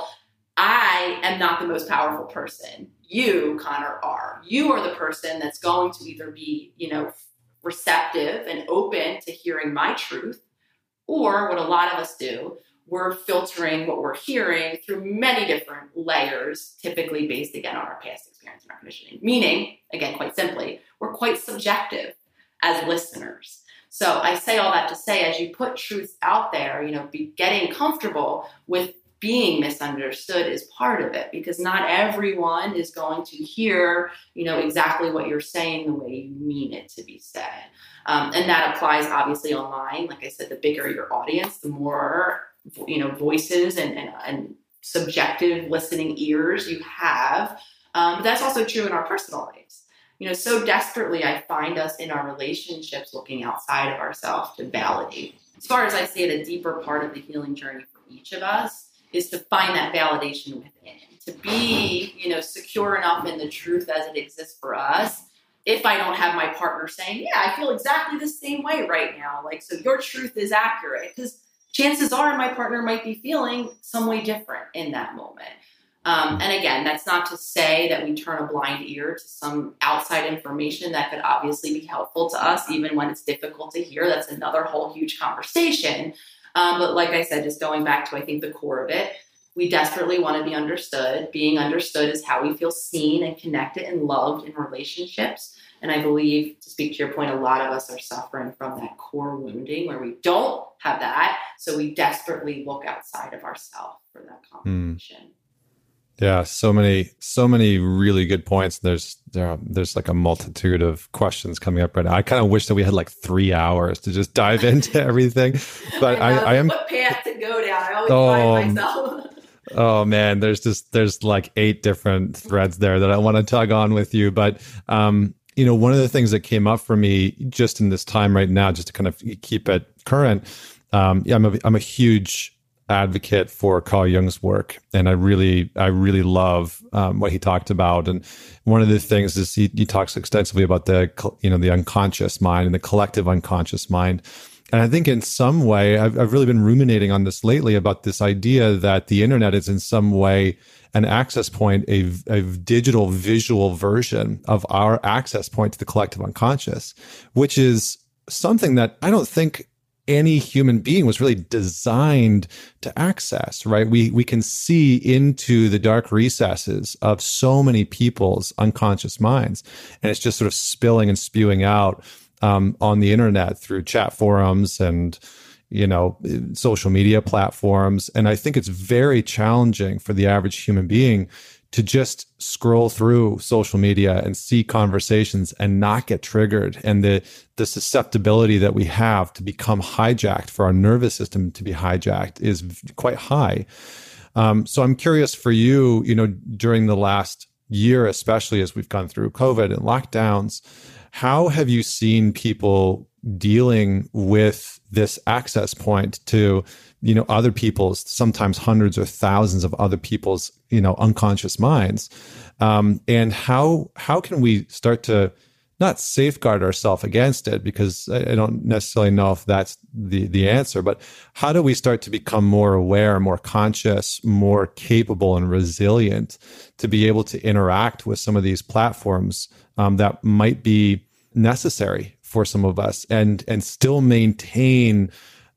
I 0.58 1.20
am 1.22 1.38
not 1.38 1.60
the 1.60 1.68
most 1.68 1.88
powerful 1.88 2.26
person. 2.26 2.88
You, 3.04 3.60
Connor, 3.62 4.00
are. 4.02 4.42
You 4.48 4.72
are 4.72 4.82
the 4.82 4.96
person 4.96 5.40
that's 5.40 5.60
going 5.60 5.92
to 5.92 6.06
either 6.06 6.32
be, 6.32 6.74
you 6.78 6.90
know, 6.90 7.12
receptive 7.62 8.48
and 8.48 8.68
open 8.68 9.20
to 9.22 9.32
hearing 9.32 9.74
my 9.74 9.94
truth, 9.94 10.42
or 11.06 11.50
what 11.50 11.60
a 11.60 11.64
lot 11.64 11.94
of 11.94 12.00
us 12.00 12.16
do, 12.18 12.58
we're 12.88 13.14
filtering 13.14 13.88
what 13.88 14.02
we're 14.02 14.16
hearing 14.16 14.78
through 14.78 15.04
many 15.04 15.46
different 15.46 15.90
layers, 15.96 16.76
typically 16.82 17.28
based 17.28 17.56
again 17.56 17.76
on 17.76 17.86
our 17.86 18.00
past 18.02 18.28
experience 18.28 18.64
and 18.64 18.72
our 18.72 18.78
conditioning. 18.78 19.20
Meaning, 19.22 19.78
again, 19.92 20.16
quite 20.16 20.36
simply, 20.36 20.82
we're 21.00 21.14
quite 21.14 21.38
subjective 21.38 22.14
as 22.62 22.88
listeners. 22.88 23.62
So 23.90 24.20
I 24.20 24.36
say 24.36 24.58
all 24.58 24.74
that 24.74 24.90
to 24.90 24.96
say, 24.96 25.24
as 25.24 25.40
you 25.40 25.56
put 25.56 25.78
truth 25.78 26.18
out 26.22 26.52
there, 26.52 26.84
you 26.84 26.92
know, 26.92 27.08
be 27.12 27.34
getting 27.38 27.72
comfortable 27.74 28.48
with 28.68 28.94
being 29.20 29.62
misunderstood 29.62 30.46
is 30.46 30.66
part 30.78 31.02
of 31.02 31.14
it 31.14 31.32
because 31.32 31.60
not 31.60 31.90
everyone 31.90 32.76
is 32.76 32.92
going 32.92 33.24
to 33.26 33.38
hear 33.38 34.12
you 34.34 34.44
know 34.44 34.60
exactly 34.60 35.10
what 35.10 35.28
you're 35.28 35.40
saying 35.40 35.88
the 35.88 35.94
way 35.94 36.14
you 36.14 36.36
mean 36.36 36.74
it 36.74 36.90
to 36.90 37.04
be 37.04 37.18
said 37.18 37.64
um, 38.06 38.32
and 38.36 38.50
that 38.50 38.76
applies 38.76 39.06
obviously 39.08 39.54
online 39.54 40.06
like 40.08 40.24
i 40.24 40.28
said 40.28 40.50
the 40.50 40.56
bigger 40.56 40.90
your 40.92 41.12
audience 41.14 41.58
the 41.58 41.70
more 41.70 42.50
you 42.88 43.00
know 43.00 43.12
voices 43.12 43.78
and, 43.78 43.98
and, 43.98 44.10
and 44.26 44.56
subjective 44.82 45.70
listening 45.70 46.18
ears 46.18 46.70
you 46.70 46.80
have. 46.82 47.60
Um, 47.94 48.18
but 48.18 48.24
that's 48.24 48.42
also 48.42 48.66
true 48.66 48.86
in 48.86 48.92
our 48.92 49.04
personal 49.04 49.50
lives. 49.54 49.84
You 50.20 50.28
know 50.28 50.34
so 50.34 50.66
desperately 50.66 51.26
i 51.26 51.42
find 51.42 51.78
us 51.78 51.98
in 51.98 52.10
our 52.10 52.26
relationships 52.32 53.14
looking 53.14 53.44
outside 53.44 53.92
of 53.92 54.00
ourselves 54.00 54.56
to 54.58 54.66
validate. 54.66 55.36
As 55.58 55.66
far 55.66 55.86
as 55.86 55.94
i 55.94 56.06
see 56.06 56.24
it 56.24 56.42
a 56.42 56.46
deeper 56.46 56.82
part 56.86 57.04
of 57.04 57.14
the 57.14 57.20
healing 57.20 57.54
journey 57.54 57.84
for 57.84 58.00
each 58.10 58.32
of 58.32 58.42
us 58.42 58.90
is 59.12 59.30
to 59.30 59.40
find 59.40 59.76
that 59.76 59.94
validation 59.94 60.56
within, 60.56 61.00
to 61.26 61.32
be, 61.34 62.14
you 62.18 62.30
know, 62.30 62.42
secure 62.42 62.96
enough 62.96 63.26
in 63.26 63.38
the 63.38 63.50
truth 63.50 63.90
as 63.90 64.08
it 64.08 64.18
exists 64.18 64.58
for 64.60 64.76
us. 64.76 65.24
If 65.66 65.86
I 65.86 65.98
don't 65.98 66.16
have 66.16 66.36
my 66.36 66.48
partner 66.48 66.88
saying, 66.88 67.24
"Yeah, 67.24 67.52
I 67.52 67.56
feel 67.56 67.72
exactly 67.72 68.20
the 68.20 68.28
same 68.28 68.62
way 68.62 68.86
right 68.88 69.18
now," 69.18 69.42
like, 69.44 69.64
so 69.64 69.78
your 69.78 69.98
truth 69.98 70.38
is 70.38 70.52
accurate, 70.52 71.14
because 71.16 71.40
chances 71.76 72.14
are 72.14 72.38
my 72.38 72.48
partner 72.54 72.82
might 72.82 73.04
be 73.04 73.16
feeling 73.16 73.70
some 73.82 74.08
way 74.08 74.22
different 74.22 74.64
in 74.74 74.94
that 74.94 75.14
moment. 75.14 75.50
Um, 76.06 76.40
and 76.40 76.54
again, 76.54 76.86
that's 76.86 77.06
not 77.06 77.26
to 77.32 77.38
say 77.38 77.90
that 77.90 78.06
we 78.06 78.14
turn 78.14 78.42
a 78.42 78.48
blind 78.48 78.88
ear 78.88 79.16
to 79.16 79.28
some 79.28 79.76
outside 79.82 80.26
information 80.26 80.94
that 80.94 81.10
could 81.10 81.20
obviously 81.20 81.78
be 81.78 81.86
helpful 81.86 82.30
to 82.30 82.42
us, 82.42 82.70
even 82.70 82.96
when 82.96 83.10
it's 83.10 83.24
difficult 83.24 83.72
to 83.72 83.84
hear. 83.84 84.08
That's 84.08 84.32
another 84.32 84.64
whole 84.64 84.94
huge 84.94 85.20
conversation. 85.20 86.14
Um, 86.54 86.80
but 86.80 86.94
like 86.94 87.10
I 87.10 87.24
said, 87.24 87.44
just 87.44 87.60
going 87.60 87.84
back 87.84 88.10
to 88.10 88.16
I 88.16 88.22
think 88.22 88.42
the 88.42 88.52
core 88.52 88.86
of 88.86 88.90
it, 88.90 89.12
we 89.56 89.68
desperately 89.68 90.20
want 90.20 90.38
to 90.38 90.50
be 90.50 90.56
understood. 90.56 91.30
Being 91.34 91.58
understood 91.58 92.10
is 92.10 92.24
how 92.24 92.42
we 92.42 92.56
feel 92.56 92.72
seen 92.72 93.24
and 93.24 93.38
connected 93.38 93.84
and 93.84 94.04
loved 94.04 94.48
in 94.48 94.54
relationships. 94.54 95.58
And 95.82 95.92
I 95.92 96.02
believe, 96.02 96.60
to 96.62 96.70
speak 96.70 96.94
to 96.94 96.98
your 96.98 97.14
point, 97.14 97.32
a 97.32 97.36
lot 97.36 97.62
of 97.62 97.72
us 97.72 97.92
are 97.92 98.00
suffering 98.00 98.54
from 98.58 98.80
that 98.80 98.98
core 98.98 99.36
wounding 99.36 99.88
where 99.88 100.00
we 100.00 100.16
don't 100.24 100.66
have 100.80 101.00
that. 101.00 101.40
So 101.60 101.78
we 101.78 101.94
desperately 101.94 102.64
look 102.66 102.86
outside 102.86 103.34
of 103.34 103.44
ourselves 103.44 104.00
for 104.12 104.22
that 104.22 104.42
confirmation. 104.50 105.18
Mm. 105.18 105.32
Yeah, 106.22 106.44
so 106.44 106.72
many, 106.72 107.10
so 107.20 107.46
many 107.46 107.78
really 107.78 108.26
good 108.26 108.46
points. 108.46 108.80
There's 108.80 109.18
there, 109.34 109.58
there's 109.62 109.98
like 109.98 110.08
a 110.08 110.14
multitude 110.14 110.82
of 110.82 111.12
questions 111.12 111.60
coming 111.60 111.84
up 111.84 111.96
right 111.98 112.06
now. 112.06 112.14
I 112.14 112.22
kind 112.22 112.44
of 112.44 112.50
wish 112.50 112.68
that 112.68 112.76
we 112.76 112.84
had 112.84 112.94
like 112.94 113.10
three 113.10 113.52
hours 113.52 114.00
to 114.02 114.12
just 114.12 114.34
dive 114.34 114.64
into 114.64 115.02
everything, 115.02 115.60
but 116.00 116.22
I, 116.22 116.32
I, 116.32 116.38
I, 116.38 116.54
am 116.56 116.68
what 116.70 116.88
path 116.88 117.26
to 117.26 117.34
go 117.34 117.62
down. 117.66 117.84
I 117.84 117.94
always 117.94 118.12
oh, 118.12 118.56
find 118.56 118.74
myself. 118.76 119.28
oh 119.72 120.06
man, 120.06 120.40
there's 120.40 120.62
just 120.62 120.94
there's 120.94 121.22
like 121.22 121.52
eight 121.58 121.84
different 121.84 122.38
threads 122.38 122.78
there 122.78 123.02
that 123.02 123.12
I 123.12 123.18
want 123.18 123.36
to 123.36 123.44
tug 123.44 123.72
on 123.72 123.94
with 123.94 124.14
you. 124.14 124.32
But 124.32 124.62
um, 124.88 125.34
you 125.56 125.66
know, 125.66 125.76
one 125.76 125.92
of 125.92 125.98
the 125.98 126.10
things 126.10 126.32
that 126.32 126.42
came 126.42 126.68
up 126.68 126.80
for 126.80 126.96
me 126.96 127.32
just 127.50 127.80
in 127.80 127.90
this 127.90 128.04
time 128.04 128.36
right 128.36 128.50
now, 128.50 128.72
just 128.72 128.88
to 128.88 128.94
kind 128.94 129.08
of 129.08 129.22
keep 129.42 129.70
it 129.70 129.88
current. 130.06 130.44
Um, 130.92 131.24
yeah, 131.26 131.36
I'm 131.36 131.46
a, 131.46 131.58
I'm 131.64 131.76
a 131.76 131.80
huge 131.80 132.56
advocate 132.88 133.50
for 133.50 133.82
Carl 133.82 134.08
Jung's 134.08 134.44
work, 134.44 134.78
and 134.94 135.10
I 135.10 135.14
really, 135.14 135.72
I 135.76 135.88
really 135.88 136.24
love 136.24 136.84
um, 136.94 137.20
what 137.20 137.32
he 137.32 137.40
talked 137.40 137.70
about. 137.70 138.08
And 138.08 138.24
one 138.66 138.82
of 138.82 138.90
the 138.90 139.00
things 139.00 139.38
is 139.38 139.56
he, 139.56 139.72
he 139.76 139.86
talks 139.86 140.16
extensively 140.16 140.64
about 140.64 140.86
the, 140.86 141.12
you 141.42 141.50
know, 141.50 141.58
the 141.58 141.72
unconscious 141.72 142.42
mind 142.42 142.66
and 142.66 142.76
the 142.76 142.80
collective 142.80 143.28
unconscious 143.28 143.90
mind. 143.90 144.22
And 144.72 144.82
I 144.82 144.88
think 144.88 145.08
in 145.08 145.22
some 145.22 145.66
way, 145.66 145.98
I've, 145.98 146.18
I've 146.18 146.34
really 146.34 146.48
been 146.48 146.64
ruminating 146.64 147.12
on 147.12 147.24
this 147.24 147.44
lately 147.44 147.76
about 147.76 148.04
this 148.04 148.22
idea 148.22 148.74
that 148.74 149.08
the 149.08 149.22
internet 149.22 149.54
is 149.54 149.70
in 149.70 149.80
some 149.80 150.12
way 150.12 150.58
an 150.96 151.06
access 151.06 151.50
point, 151.50 151.86
a, 151.88 152.12
a 152.28 152.42
digital 152.42 153.10
visual 153.10 153.72
version 153.72 154.42
of 154.48 154.66
our 154.70 155.00
access 155.04 155.50
point 155.50 155.74
to 155.74 155.80
the 155.80 155.86
collective 155.86 156.22
unconscious, 156.22 156.96
which 157.34 157.58
is 157.58 157.98
something 158.28 158.76
that 158.76 158.98
I 159.02 159.12
don't 159.12 159.28
think 159.28 159.68
any 160.08 160.38
human 160.38 160.80
being 160.80 161.06
was 161.06 161.20
really 161.20 161.36
designed 161.36 162.48
to 162.82 162.98
access, 162.98 163.66
right? 163.66 163.90
We, 163.90 164.12
we 164.12 164.24
can 164.24 164.42
see 164.42 164.98
into 164.98 165.68
the 165.70 165.80
dark 165.80 166.12
recesses 166.12 166.96
of 167.02 167.22
so 167.22 167.64
many 167.64 167.86
people's 167.86 168.54
unconscious 168.58 169.20
minds. 169.20 169.64
And 170.02 170.12
it's 170.12 170.20
just 170.20 170.38
sort 170.38 170.48
of 170.48 170.54
spilling 170.54 171.10
and 171.10 171.18
spewing 171.18 171.64
out 171.64 172.04
um, 172.46 172.78
on 172.80 173.00
the 173.00 173.12
internet 173.12 173.58
through 173.58 173.82
chat 173.84 174.14
forums 174.14 174.80
and, 174.80 175.18
you 175.70 175.88
know, 175.88 176.18
social 176.54 176.92
media 176.92 177.22
platforms. 177.22 178.10
And 178.10 178.30
I 178.30 178.36
think 178.36 178.56
it's 178.56 178.68
very 178.68 179.24
challenging 179.24 179.98
for 180.00 180.14
the 180.14 180.28
average 180.28 180.64
human 180.64 180.86
being 180.88 181.28
to 181.72 181.82
just 181.84 182.28
scroll 182.42 182.90
through 182.90 183.40
social 183.40 183.80
media 183.80 184.22
and 184.24 184.38
see 184.38 184.64
conversations 184.64 185.52
and 185.54 185.80
not 185.80 186.08
get 186.08 186.22
triggered 186.22 186.80
and 186.86 187.04
the 187.04 187.22
the 187.58 187.66
susceptibility 187.66 188.58
that 188.58 188.74
we 188.74 188.86
have 188.86 189.34
to 189.34 189.44
become 189.44 189.82
hijacked 189.82 190.50
for 190.50 190.64
our 190.64 190.72
nervous 190.72 191.14
system 191.14 191.52
to 191.52 191.66
be 191.66 191.74
hijacked 191.74 192.40
is 192.40 192.64
quite 192.96 193.18
high 193.18 193.66
um, 194.36 194.66
so 194.66 194.84
i'm 194.84 194.96
curious 194.96 195.36
for 195.36 195.52
you 195.52 196.02
you 196.06 196.16
know 196.16 196.28
during 196.56 196.86
the 196.86 196.96
last 196.96 197.48
year 197.68 198.06
especially 198.08 198.62
as 198.62 198.74
we've 198.74 198.88
gone 198.88 199.10
through 199.10 199.30
covid 199.30 199.74
and 199.74 199.82
lockdowns 199.82 200.62
how 201.16 201.48
have 201.48 201.70
you 201.70 201.82
seen 201.82 202.34
people 202.34 203.08
dealing 203.38 204.10
with 204.12 204.82
this 204.92 205.18
access 205.28 205.74
point 205.74 206.20
to 206.26 206.62
you 207.02 207.16
know 207.16 207.26
other 207.30 207.54
people's 207.54 208.02
sometimes 208.02 208.58
hundreds 208.58 208.98
or 208.98 209.06
thousands 209.06 209.64
of 209.64 209.74
other 209.76 209.96
people's 209.96 210.52
you 210.72 210.82
know 210.82 210.94
unconscious 210.96 211.58
minds? 211.58 212.10
Um, 212.60 213.00
and 213.08 213.32
how 213.32 213.92
how 213.96 214.20
can 214.20 214.42
we 214.42 214.66
start 214.66 215.04
to 215.04 215.32
not 215.80 216.02
safeguard 216.02 216.62
ourselves 216.62 217.06
against 217.06 217.48
it? 217.48 217.64
Because 217.64 218.10
I, 218.10 218.32
I 218.32 218.36
don't 218.36 218.66
necessarily 218.66 219.12
know 219.12 219.32
if 219.32 219.46
that's 219.46 219.78
the 219.94 220.28
the 220.28 220.50
answer 220.50 220.82
but 220.82 221.00
how 221.34 221.54
do 221.54 221.64
we 221.64 221.74
start 221.74 222.02
to 222.02 222.10
become 222.10 222.44
more 222.44 222.74
aware 222.74 223.22
more 223.22 223.38
conscious 223.38 224.22
more 224.26 224.68
capable 224.68 225.38
and 225.38 225.50
resilient 225.50 226.38
to 226.78 226.90
be 226.90 227.08
able 227.08 227.24
to 227.24 227.42
interact 227.42 228.06
with 228.06 228.20
some 228.20 228.36
of 228.36 228.44
these 228.44 228.62
platforms 228.62 229.48
um, 229.78 229.98
that 229.98 230.24
might 230.24 230.64
be 230.64 231.05
necessary 231.36 232.18
for 232.22 232.46
some 232.46 232.66
of 232.66 232.80
us 232.80 233.06
and 233.10 233.44
and 233.48 233.64
still 233.64 234.02
maintain 234.02 235.12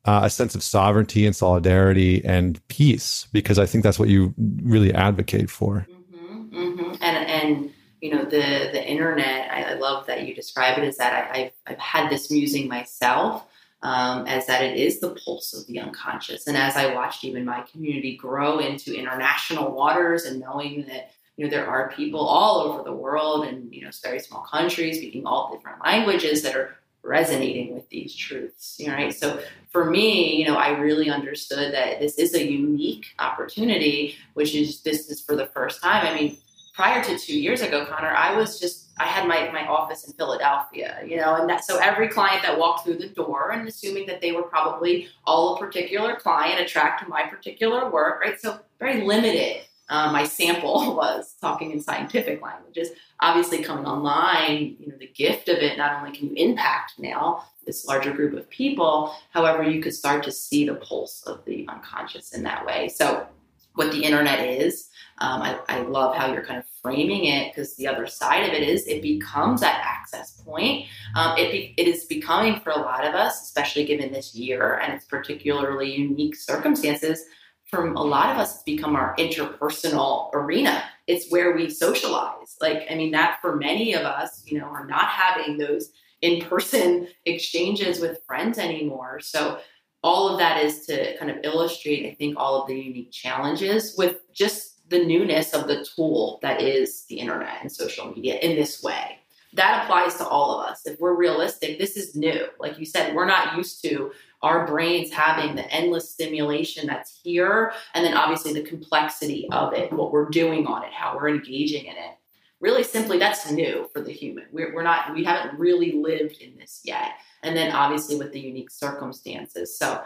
uh, 0.05 0.21
a 0.25 0.31
sense 0.31 0.55
of 0.55 0.63
sovereignty 0.63 1.27
and 1.27 1.37
solidarity 1.37 2.25
and 2.25 2.67
peace 2.69 3.27
because 3.33 3.59
I 3.59 3.67
think 3.67 3.85
that's 3.85 3.99
what 3.99 4.09
you 4.09 4.35
really 4.39 4.95
advocate 4.95 5.51
for. 5.51 5.87
Mm-hmm, 5.91 6.57
mm-hmm. 6.57 6.95
And 7.03 7.17
and 7.29 7.71
you 8.01 8.15
know 8.15 8.25
the 8.25 8.71
the 8.73 8.83
internet. 8.85 9.51
I, 9.51 9.73
I, 9.73 9.75
love 9.75 10.07
that 10.07 10.27
you 10.27 10.35
describe 10.35 10.79
it 10.79 10.85
as 10.85 10.97
that. 10.99 11.31
I, 11.33 11.39
have 11.39 11.53
I've 11.67 11.79
had 11.79 12.11
this 12.11 12.31
musing 12.31 12.69
myself. 12.69 13.45
Um, 13.81 14.27
as 14.27 14.47
that 14.47 14.65
it 14.65 14.77
is 14.77 14.99
the 14.99 15.15
pulse 15.25 15.55
of 15.55 15.65
the 15.69 15.79
unconscious. 15.79 16.49
And 16.49 16.57
as 16.57 16.75
I 16.75 16.93
watched 16.95 17.25
even 17.25 17.45
my 17.45 17.61
community 17.71 18.17
grow 18.17 18.59
into 18.59 18.93
international 18.93 19.71
waters 19.71 20.25
and 20.25 20.41
knowing 20.41 20.87
that 20.89 21.13
you 21.39 21.45
know 21.45 21.51
there 21.51 21.67
are 21.67 21.91
people 21.93 22.21
all 22.21 22.61
over 22.61 22.83
the 22.83 22.93
world 22.93 23.47
and 23.47 23.73
you 23.73 23.83
know 23.83 23.91
very 24.03 24.19
small 24.19 24.43
countries 24.43 24.99
speaking 24.99 25.25
all 25.25 25.55
different 25.55 25.83
languages 25.83 26.43
that 26.43 26.55
are 26.55 26.77
resonating 27.03 27.73
with 27.73 27.89
these 27.89 28.15
truths 28.15 28.77
you 28.79 28.89
know, 28.89 28.93
right? 28.93 29.15
So 29.15 29.41
for 29.71 29.89
me 29.89 30.37
you 30.37 30.47
know 30.47 30.57
i 30.57 30.71
really 30.71 31.09
understood 31.09 31.73
that 31.73 32.01
this 32.01 32.19
is 32.19 32.35
a 32.35 32.45
unique 32.45 33.07
opportunity 33.19 34.17
which 34.35 34.55
is 34.55 34.83
this 34.83 35.09
is 35.09 35.23
for 35.23 35.37
the 35.37 35.47
first 35.47 35.81
time. 35.81 36.05
I 36.05 36.15
mean 36.15 36.37
prior 36.75 37.03
to 37.03 37.19
two 37.19 37.37
years 37.37 37.61
ago 37.61 37.85
connor 37.87 38.15
i 38.15 38.37
was 38.37 38.61
just 38.61 38.91
i 39.01 39.05
had 39.05 39.27
my, 39.27 39.51
my 39.51 39.67
office 39.67 40.05
in 40.05 40.13
philadelphia 40.13 41.01
you 41.05 41.17
know 41.17 41.35
and 41.35 41.51
that 41.51 41.65
so 41.65 41.77
every 41.79 42.07
client 42.07 42.41
that 42.41 42.57
walked 42.57 42.85
through 42.85 42.97
the 42.97 43.09
door 43.09 43.51
and 43.51 43.67
assuming 43.67 44.07
that 44.07 44.21
they 44.21 44.31
were 44.31 44.45
probably 44.45 45.09
all 45.25 45.57
a 45.57 45.59
particular 45.59 46.15
client 46.15 46.61
attracted 46.61 47.05
to 47.05 47.11
my 47.11 47.25
particular 47.25 47.91
work 47.91 48.21
right? 48.21 48.41
So 48.41 48.61
very 48.79 49.05
limited 49.05 49.63
uh, 49.89 50.13
my 50.13 50.25
sample 50.25 50.95
was 50.97 51.35
talking 51.41 51.71
in 51.71 51.81
scientific 51.81 52.43
languages. 52.43 52.91
Obviously, 53.21 53.63
coming 53.63 53.87
online, 53.87 54.77
you 54.79 54.89
know, 54.89 54.97
the 54.99 55.09
gift 55.09 55.49
of 55.49 55.59
it, 55.59 55.79
not 55.79 55.99
only 55.99 56.17
can 56.17 56.29
you 56.29 56.35
impact 56.37 56.95
now 56.99 57.45
this 57.67 57.85
larger 57.85 58.13
group 58.13 58.35
of 58.35 58.49
people, 58.49 59.15
however, 59.31 59.63
you 59.63 59.83
could 59.83 59.95
start 59.95 60.23
to 60.25 60.33
see 60.33 60.67
the 60.67 60.75
pulse 60.77 61.23
of 61.27 61.45
the 61.45 61.67
unconscious 61.69 62.33
in 62.33 62.43
that 62.45 62.65
way. 62.65 62.89
So, 62.89 63.27
what 63.75 63.93
the 63.93 64.03
internet 64.03 64.41
is, 64.41 64.89
um, 65.19 65.41
I, 65.41 65.59
I, 65.69 65.83
love 65.83 66.17
how 66.17 66.33
you're 66.33 66.45
kind 66.45 66.59
of 66.59 66.65
framing 66.83 67.27
it 67.27 67.53
because 67.53 67.77
the 67.77 67.87
other 67.87 68.09
side 68.09 68.43
of 68.43 68.53
it 68.53 68.69
is 68.69 68.87
it 68.89 69.03
becomes 69.03 69.61
that 69.61 69.81
access 69.85 70.43
point. 70.43 70.87
Um, 71.15 71.39
it, 71.39 71.53
be, 71.53 71.75
it 71.77 71.87
is 71.87 72.05
becoming 72.05 72.59
for 72.59 72.71
a 72.71 72.79
lot 72.79 73.05
of 73.05 73.15
us, 73.15 73.43
especially 73.43 73.85
given 73.85 74.13
this 74.13 74.35
year 74.35 74.81
and 74.83 74.93
its 74.93 75.05
particularly 75.05 75.95
unique 75.95 76.35
circumstances, 76.35 77.25
from 77.69 77.97
a 77.97 78.03
lot 78.03 78.31
of 78.31 78.39
us, 78.39 78.55
it's 78.55 78.63
become 78.63 78.97
our 78.97 79.15
interpersonal 79.17 80.31
arena. 80.33 80.85
It's 81.07 81.31
where 81.31 81.55
we 81.55 81.69
socialize. 81.69 82.57
Like, 82.61 82.87
I 82.91 82.95
mean, 82.95 83.13
that 83.13 83.39
for 83.43 83.57
many 83.57 83.93
of 83.95 84.03
us, 84.03 84.43
you 84.47 84.59
know, 84.59 84.67
are 84.67 84.87
not 84.87 85.07
having 85.09 85.59
those 85.59 85.93
in 86.23 86.41
person 86.43 87.09
exchanges 87.27 88.01
with 88.01 88.23
friends 88.27 88.59
anymore. 88.59 89.21
So, 89.21 89.61
all 90.05 90.29
of 90.29 90.39
that 90.39 90.65
is 90.65 90.87
to 90.87 91.17
kind 91.19 91.29
of 91.29 91.39
illustrate, 91.43 92.09
I 92.09 92.15
think, 92.15 92.37
all 92.39 92.63
of 92.63 92.69
the 92.69 92.79
unique 92.79 93.11
challenges 93.11 93.97
with 93.99 94.33
just 94.33 94.89
the 94.89 95.05
newness 95.05 95.53
of 95.53 95.67
the 95.67 95.85
tool 95.85 96.39
that 96.41 96.63
is 96.63 97.05
the 97.07 97.19
internet 97.19 97.59
and 97.61 97.71
social 97.71 98.13
media 98.13 98.39
in 98.39 98.55
this 98.55 98.81
way. 98.81 99.19
That 99.55 99.83
applies 99.83 100.15
to 100.17 100.27
all 100.27 100.61
of 100.61 100.71
us. 100.71 100.87
If 100.87 101.01
we're 101.01 101.17
realistic, 101.17 101.79
this 101.79 101.97
is 101.97 102.15
new. 102.15 102.47
Like 102.61 102.79
you 102.79 102.87
said, 102.87 103.15
we're 103.15 103.27
not 103.27 103.57
used 103.57 103.83
to 103.83 104.13
our 104.43 104.67
brains 104.67 105.13
having 105.13 105.57
the 105.57 105.67
endless 105.73 106.11
stimulation 106.11 106.87
that's 106.87 107.21
here, 107.23 107.73
and 107.95 108.05
then 108.05 108.15
obviously 108.15 108.53
the 108.53 108.63
complexity 108.63 109.49
of 109.51 109.73
it, 109.73 109.93
what 109.93 110.13
we're 110.13 110.29
doing 110.29 110.67
on 110.67 110.85
it, 110.85 110.93
how 110.93 111.17
we're 111.17 111.29
engaging 111.29 111.87
in 111.87 111.97
it. 111.97 112.17
Really 112.61 112.83
simply, 112.83 113.19
that's 113.19 113.51
new 113.51 113.89
for 113.93 114.01
the 114.01 114.13
human. 114.13 114.47
We're, 114.53 114.75
we're 114.75 114.83
not, 114.83 115.15
we 115.15 115.25
haven't 115.25 115.59
really 115.59 115.93
lived 115.93 116.41
in 116.41 116.57
this 116.57 116.81
yet. 116.85 117.13
And 117.43 117.57
then 117.57 117.73
obviously 117.73 118.17
with 118.17 118.33
the 118.33 118.41
unique 118.41 118.71
circumstances. 118.71 119.79
So 119.79 120.03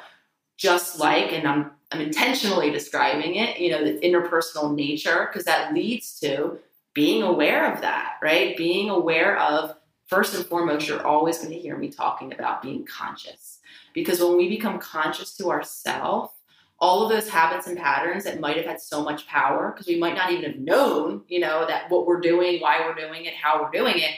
just 0.58 1.00
like, 1.00 1.32
and 1.32 1.48
I'm, 1.48 1.70
I'm 1.90 2.00
intentionally 2.00 2.70
describing 2.70 3.36
it, 3.36 3.58
you 3.58 3.70
know, 3.70 3.84
the 3.84 3.98
interpersonal 4.00 4.74
nature, 4.74 5.28
because 5.30 5.46
that 5.46 5.72
leads 5.72 6.20
to 6.20 6.58
being 6.94 7.22
aware 7.22 7.72
of 7.72 7.80
that, 7.80 8.16
right? 8.22 8.56
Being 8.56 8.90
aware 8.90 9.38
of, 9.38 9.74
first 10.12 10.34
and 10.34 10.44
foremost, 10.44 10.86
you're 10.86 11.06
always 11.06 11.38
going 11.38 11.50
to 11.50 11.58
hear 11.58 11.74
me 11.78 11.88
talking 11.88 12.34
about 12.34 12.60
being 12.60 12.84
conscious 12.84 13.60
because 13.94 14.20
when 14.20 14.36
we 14.36 14.46
become 14.46 14.78
conscious 14.78 15.34
to 15.38 15.50
ourselves, 15.50 16.30
all 16.78 17.02
of 17.02 17.08
those 17.08 17.30
habits 17.30 17.66
and 17.66 17.78
patterns 17.78 18.24
that 18.24 18.38
might 18.38 18.58
have 18.58 18.66
had 18.66 18.78
so 18.78 19.02
much 19.02 19.26
power, 19.26 19.72
because 19.72 19.86
we 19.86 19.98
might 19.98 20.14
not 20.14 20.30
even 20.30 20.44
have 20.44 20.60
known, 20.60 21.22
you 21.28 21.40
know, 21.40 21.64
that 21.66 21.90
what 21.90 22.06
we're 22.06 22.20
doing, 22.20 22.60
why 22.60 22.80
we're 22.80 22.94
doing 22.94 23.24
it, 23.24 23.32
how 23.32 23.62
we're 23.62 23.70
doing 23.70 23.96
it. 23.96 24.10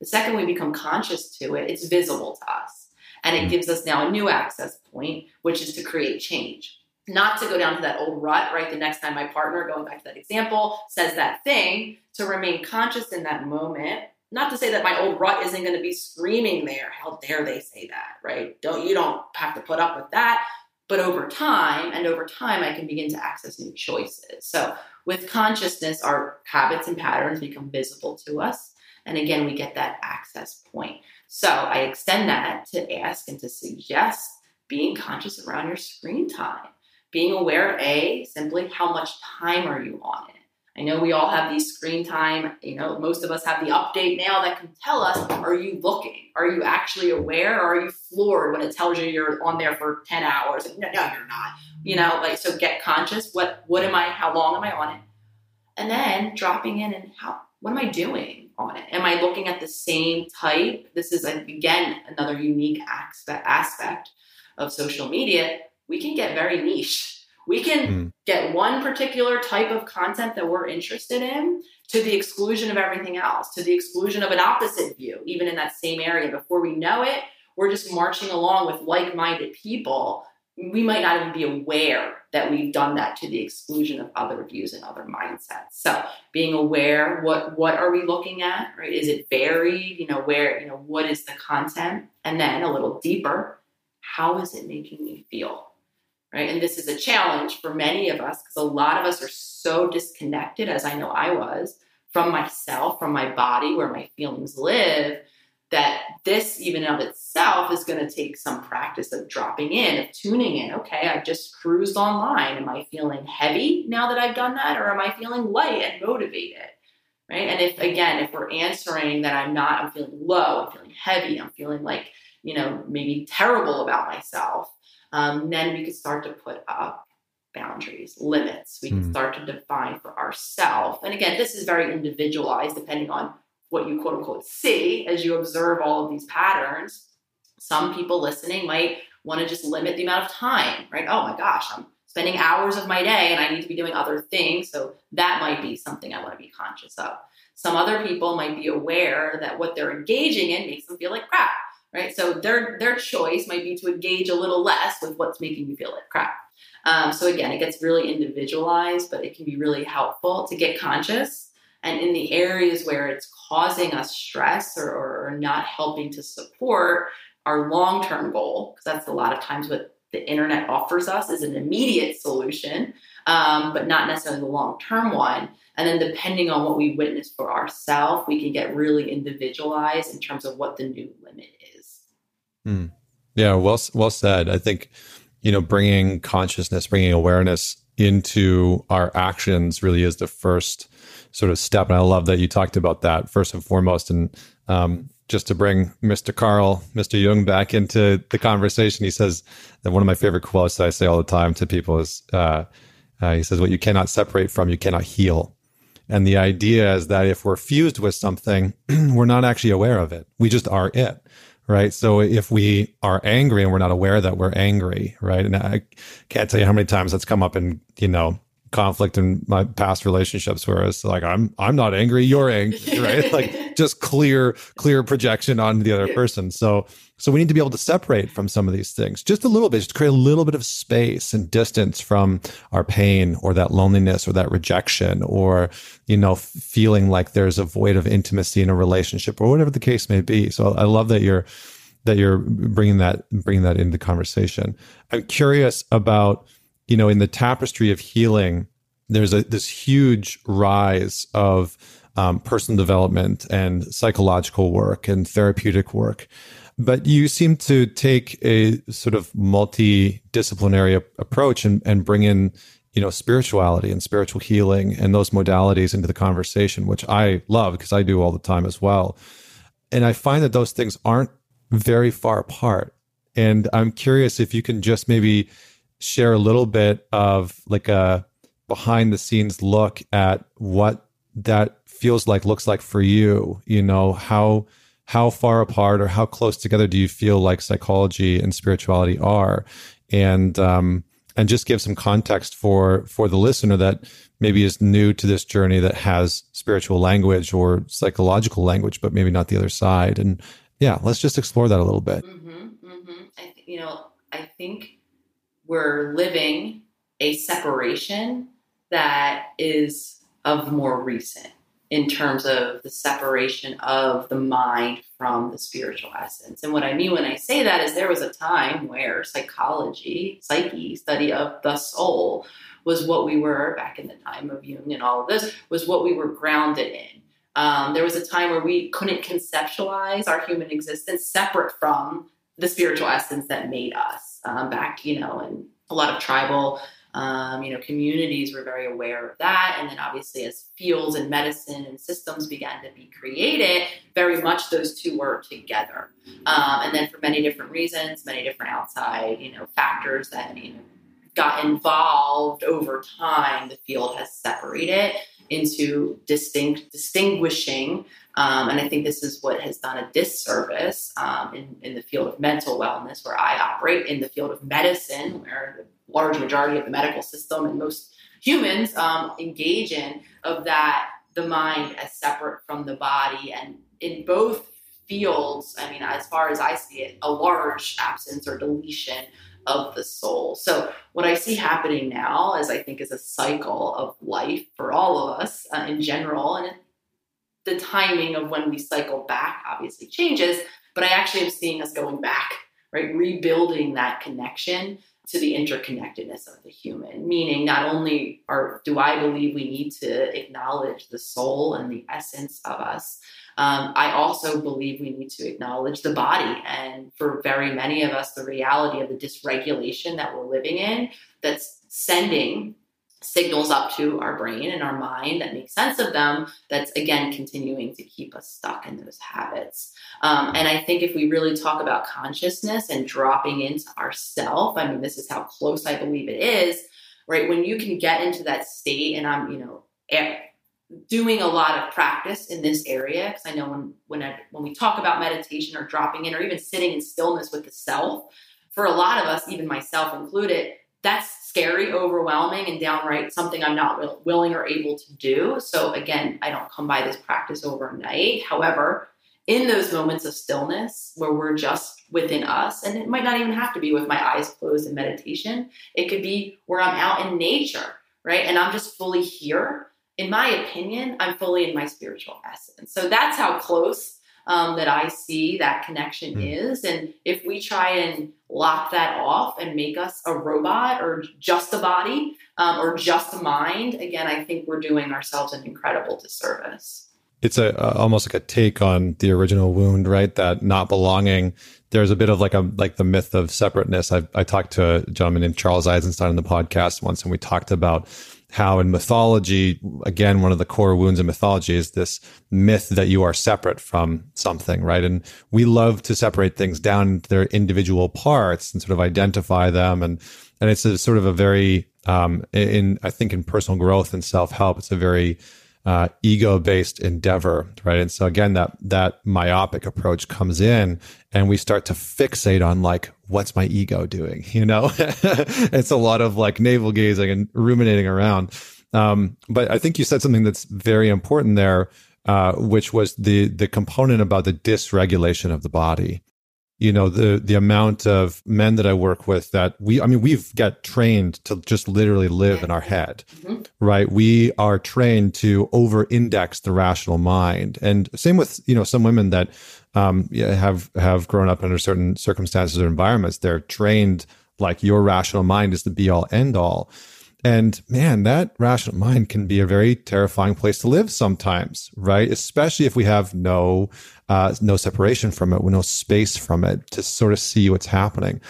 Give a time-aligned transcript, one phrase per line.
[0.00, 2.88] The second we become conscious to it, it's visible to us.
[3.22, 3.50] And it mm.
[3.50, 6.78] gives us now a new access point, which is to create change.
[7.08, 8.70] Not to go down to that old rut, right?
[8.70, 12.64] The next time my partner, going back to that example, says that thing, to remain
[12.64, 15.92] conscious in that moment not to say that my old rut isn't going to be
[15.92, 16.90] screaming there.
[16.90, 18.60] How dare they say that, right?
[18.62, 20.44] Don't you don't have to put up with that.
[20.88, 24.44] But over time, and over time, I can begin to access new choices.
[24.44, 24.74] So
[25.06, 28.72] with consciousness, our habits and patterns become visible to us.
[29.06, 31.00] And again, we get that access point.
[31.28, 34.30] So I extend that to ask and to suggest
[34.68, 36.68] being conscious around your screen time,
[37.10, 40.41] being aware, A, simply how much time are you on it?
[40.76, 43.70] I know we all have these screen time, you know, most of us have the
[43.70, 46.30] update now that can tell us are you looking?
[46.34, 49.76] Are you actually aware or are you floored when it tells you you're on there
[49.76, 50.66] for 10 hours?
[50.78, 51.50] no, no, you're not.
[51.84, 53.30] You know, like so get conscious.
[53.32, 55.00] What what am I how long am I on it?
[55.76, 58.84] And then dropping in and how what am I doing on it?
[58.92, 60.94] Am I looking at the same type?
[60.94, 64.10] This is again another unique aspect aspect
[64.56, 65.58] of social media.
[65.86, 68.12] We can get very niche we can mm.
[68.26, 73.16] get one particular type of content that we're interested in to the exclusion of everything
[73.16, 76.30] else, to the exclusion of an opposite view, even in that same area.
[76.30, 77.22] Before we know it,
[77.56, 80.24] we're just marching along with like minded people.
[80.56, 84.44] We might not even be aware that we've done that to the exclusion of other
[84.44, 85.72] views and other mindsets.
[85.72, 86.02] So
[86.32, 88.68] being aware, what what are we looking at?
[88.78, 88.92] Right?
[88.92, 89.98] Is it varied?
[89.98, 92.06] You know, where, you know, what is the content?
[92.24, 93.60] And then a little deeper,
[94.00, 95.71] how is it making me feel?
[96.32, 96.50] Right?
[96.50, 99.28] And this is a challenge for many of us because a lot of us are
[99.28, 101.78] so disconnected, as I know I was,
[102.12, 105.18] from myself, from my body, where my feelings live,
[105.70, 110.12] that this, even of itself, is going to take some practice of dropping in, of
[110.12, 110.74] tuning in.
[110.74, 112.58] Okay, I've just cruised online.
[112.58, 114.78] Am I feeling heavy now that I've done that?
[114.78, 116.68] Or am I feeling light and motivated?
[117.30, 117.48] Right.
[117.48, 121.40] And if, again, if we're answering that I'm not, I'm feeling low, I'm feeling heavy,
[121.40, 122.10] I'm feeling like,
[122.42, 124.68] you know, maybe terrible about myself,
[125.12, 127.06] um, then we could start to put up
[127.54, 128.80] boundaries, limits.
[128.82, 129.10] We can mm.
[129.10, 130.98] start to define for ourselves.
[131.04, 133.34] And again, this is very individualized depending on
[133.68, 137.08] what you quote unquote see as you observe all of these patterns.
[137.58, 141.06] Some people listening might want to just limit the amount of time, right?
[141.08, 143.92] Oh my gosh, I'm spending hours of my day and I need to be doing
[143.92, 144.70] other things.
[144.70, 147.12] So that might be something I want to be conscious of.
[147.54, 151.28] Some other people might be aware that what they're engaging in makes them feel like
[151.28, 151.50] crap
[151.92, 152.14] right?
[152.14, 155.76] So their their choice might be to engage a little less with what's making you
[155.76, 156.34] feel like crap.
[156.84, 160.78] Um, so again, it gets really individualized, but it can be really helpful to get
[160.78, 161.50] conscious.
[161.82, 167.08] And in the areas where it's causing us stress or, or not helping to support
[167.44, 171.30] our long term goal, because that's a lot of times what the internet offers us
[171.30, 172.92] is an immediate solution,
[173.26, 175.48] um, but not necessarily the long term one.
[175.76, 180.20] And then depending on what we witness for ourselves, we can get really individualized in
[180.20, 181.48] terms of what the new limit
[182.66, 182.92] Mm.
[183.34, 184.48] Yeah, well, well said.
[184.48, 184.90] I think
[185.42, 190.88] you know, bringing consciousness, bringing awareness into our actions really is the first
[191.32, 191.88] sort of step.
[191.88, 194.08] And I love that you talked about that first and foremost.
[194.08, 194.34] And
[194.68, 196.34] um, just to bring Mr.
[196.34, 197.20] Carl, Mr.
[197.20, 199.42] Jung back into the conversation, he says
[199.82, 202.22] that one of my favorite quotes that I say all the time to people is
[202.32, 202.64] uh,
[203.20, 205.56] uh, he says, What you cannot separate from, you cannot heal.
[206.08, 210.12] And the idea is that if we're fused with something, we're not actually aware of
[210.12, 210.26] it.
[210.38, 211.24] We just are it
[211.66, 211.92] right?
[211.92, 215.44] So if we are angry and we're not aware that we're angry, right?
[215.44, 215.82] And I
[216.28, 218.38] can't tell you how many times that's come up in, you know,
[218.72, 223.32] conflict in my past relationships where it's like I'm I'm not angry, you're angry, right?
[223.32, 226.50] like just clear clear projection on the other person.
[226.50, 226.86] So
[227.22, 229.48] so we need to be able to separate from some of these things just a
[229.48, 232.40] little bit, just create a little bit of space and distance from
[232.72, 235.70] our pain or that loneliness or that rejection or,
[236.08, 239.78] you know, feeling like there's a void of intimacy in a relationship or whatever the
[239.78, 240.50] case may be.
[240.50, 241.44] So I love that you're,
[242.06, 244.74] that you're bringing that, bringing that into conversation.
[245.12, 246.44] I'm curious about,
[246.88, 248.66] you know, in the tapestry of healing,
[249.08, 251.78] there's a, this huge rise of,
[252.16, 256.26] um, personal development and psychological work and therapeutic work.
[256.78, 262.52] But you seem to take a sort of multidisciplinary approach and, and bring in,
[262.92, 267.72] you know, spirituality and spiritual healing and those modalities into the conversation, which I love
[267.74, 269.16] because I do all the time as well.
[269.90, 271.30] And I find that those things aren't
[271.70, 272.94] very far apart.
[273.36, 275.48] And I'm curious if you can just maybe
[276.00, 278.26] share a little bit of like a
[278.66, 284.12] behind the scenes look at what that feels like, looks like for you, you know,
[284.12, 284.66] how
[285.12, 289.62] how far apart or how close together do you feel like psychology and spirituality are?
[290.10, 291.04] And um,
[291.36, 294.04] and just give some context for for the listener that
[294.40, 299.30] maybe is new to this journey that has spiritual language or psychological language but maybe
[299.30, 300.18] not the other side.
[300.18, 300.40] And
[300.80, 302.24] yeah let's just explore that a little bit.
[302.24, 303.22] Mm-hmm, mm-hmm.
[303.36, 304.98] I th- you know i think
[305.66, 306.84] we're living
[307.20, 308.48] a separation
[308.90, 311.52] that is of more recent
[311.92, 316.62] in terms of the separation of the mind from the spiritual essence.
[316.62, 320.40] And what I mean when I say that is there was a time where psychology,
[320.42, 322.46] psyche, study of the soul
[322.86, 325.86] was what we were back in the time of Jung and all of this was
[325.86, 327.20] what we were grounded in.
[327.56, 332.68] Um, there was a time where we couldn't conceptualize our human existence separate from the
[332.68, 334.40] spiritual essence that made us.
[334.46, 336.80] Um, back, you know, in a lot of tribal
[337.14, 339.76] um, you know, communities were very aware of that.
[339.78, 344.70] And then obviously as fields and medicine and systems began to be created, very much
[344.70, 346.10] those two were together.
[346.46, 350.74] Um, and then for many different reasons, many different outside, you know, factors that, you
[350.74, 350.80] know,
[351.34, 355.12] got involved over time, the field has separated
[355.50, 361.54] into distinct distinguishing um, and I think this is what has done a disservice um,
[361.54, 365.42] in, in the field of mental wellness, where I operate, in the field of medicine,
[365.42, 371.10] where large majority of the medical system and most humans um, engage in, of that
[371.34, 373.52] the mind as separate from the body.
[373.52, 374.70] And in both
[375.08, 379.26] fields, I mean, as far as I see it, a large absence or deletion
[379.66, 380.56] of the soul.
[380.56, 384.92] So, what I see happening now is I think is a cycle of life for
[384.92, 386.56] all of us uh, in general.
[386.56, 386.72] And
[387.64, 390.58] the timing of when we cycle back obviously changes,
[390.94, 392.52] but I actually am seeing us going back,
[392.92, 393.14] right?
[393.14, 399.18] Rebuilding that connection to the interconnectedness of the human meaning not only are do i
[399.20, 403.20] believe we need to acknowledge the soul and the essence of us
[403.58, 406.62] um, I also believe we need to acknowledge the body.
[406.66, 411.10] And for very many of us, the reality of the dysregulation that we're living in
[411.42, 412.74] that's sending
[413.24, 417.32] signals up to our brain and our mind that make sense of them that's again
[417.32, 419.92] continuing to keep us stuck in those habits.
[420.22, 424.86] Um, and i think if we really talk about consciousness and dropping into ourself i
[424.86, 426.82] mean this is how close i believe it is
[427.28, 427.48] right?
[427.48, 429.84] When you can get into that state and i'm you know
[431.08, 434.62] doing a lot of practice in this area because I know when when I, when
[434.62, 438.24] we talk about meditation or dropping in or even sitting in stillness with the self,
[438.72, 443.76] for a lot of us, even myself included, that's scary, overwhelming, and downright something I'm
[443.76, 445.60] not willing or able to do.
[445.60, 448.42] So again, I don't come by this practice overnight.
[448.42, 449.08] However,
[449.46, 453.52] in those moments of stillness where we're just within us, and it might not even
[453.52, 457.26] have to be with my eyes closed in meditation, it could be where I'm out
[457.26, 458.46] in nature, right?
[458.46, 459.88] And I'm just fully here
[460.18, 462.92] in my opinion, I'm fully in my spiritual essence.
[462.92, 466.70] So that's how close um, that I see that connection mm.
[466.70, 466.84] is.
[466.84, 471.72] And if we try and lock that off and make us a robot or just
[471.72, 476.18] a body um, or just a mind, again, I think we're doing ourselves an incredible
[476.20, 477.08] disservice.
[477.40, 480.32] It's a, almost like a take on the original wound, right?
[480.36, 481.54] That not belonging.
[481.90, 484.12] There's a bit of like a like the myth of separateness.
[484.12, 487.38] I, I talked to a gentleman named Charles Eisenstein on the podcast once, and we
[487.38, 488.06] talked about
[488.52, 493.08] how in mythology, again, one of the core wounds in mythology is this myth that
[493.08, 495.02] you are separate from something, right?
[495.04, 499.70] And we love to separate things down into their individual parts and sort of identify
[499.70, 500.02] them.
[500.02, 500.20] And,
[500.60, 504.22] and it's a sort of a very, um, in, I think in personal growth and
[504.22, 505.38] self help, it's a very,
[505.84, 507.98] uh, ego based endeavor, right?
[507.98, 511.00] And so again, that that myopic approach comes in,
[511.32, 514.44] and we start to fixate on like, what's my ego doing?
[514.52, 518.52] You know, it's a lot of like navel gazing and ruminating around.
[518.92, 521.88] Um, but I think you said something that's very important there,
[522.26, 526.22] uh, which was the the component about the dysregulation of the body
[526.78, 530.20] you know the the amount of men that I work with that we I mean
[530.20, 533.62] we've got trained to just literally live in our head mm-hmm.
[533.80, 534.10] right?
[534.10, 537.78] We are trained to over index the rational mind.
[537.82, 539.50] And same with you know some women that
[539.94, 543.38] um, have have grown up under certain circumstances or environments.
[543.38, 544.26] They're trained
[544.58, 546.90] like your rational mind is the be all end all
[547.44, 552.30] and man, that rational mind can be a very terrifying place to live sometimes, right?
[552.30, 553.90] Especially if we have no
[554.28, 558.40] uh, no separation from it, no space from it to sort of see what's happening.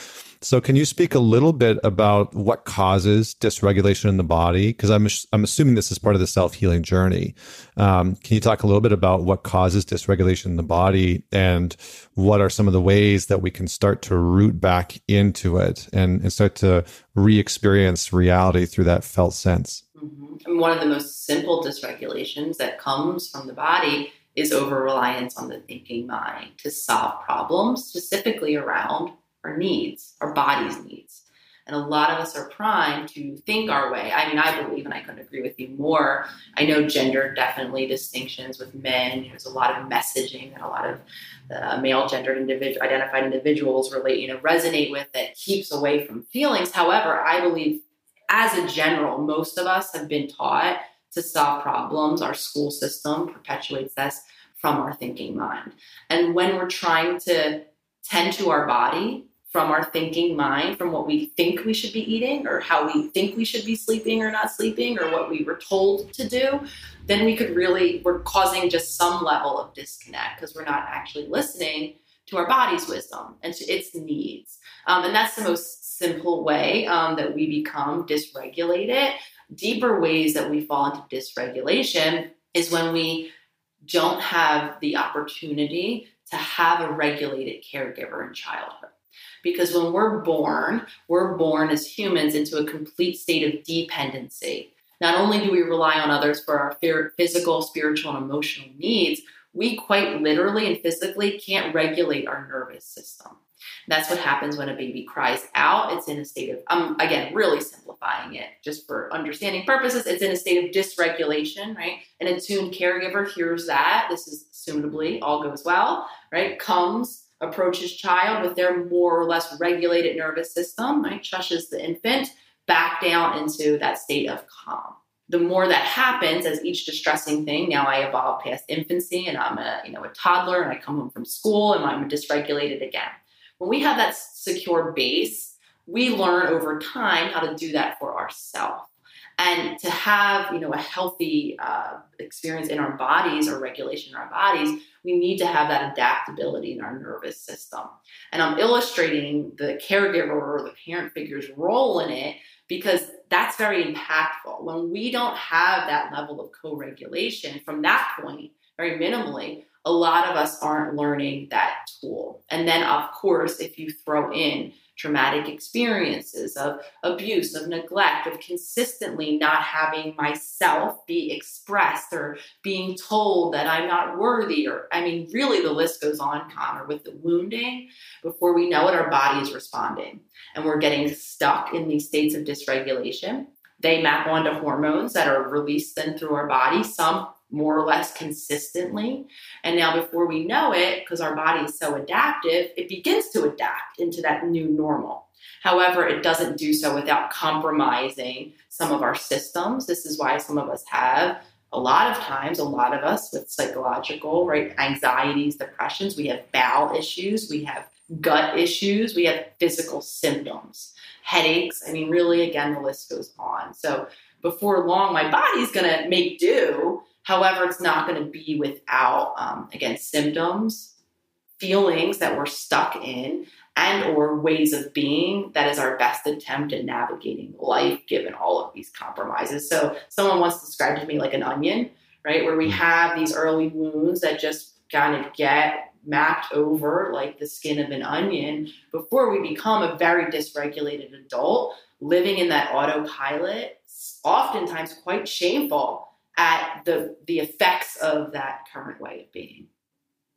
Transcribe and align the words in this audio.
So, 0.44 0.60
can 0.60 0.74
you 0.74 0.84
speak 0.84 1.14
a 1.14 1.20
little 1.20 1.52
bit 1.52 1.78
about 1.84 2.34
what 2.34 2.64
causes 2.64 3.34
dysregulation 3.34 4.08
in 4.08 4.16
the 4.16 4.24
body? 4.24 4.68
Because 4.68 4.90
I'm 4.90 5.06
I'm 5.32 5.44
assuming 5.44 5.76
this 5.76 5.92
is 5.92 5.98
part 5.98 6.16
of 6.16 6.20
the 6.20 6.26
self 6.26 6.54
healing 6.54 6.82
journey. 6.82 7.34
Um, 7.76 8.16
can 8.16 8.34
you 8.34 8.40
talk 8.40 8.64
a 8.64 8.66
little 8.66 8.80
bit 8.80 8.92
about 8.92 9.22
what 9.22 9.44
causes 9.44 9.84
dysregulation 9.84 10.46
in 10.46 10.56
the 10.56 10.62
body, 10.64 11.22
and 11.30 11.76
what 12.14 12.40
are 12.40 12.50
some 12.50 12.66
of 12.66 12.72
the 12.72 12.80
ways 12.80 13.26
that 13.26 13.40
we 13.40 13.50
can 13.50 13.68
start 13.68 14.02
to 14.02 14.16
root 14.16 14.60
back 14.60 15.00
into 15.06 15.58
it 15.58 15.88
and, 15.92 16.20
and 16.22 16.32
start 16.32 16.56
to 16.56 16.84
re-experience 17.14 18.12
reality 18.12 18.66
through 18.66 18.84
that 18.84 19.04
felt 19.04 19.34
sense? 19.34 19.84
Mm-hmm. 19.96 20.58
one 20.58 20.72
of 20.72 20.80
the 20.80 20.86
most 20.86 21.24
simple 21.24 21.62
dysregulations 21.62 22.56
that 22.56 22.80
comes 22.80 23.28
from 23.28 23.46
the 23.46 23.52
body 23.52 24.12
is 24.34 24.50
over 24.50 24.82
reliance 24.82 25.36
on 25.36 25.48
the 25.48 25.60
thinking 25.60 26.06
mind 26.08 26.50
to 26.58 26.70
solve 26.70 27.22
problems, 27.24 27.84
specifically 27.84 28.56
around 28.56 29.12
our 29.44 29.56
needs, 29.56 30.14
our 30.20 30.32
body's 30.32 30.82
needs. 30.84 31.22
And 31.66 31.76
a 31.76 31.78
lot 31.78 32.10
of 32.10 32.18
us 32.18 32.36
are 32.36 32.48
primed 32.48 33.08
to 33.10 33.36
think 33.36 33.70
our 33.70 33.92
way. 33.92 34.10
I 34.12 34.28
mean, 34.28 34.38
I 34.38 34.62
believe, 34.62 34.84
and 34.84 34.92
I 34.92 35.00
couldn't 35.00 35.20
agree 35.20 35.42
with 35.42 35.60
you 35.60 35.68
more. 35.68 36.26
I 36.56 36.66
know 36.66 36.88
gender 36.88 37.32
definitely 37.34 37.86
distinctions 37.86 38.58
with 38.58 38.74
men. 38.74 39.26
There's 39.28 39.46
a 39.46 39.50
lot 39.50 39.70
of 39.70 39.88
messaging 39.88 40.52
that 40.52 40.62
a 40.62 40.66
lot 40.66 40.90
of 40.90 41.00
uh, 41.54 41.80
male 41.80 42.08
gendered 42.08 42.36
individual 42.36 42.84
identified 42.84 43.24
individuals 43.24 43.94
relate, 43.94 44.18
you 44.18 44.26
know, 44.26 44.38
resonate 44.38 44.90
with 44.90 45.06
that 45.12 45.36
keeps 45.36 45.72
away 45.72 46.04
from 46.04 46.24
feelings. 46.24 46.72
However, 46.72 47.20
I 47.20 47.40
believe 47.40 47.82
as 48.28 48.54
a 48.54 48.66
general, 48.66 49.18
most 49.18 49.56
of 49.56 49.66
us 49.66 49.94
have 49.94 50.08
been 50.08 50.26
taught 50.26 50.80
to 51.12 51.22
solve 51.22 51.62
problems. 51.62 52.22
Our 52.22 52.34
school 52.34 52.72
system 52.72 53.32
perpetuates 53.32 53.94
this 53.94 54.22
from 54.56 54.78
our 54.78 54.94
thinking 54.94 55.36
mind. 55.36 55.72
And 56.10 56.34
when 56.34 56.56
we're 56.56 56.68
trying 56.68 57.20
to 57.20 57.64
tend 58.02 58.32
to 58.34 58.50
our 58.50 58.66
body 58.66 59.26
from 59.52 59.70
our 59.70 59.84
thinking 59.84 60.34
mind, 60.34 60.78
from 60.78 60.92
what 60.92 61.06
we 61.06 61.26
think 61.36 61.64
we 61.66 61.74
should 61.74 61.92
be 61.92 62.10
eating 62.12 62.46
or 62.46 62.58
how 62.60 62.86
we 62.86 63.08
think 63.08 63.36
we 63.36 63.44
should 63.44 63.66
be 63.66 63.76
sleeping 63.76 64.22
or 64.22 64.32
not 64.32 64.50
sleeping 64.50 64.98
or 64.98 65.12
what 65.12 65.28
we 65.28 65.44
were 65.44 65.58
told 65.58 66.10
to 66.14 66.26
do, 66.26 66.60
then 67.06 67.26
we 67.26 67.36
could 67.36 67.54
really, 67.54 68.00
we're 68.02 68.20
causing 68.20 68.70
just 68.70 68.96
some 68.96 69.22
level 69.22 69.60
of 69.60 69.74
disconnect 69.74 70.40
because 70.40 70.54
we're 70.54 70.64
not 70.64 70.86
actually 70.88 71.28
listening 71.28 71.96
to 72.26 72.38
our 72.38 72.48
body's 72.48 72.88
wisdom 72.88 73.34
and 73.42 73.52
to 73.52 73.64
its 73.66 73.94
needs. 73.94 74.58
Um, 74.86 75.04
and 75.04 75.14
that's 75.14 75.36
the 75.36 75.44
most 75.44 75.98
simple 75.98 76.44
way 76.44 76.86
um, 76.86 77.16
that 77.16 77.34
we 77.34 77.62
become 77.62 78.06
dysregulated. 78.06 79.12
Deeper 79.54 80.00
ways 80.00 80.32
that 80.32 80.50
we 80.50 80.64
fall 80.64 80.90
into 80.90 81.14
dysregulation 81.14 82.30
is 82.54 82.70
when 82.70 82.94
we 82.94 83.30
don't 83.84 84.20
have 84.20 84.80
the 84.80 84.96
opportunity 84.96 86.08
to 86.30 86.36
have 86.36 86.80
a 86.80 86.90
regulated 86.90 87.62
caregiver 87.62 88.26
in 88.26 88.32
childhood. 88.32 88.88
Because 89.42 89.74
when 89.74 89.92
we're 89.92 90.20
born, 90.20 90.86
we're 91.08 91.36
born 91.36 91.70
as 91.70 91.86
humans 91.86 92.34
into 92.34 92.58
a 92.58 92.64
complete 92.64 93.18
state 93.18 93.54
of 93.54 93.64
dependency. 93.64 94.72
Not 95.00 95.18
only 95.18 95.40
do 95.40 95.50
we 95.50 95.62
rely 95.62 95.98
on 95.98 96.10
others 96.10 96.44
for 96.44 96.58
our 96.58 96.78
physical, 97.16 97.62
spiritual, 97.62 98.16
and 98.16 98.24
emotional 98.24 98.68
needs, 98.78 99.20
we 99.52 99.76
quite 99.76 100.22
literally 100.22 100.66
and 100.66 100.80
physically 100.80 101.40
can't 101.40 101.74
regulate 101.74 102.28
our 102.28 102.46
nervous 102.48 102.84
system. 102.84 103.32
That's 103.88 104.08
what 104.08 104.18
happens 104.18 104.56
when 104.56 104.68
a 104.68 104.76
baby 104.76 105.04
cries 105.04 105.48
out. 105.54 105.92
It's 105.92 106.08
in 106.08 106.18
a 106.18 106.24
state 106.24 106.50
of, 106.50 106.58
um, 106.68 106.96
again, 107.00 107.34
really 107.34 107.60
simplifying 107.60 108.34
it 108.34 108.46
just 108.62 108.86
for 108.86 109.12
understanding 109.12 109.64
purposes. 109.64 110.06
It's 110.06 110.22
in 110.22 110.30
a 110.30 110.36
state 110.36 110.64
of 110.64 110.70
dysregulation, 110.70 111.76
right? 111.76 111.98
An 112.20 112.28
attuned 112.28 112.72
caregiver 112.72 113.28
hears 113.28 113.66
that. 113.66 114.06
This 114.08 114.28
is 114.28 114.46
assumably 114.52 115.18
all 115.22 115.42
goes 115.42 115.64
well, 115.64 116.08
right? 116.32 116.58
Comes, 116.58 117.21
approaches 117.42 117.94
child 117.94 118.42
with 118.42 118.56
their 118.56 118.84
more 118.86 119.20
or 119.20 119.24
less 119.26 119.58
regulated 119.60 120.16
nervous 120.16 120.54
system, 120.54 121.02
right? 121.02 121.22
Shushes 121.22 121.68
the 121.68 121.84
infant 121.84 122.28
back 122.66 123.02
down 123.02 123.38
into 123.38 123.76
that 123.78 123.98
state 123.98 124.28
of 124.28 124.46
calm 124.46 124.94
the 125.28 125.38
more 125.38 125.66
that 125.66 125.82
happens 125.84 126.46
as 126.46 126.64
each 126.64 126.84
distressing 126.84 127.44
thing 127.44 127.68
now 127.68 127.84
i 127.84 128.06
evolve 128.06 128.42
past 128.42 128.64
infancy 128.68 129.26
and 129.26 129.36
i'm 129.36 129.58
a 129.58 129.80
you 129.84 129.90
know 129.90 130.04
a 130.04 130.08
toddler 130.10 130.62
and 130.62 130.70
i 130.70 130.76
come 130.76 130.96
home 130.96 131.10
from 131.10 131.24
school 131.24 131.74
and 131.74 131.84
i'm 131.84 132.08
dysregulated 132.08 132.86
again 132.86 133.10
when 133.62 133.70
we 133.70 133.80
have 133.82 133.96
that 133.96 134.16
secure 134.16 134.90
base, 134.90 135.56
we 135.86 136.10
learn 136.10 136.48
over 136.48 136.80
time 136.80 137.30
how 137.30 137.38
to 137.38 137.54
do 137.54 137.70
that 137.70 137.96
for 138.00 138.18
ourselves. 138.18 138.88
And 139.44 139.76
to 139.80 139.90
have, 139.90 140.52
you 140.52 140.60
know, 140.60 140.70
a 140.70 140.78
healthy 140.78 141.56
uh, 141.58 141.98
experience 142.20 142.68
in 142.68 142.78
our 142.78 142.96
bodies 142.96 143.48
or 143.48 143.58
regulation 143.58 144.12
in 144.12 144.16
our 144.16 144.30
bodies, 144.30 144.80
we 145.04 145.18
need 145.18 145.38
to 145.38 145.46
have 145.46 145.68
that 145.68 145.92
adaptability 145.92 146.72
in 146.72 146.80
our 146.80 146.96
nervous 146.96 147.40
system. 147.40 147.80
And 148.30 148.40
I'm 148.40 148.58
illustrating 148.58 149.52
the 149.58 149.80
caregiver 149.84 150.30
or 150.30 150.62
the 150.62 150.74
parent 150.86 151.12
figure's 151.12 151.50
role 151.56 151.98
in 152.00 152.10
it 152.10 152.36
because 152.68 153.10
that's 153.30 153.56
very 153.56 153.82
impactful. 153.82 154.62
When 154.62 154.90
we 154.90 155.10
don't 155.10 155.36
have 155.36 155.88
that 155.88 156.12
level 156.12 156.40
of 156.40 156.52
co 156.52 156.76
regulation 156.76 157.60
from 157.64 157.82
that 157.82 158.16
point, 158.20 158.52
very 158.76 158.98
minimally, 158.98 159.64
a 159.84 159.92
lot 159.92 160.28
of 160.28 160.36
us 160.36 160.62
aren't 160.62 160.94
learning 160.94 161.48
that 161.50 161.78
tool. 162.00 162.44
And 162.48 162.68
then, 162.68 162.84
of 162.84 163.10
course, 163.10 163.58
if 163.58 163.78
you 163.78 163.90
throw 163.90 164.32
in 164.32 164.72
traumatic 165.02 165.52
experiences 165.52 166.56
of 166.56 166.80
abuse, 167.02 167.56
of 167.56 167.66
neglect, 167.66 168.28
of 168.28 168.38
consistently 168.38 169.36
not 169.36 169.60
having 169.60 170.14
myself 170.16 171.04
be 171.06 171.32
expressed 171.32 172.12
or 172.12 172.38
being 172.62 172.96
told 172.96 173.52
that 173.52 173.66
I'm 173.66 173.88
not 173.88 174.16
worthy, 174.16 174.68
or 174.68 174.86
I 174.92 175.02
mean, 175.02 175.28
really 175.32 175.60
the 175.60 175.72
list 175.72 176.00
goes 176.00 176.20
on, 176.20 176.48
Connor, 176.52 176.86
with 176.86 177.02
the 177.02 177.16
wounding. 177.20 177.88
Before 178.22 178.54
we 178.54 178.70
know 178.70 178.86
it, 178.88 178.94
our 178.94 179.10
body 179.10 179.40
is 179.40 179.52
responding 179.52 180.20
and 180.54 180.64
we're 180.64 180.78
getting 180.78 181.08
stuck 181.08 181.74
in 181.74 181.88
these 181.88 182.06
states 182.06 182.36
of 182.36 182.44
dysregulation. 182.44 183.46
They 183.80 184.00
map 184.00 184.28
onto 184.28 184.52
hormones 184.52 185.14
that 185.14 185.26
are 185.26 185.48
released 185.48 185.96
then 185.96 186.16
through 186.16 186.36
our 186.36 186.46
body. 186.46 186.84
Some 186.84 187.26
more 187.52 187.78
or 187.78 187.86
less 187.86 188.12
consistently. 188.14 189.26
And 189.62 189.76
now, 189.76 189.94
before 189.94 190.26
we 190.26 190.44
know 190.44 190.72
it, 190.72 191.00
because 191.04 191.20
our 191.20 191.36
body 191.36 191.64
is 191.64 191.78
so 191.78 191.94
adaptive, 191.94 192.70
it 192.76 192.88
begins 192.88 193.28
to 193.30 193.44
adapt 193.44 193.98
into 193.98 194.22
that 194.22 194.46
new 194.46 194.68
normal. 194.68 195.26
However, 195.62 196.06
it 196.06 196.22
doesn't 196.22 196.56
do 196.56 196.72
so 196.72 196.94
without 196.94 197.30
compromising 197.30 198.54
some 198.68 198.90
of 198.90 199.02
our 199.02 199.14
systems. 199.14 199.86
This 199.86 200.06
is 200.06 200.18
why 200.18 200.38
some 200.38 200.58
of 200.58 200.68
us 200.68 200.84
have 200.88 201.42
a 201.72 201.80
lot 201.80 202.10
of 202.10 202.18
times, 202.18 202.58
a 202.58 202.64
lot 202.64 202.94
of 202.94 203.02
us 203.02 203.32
with 203.32 203.50
psychological, 203.50 204.46
right, 204.46 204.74
anxieties, 204.78 205.56
depressions, 205.56 206.16
we 206.16 206.26
have 206.26 206.50
bowel 206.52 206.94
issues, 206.94 207.48
we 207.50 207.64
have 207.64 207.88
gut 208.20 208.58
issues, 208.58 209.14
we 209.14 209.24
have 209.24 209.46
physical 209.58 210.02
symptoms, 210.02 210.92
headaches. 211.22 211.82
I 211.88 211.92
mean, 211.92 212.10
really, 212.10 212.48
again, 212.48 212.74
the 212.74 212.80
list 212.80 213.08
goes 213.08 213.32
on. 213.38 213.72
So, 213.72 214.08
before 214.42 214.86
long, 214.86 215.12
my 215.12 215.30
body's 215.30 215.70
going 215.70 215.88
to 215.88 216.08
make 216.08 216.38
do 216.38 217.02
However, 217.22 217.64
it's 217.64 217.80
not 217.80 218.08
going 218.08 218.22
to 218.22 218.30
be 218.30 218.58
without, 218.58 219.34
um, 219.36 219.68
again, 219.72 219.96
symptoms, 219.96 220.94
feelings 221.58 222.18
that 222.18 222.36
we're 222.36 222.46
stuck 222.46 222.96
in, 222.96 223.46
and 223.76 224.16
or 224.16 224.38
ways 224.38 224.72
of 224.72 224.92
being 224.92 225.50
that 225.54 225.70
is 225.70 225.78
our 225.78 225.96
best 225.96 226.26
attempt 226.26 226.72
at 226.72 226.84
navigating 226.84 227.54
life 227.58 228.00
given 228.06 228.34
all 228.34 228.62
of 228.62 228.72
these 228.74 228.90
compromises. 228.90 229.68
So 229.68 229.96
someone 230.08 230.40
once 230.40 230.60
described 230.60 231.00
to 231.00 231.06
me 231.06 231.18
like 231.18 231.32
an 231.32 231.42
onion, 231.42 231.90
right? 232.24 232.44
Where 232.44 232.56
we 232.56 232.68
mm. 232.68 232.72
have 232.72 233.16
these 233.16 233.34
early 233.34 233.68
wounds 233.68 234.20
that 234.20 234.40
just 234.40 234.74
kind 234.90 235.24
of 235.24 235.32
get 235.32 235.92
mapped 236.04 236.52
over 236.52 237.10
like 237.14 237.38
the 237.38 237.46
skin 237.46 237.78
of 237.78 237.90
an 237.90 238.02
onion 238.02 238.68
before 238.90 239.30
we 239.30 239.48
become 239.48 239.82
a 239.82 239.96
very 239.96 240.26
dysregulated 240.26 241.14
adult 241.14 241.74
living 242.00 242.38
in 242.38 242.48
that 242.48 242.74
autopilot, 242.74 243.80
oftentimes 244.24 244.94
quite 245.04 245.26
shameful 245.28 246.08
at 246.36 246.82
the 246.84 247.16
the 247.26 247.40
effects 247.40 247.96
of 247.96 248.32
that 248.32 248.66
current 248.72 249.00
way 249.00 249.20
of 249.20 249.32
being. 249.32 249.68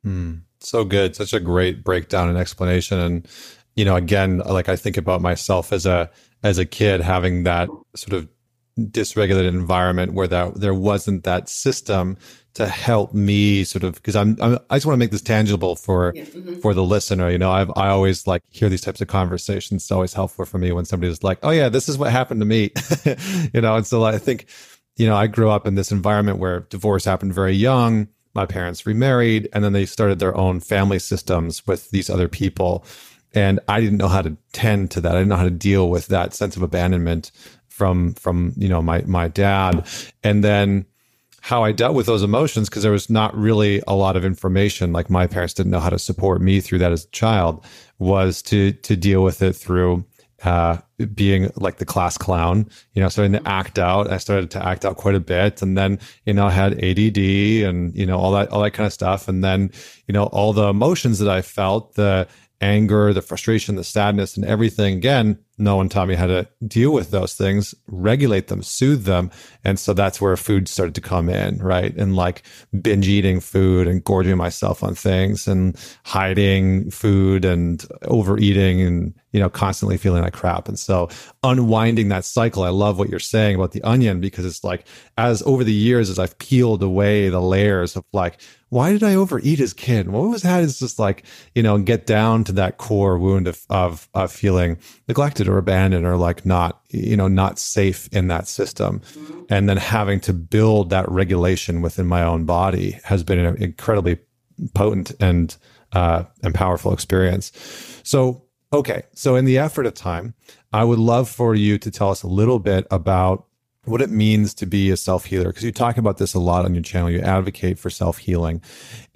Mm, 0.04 0.42
so 0.60 0.84
good, 0.84 1.16
such 1.16 1.32
a 1.32 1.40
great 1.40 1.82
breakdown 1.82 2.28
and 2.28 2.38
explanation. 2.38 2.98
And 2.98 3.28
you 3.74 3.84
know, 3.84 3.96
again, 3.96 4.38
like 4.38 4.68
I 4.68 4.76
think 4.76 4.96
about 4.96 5.20
myself 5.20 5.72
as 5.72 5.86
a 5.86 6.10
as 6.42 6.58
a 6.58 6.64
kid 6.64 7.00
having 7.00 7.44
that 7.44 7.68
sort 7.94 8.12
of 8.12 8.28
dysregulated 8.78 9.48
environment 9.48 10.12
where 10.12 10.26
that 10.28 10.60
there 10.60 10.74
wasn't 10.74 11.24
that 11.24 11.48
system 11.48 12.16
to 12.52 12.66
help 12.66 13.14
me 13.14 13.64
sort 13.64 13.82
of 13.82 13.94
because 13.94 14.14
I'm, 14.14 14.36
I'm, 14.40 14.58
i 14.68 14.76
just 14.76 14.84
want 14.84 14.94
to 14.94 14.98
make 14.98 15.10
this 15.10 15.22
tangible 15.22 15.76
for 15.76 16.12
yeah. 16.14 16.24
mm-hmm. 16.24 16.54
for 16.56 16.74
the 16.74 16.82
listener 16.82 17.30
you 17.30 17.38
know 17.38 17.50
I've, 17.50 17.70
i 17.74 17.88
always 17.88 18.26
like 18.26 18.42
hear 18.50 18.68
these 18.68 18.82
types 18.82 19.00
of 19.00 19.08
conversations 19.08 19.84
it's 19.84 19.90
always 19.90 20.12
helpful 20.12 20.44
for 20.44 20.58
me 20.58 20.72
when 20.72 20.84
somebody's 20.84 21.22
like 21.22 21.38
oh 21.42 21.50
yeah 21.50 21.70
this 21.70 21.88
is 21.88 21.96
what 21.96 22.12
happened 22.12 22.40
to 22.42 22.44
me 22.44 22.70
you 23.54 23.62
know 23.62 23.76
and 23.76 23.86
so 23.86 24.04
i 24.04 24.18
think 24.18 24.46
you 24.96 25.06
know, 25.06 25.16
I 25.16 25.26
grew 25.26 25.50
up 25.50 25.66
in 25.66 25.74
this 25.74 25.92
environment 25.92 26.38
where 26.38 26.60
divorce 26.60 27.04
happened 27.04 27.34
very 27.34 27.54
young. 27.54 28.08
My 28.34 28.46
parents 28.46 28.86
remarried 28.86 29.48
and 29.52 29.62
then 29.62 29.72
they 29.72 29.86
started 29.86 30.18
their 30.18 30.36
own 30.36 30.60
family 30.60 30.98
systems 30.98 31.66
with 31.66 31.90
these 31.90 32.10
other 32.10 32.28
people. 32.28 32.84
And 33.34 33.60
I 33.68 33.80
didn't 33.80 33.98
know 33.98 34.08
how 34.08 34.22
to 34.22 34.36
tend 34.52 34.90
to 34.92 35.00
that. 35.02 35.12
I 35.12 35.18
didn't 35.18 35.28
know 35.28 35.36
how 35.36 35.44
to 35.44 35.50
deal 35.50 35.90
with 35.90 36.06
that 36.08 36.32
sense 36.32 36.56
of 36.56 36.62
abandonment 36.62 37.30
from, 37.68 38.14
from, 38.14 38.54
you 38.56 38.68
know, 38.68 38.80
my, 38.80 39.02
my 39.02 39.28
dad. 39.28 39.86
And 40.22 40.42
then 40.42 40.86
how 41.42 41.62
I 41.62 41.72
dealt 41.72 41.94
with 41.94 42.06
those 42.06 42.22
emotions, 42.22 42.68
because 42.68 42.82
there 42.82 42.92
was 42.92 43.10
not 43.10 43.36
really 43.36 43.82
a 43.86 43.94
lot 43.94 44.16
of 44.16 44.24
information. 44.24 44.92
Like 44.92 45.10
my 45.10 45.26
parents 45.26 45.54
didn't 45.54 45.70
know 45.70 45.80
how 45.80 45.90
to 45.90 45.98
support 45.98 46.40
me 46.40 46.60
through 46.60 46.78
that 46.78 46.92
as 46.92 47.04
a 47.04 47.10
child 47.10 47.64
was 47.98 48.42
to, 48.42 48.72
to 48.72 48.96
deal 48.96 49.22
with 49.22 49.42
it 49.42 49.52
through 49.52 50.04
uh, 50.42 50.78
being 51.14 51.50
like 51.56 51.78
the 51.78 51.84
class 51.84 52.18
clown, 52.18 52.68
you 52.92 53.02
know, 53.02 53.08
starting 53.08 53.32
to 53.32 53.48
act 53.48 53.78
out. 53.78 54.10
I 54.10 54.18
started 54.18 54.50
to 54.52 54.66
act 54.66 54.84
out 54.84 54.96
quite 54.96 55.14
a 55.14 55.20
bit. 55.20 55.62
And 55.62 55.76
then, 55.76 55.98
you 56.24 56.34
know, 56.34 56.46
I 56.46 56.50
had 56.50 56.74
ADD 56.74 57.18
and, 57.18 57.94
you 57.96 58.06
know, 58.06 58.18
all 58.18 58.32
that, 58.32 58.50
all 58.50 58.62
that 58.62 58.72
kind 58.72 58.86
of 58.86 58.92
stuff. 58.92 59.28
And 59.28 59.42
then, 59.42 59.70
you 60.06 60.12
know, 60.12 60.24
all 60.24 60.52
the 60.52 60.68
emotions 60.68 61.18
that 61.20 61.28
I 61.28 61.42
felt, 61.42 61.94
the 61.94 62.28
anger, 62.60 63.12
the 63.12 63.22
frustration, 63.22 63.76
the 63.76 63.84
sadness 63.84 64.36
and 64.36 64.44
everything 64.44 64.96
again 64.96 65.38
no 65.58 65.76
one 65.76 65.88
taught 65.88 66.08
me 66.08 66.14
how 66.14 66.26
to 66.26 66.46
deal 66.66 66.92
with 66.92 67.10
those 67.10 67.34
things, 67.34 67.74
regulate 67.86 68.48
them, 68.48 68.62
soothe 68.62 69.04
them. 69.04 69.30
And 69.64 69.78
so 69.78 69.94
that's 69.94 70.20
where 70.20 70.36
food 70.36 70.68
started 70.68 70.94
to 70.96 71.00
come 71.00 71.28
in, 71.28 71.58
right? 71.58 71.94
And 71.96 72.14
like 72.14 72.42
binge 72.82 73.08
eating 73.08 73.40
food 73.40 73.88
and 73.88 74.04
gorging 74.04 74.36
myself 74.36 74.82
on 74.82 74.94
things 74.94 75.48
and 75.48 75.76
hiding 76.04 76.90
food 76.90 77.44
and 77.44 77.84
overeating 78.02 78.82
and, 78.82 79.14
you 79.32 79.40
know, 79.40 79.48
constantly 79.48 79.96
feeling 79.96 80.22
like 80.22 80.34
crap. 80.34 80.68
And 80.68 80.78
so 80.78 81.08
unwinding 81.42 82.08
that 82.08 82.24
cycle, 82.24 82.62
I 82.62 82.68
love 82.68 82.98
what 82.98 83.08
you're 83.08 83.18
saying 83.18 83.56
about 83.56 83.72
the 83.72 83.82
onion 83.82 84.20
because 84.20 84.44
it's 84.44 84.62
like, 84.62 84.86
as 85.16 85.42
over 85.42 85.64
the 85.64 85.72
years, 85.72 86.10
as 86.10 86.18
I've 86.18 86.38
peeled 86.38 86.82
away 86.82 87.30
the 87.30 87.40
layers 87.40 87.96
of 87.96 88.04
like, 88.12 88.40
why 88.68 88.92
did 88.92 89.04
I 89.04 89.14
overeat 89.14 89.60
as 89.60 89.72
kid? 89.72 90.08
What 90.08 90.28
was 90.28 90.42
that? 90.42 90.62
Is 90.62 90.78
just 90.78 90.98
like, 90.98 91.24
you 91.54 91.62
know, 91.62 91.78
get 91.78 92.04
down 92.04 92.44
to 92.44 92.52
that 92.52 92.78
core 92.78 93.16
wound 93.16 93.46
of, 93.46 93.64
of, 93.70 94.08
of 94.12 94.32
feeling 94.32 94.78
neglected 95.06 95.45
or 95.48 95.58
abandoned 95.58 96.06
or 96.06 96.16
like 96.16 96.44
not 96.46 96.80
you 96.88 97.16
know 97.16 97.28
not 97.28 97.58
safe 97.58 98.08
in 98.12 98.28
that 98.28 98.48
system. 98.48 99.00
And 99.48 99.68
then 99.68 99.76
having 99.76 100.20
to 100.20 100.32
build 100.32 100.90
that 100.90 101.10
regulation 101.10 101.82
within 101.82 102.06
my 102.06 102.22
own 102.22 102.44
body 102.44 102.98
has 103.04 103.22
been 103.22 103.38
an 103.38 103.62
incredibly 103.62 104.18
potent 104.74 105.12
and 105.20 105.56
uh, 105.92 106.24
and 106.42 106.54
powerful 106.54 106.92
experience. 106.92 107.52
So 108.02 108.42
okay. 108.72 109.04
So 109.14 109.36
in 109.36 109.44
the 109.44 109.58
effort 109.58 109.86
of 109.86 109.94
time 109.94 110.34
i 110.72 110.84
would 110.84 110.98
love 110.98 111.28
for 111.28 111.54
you 111.54 111.78
to 111.78 111.90
tell 111.90 112.10
us 112.10 112.22
a 112.22 112.28
little 112.28 112.58
bit 112.58 112.86
about 112.90 113.46
what 113.86 114.02
it 114.02 114.10
means 114.10 114.54
to 114.54 114.66
be 114.66 114.90
a 114.90 114.96
self 114.96 115.24
healer 115.24 115.48
because 115.48 115.64
you 115.64 115.72
talk 115.72 115.96
about 115.96 116.18
this 116.18 116.34
a 116.34 116.38
lot 116.38 116.64
on 116.64 116.74
your 116.74 116.82
channel. 116.82 117.10
You 117.10 117.20
advocate 117.20 117.78
for 117.78 117.90
self 117.90 118.18
healing, 118.18 118.60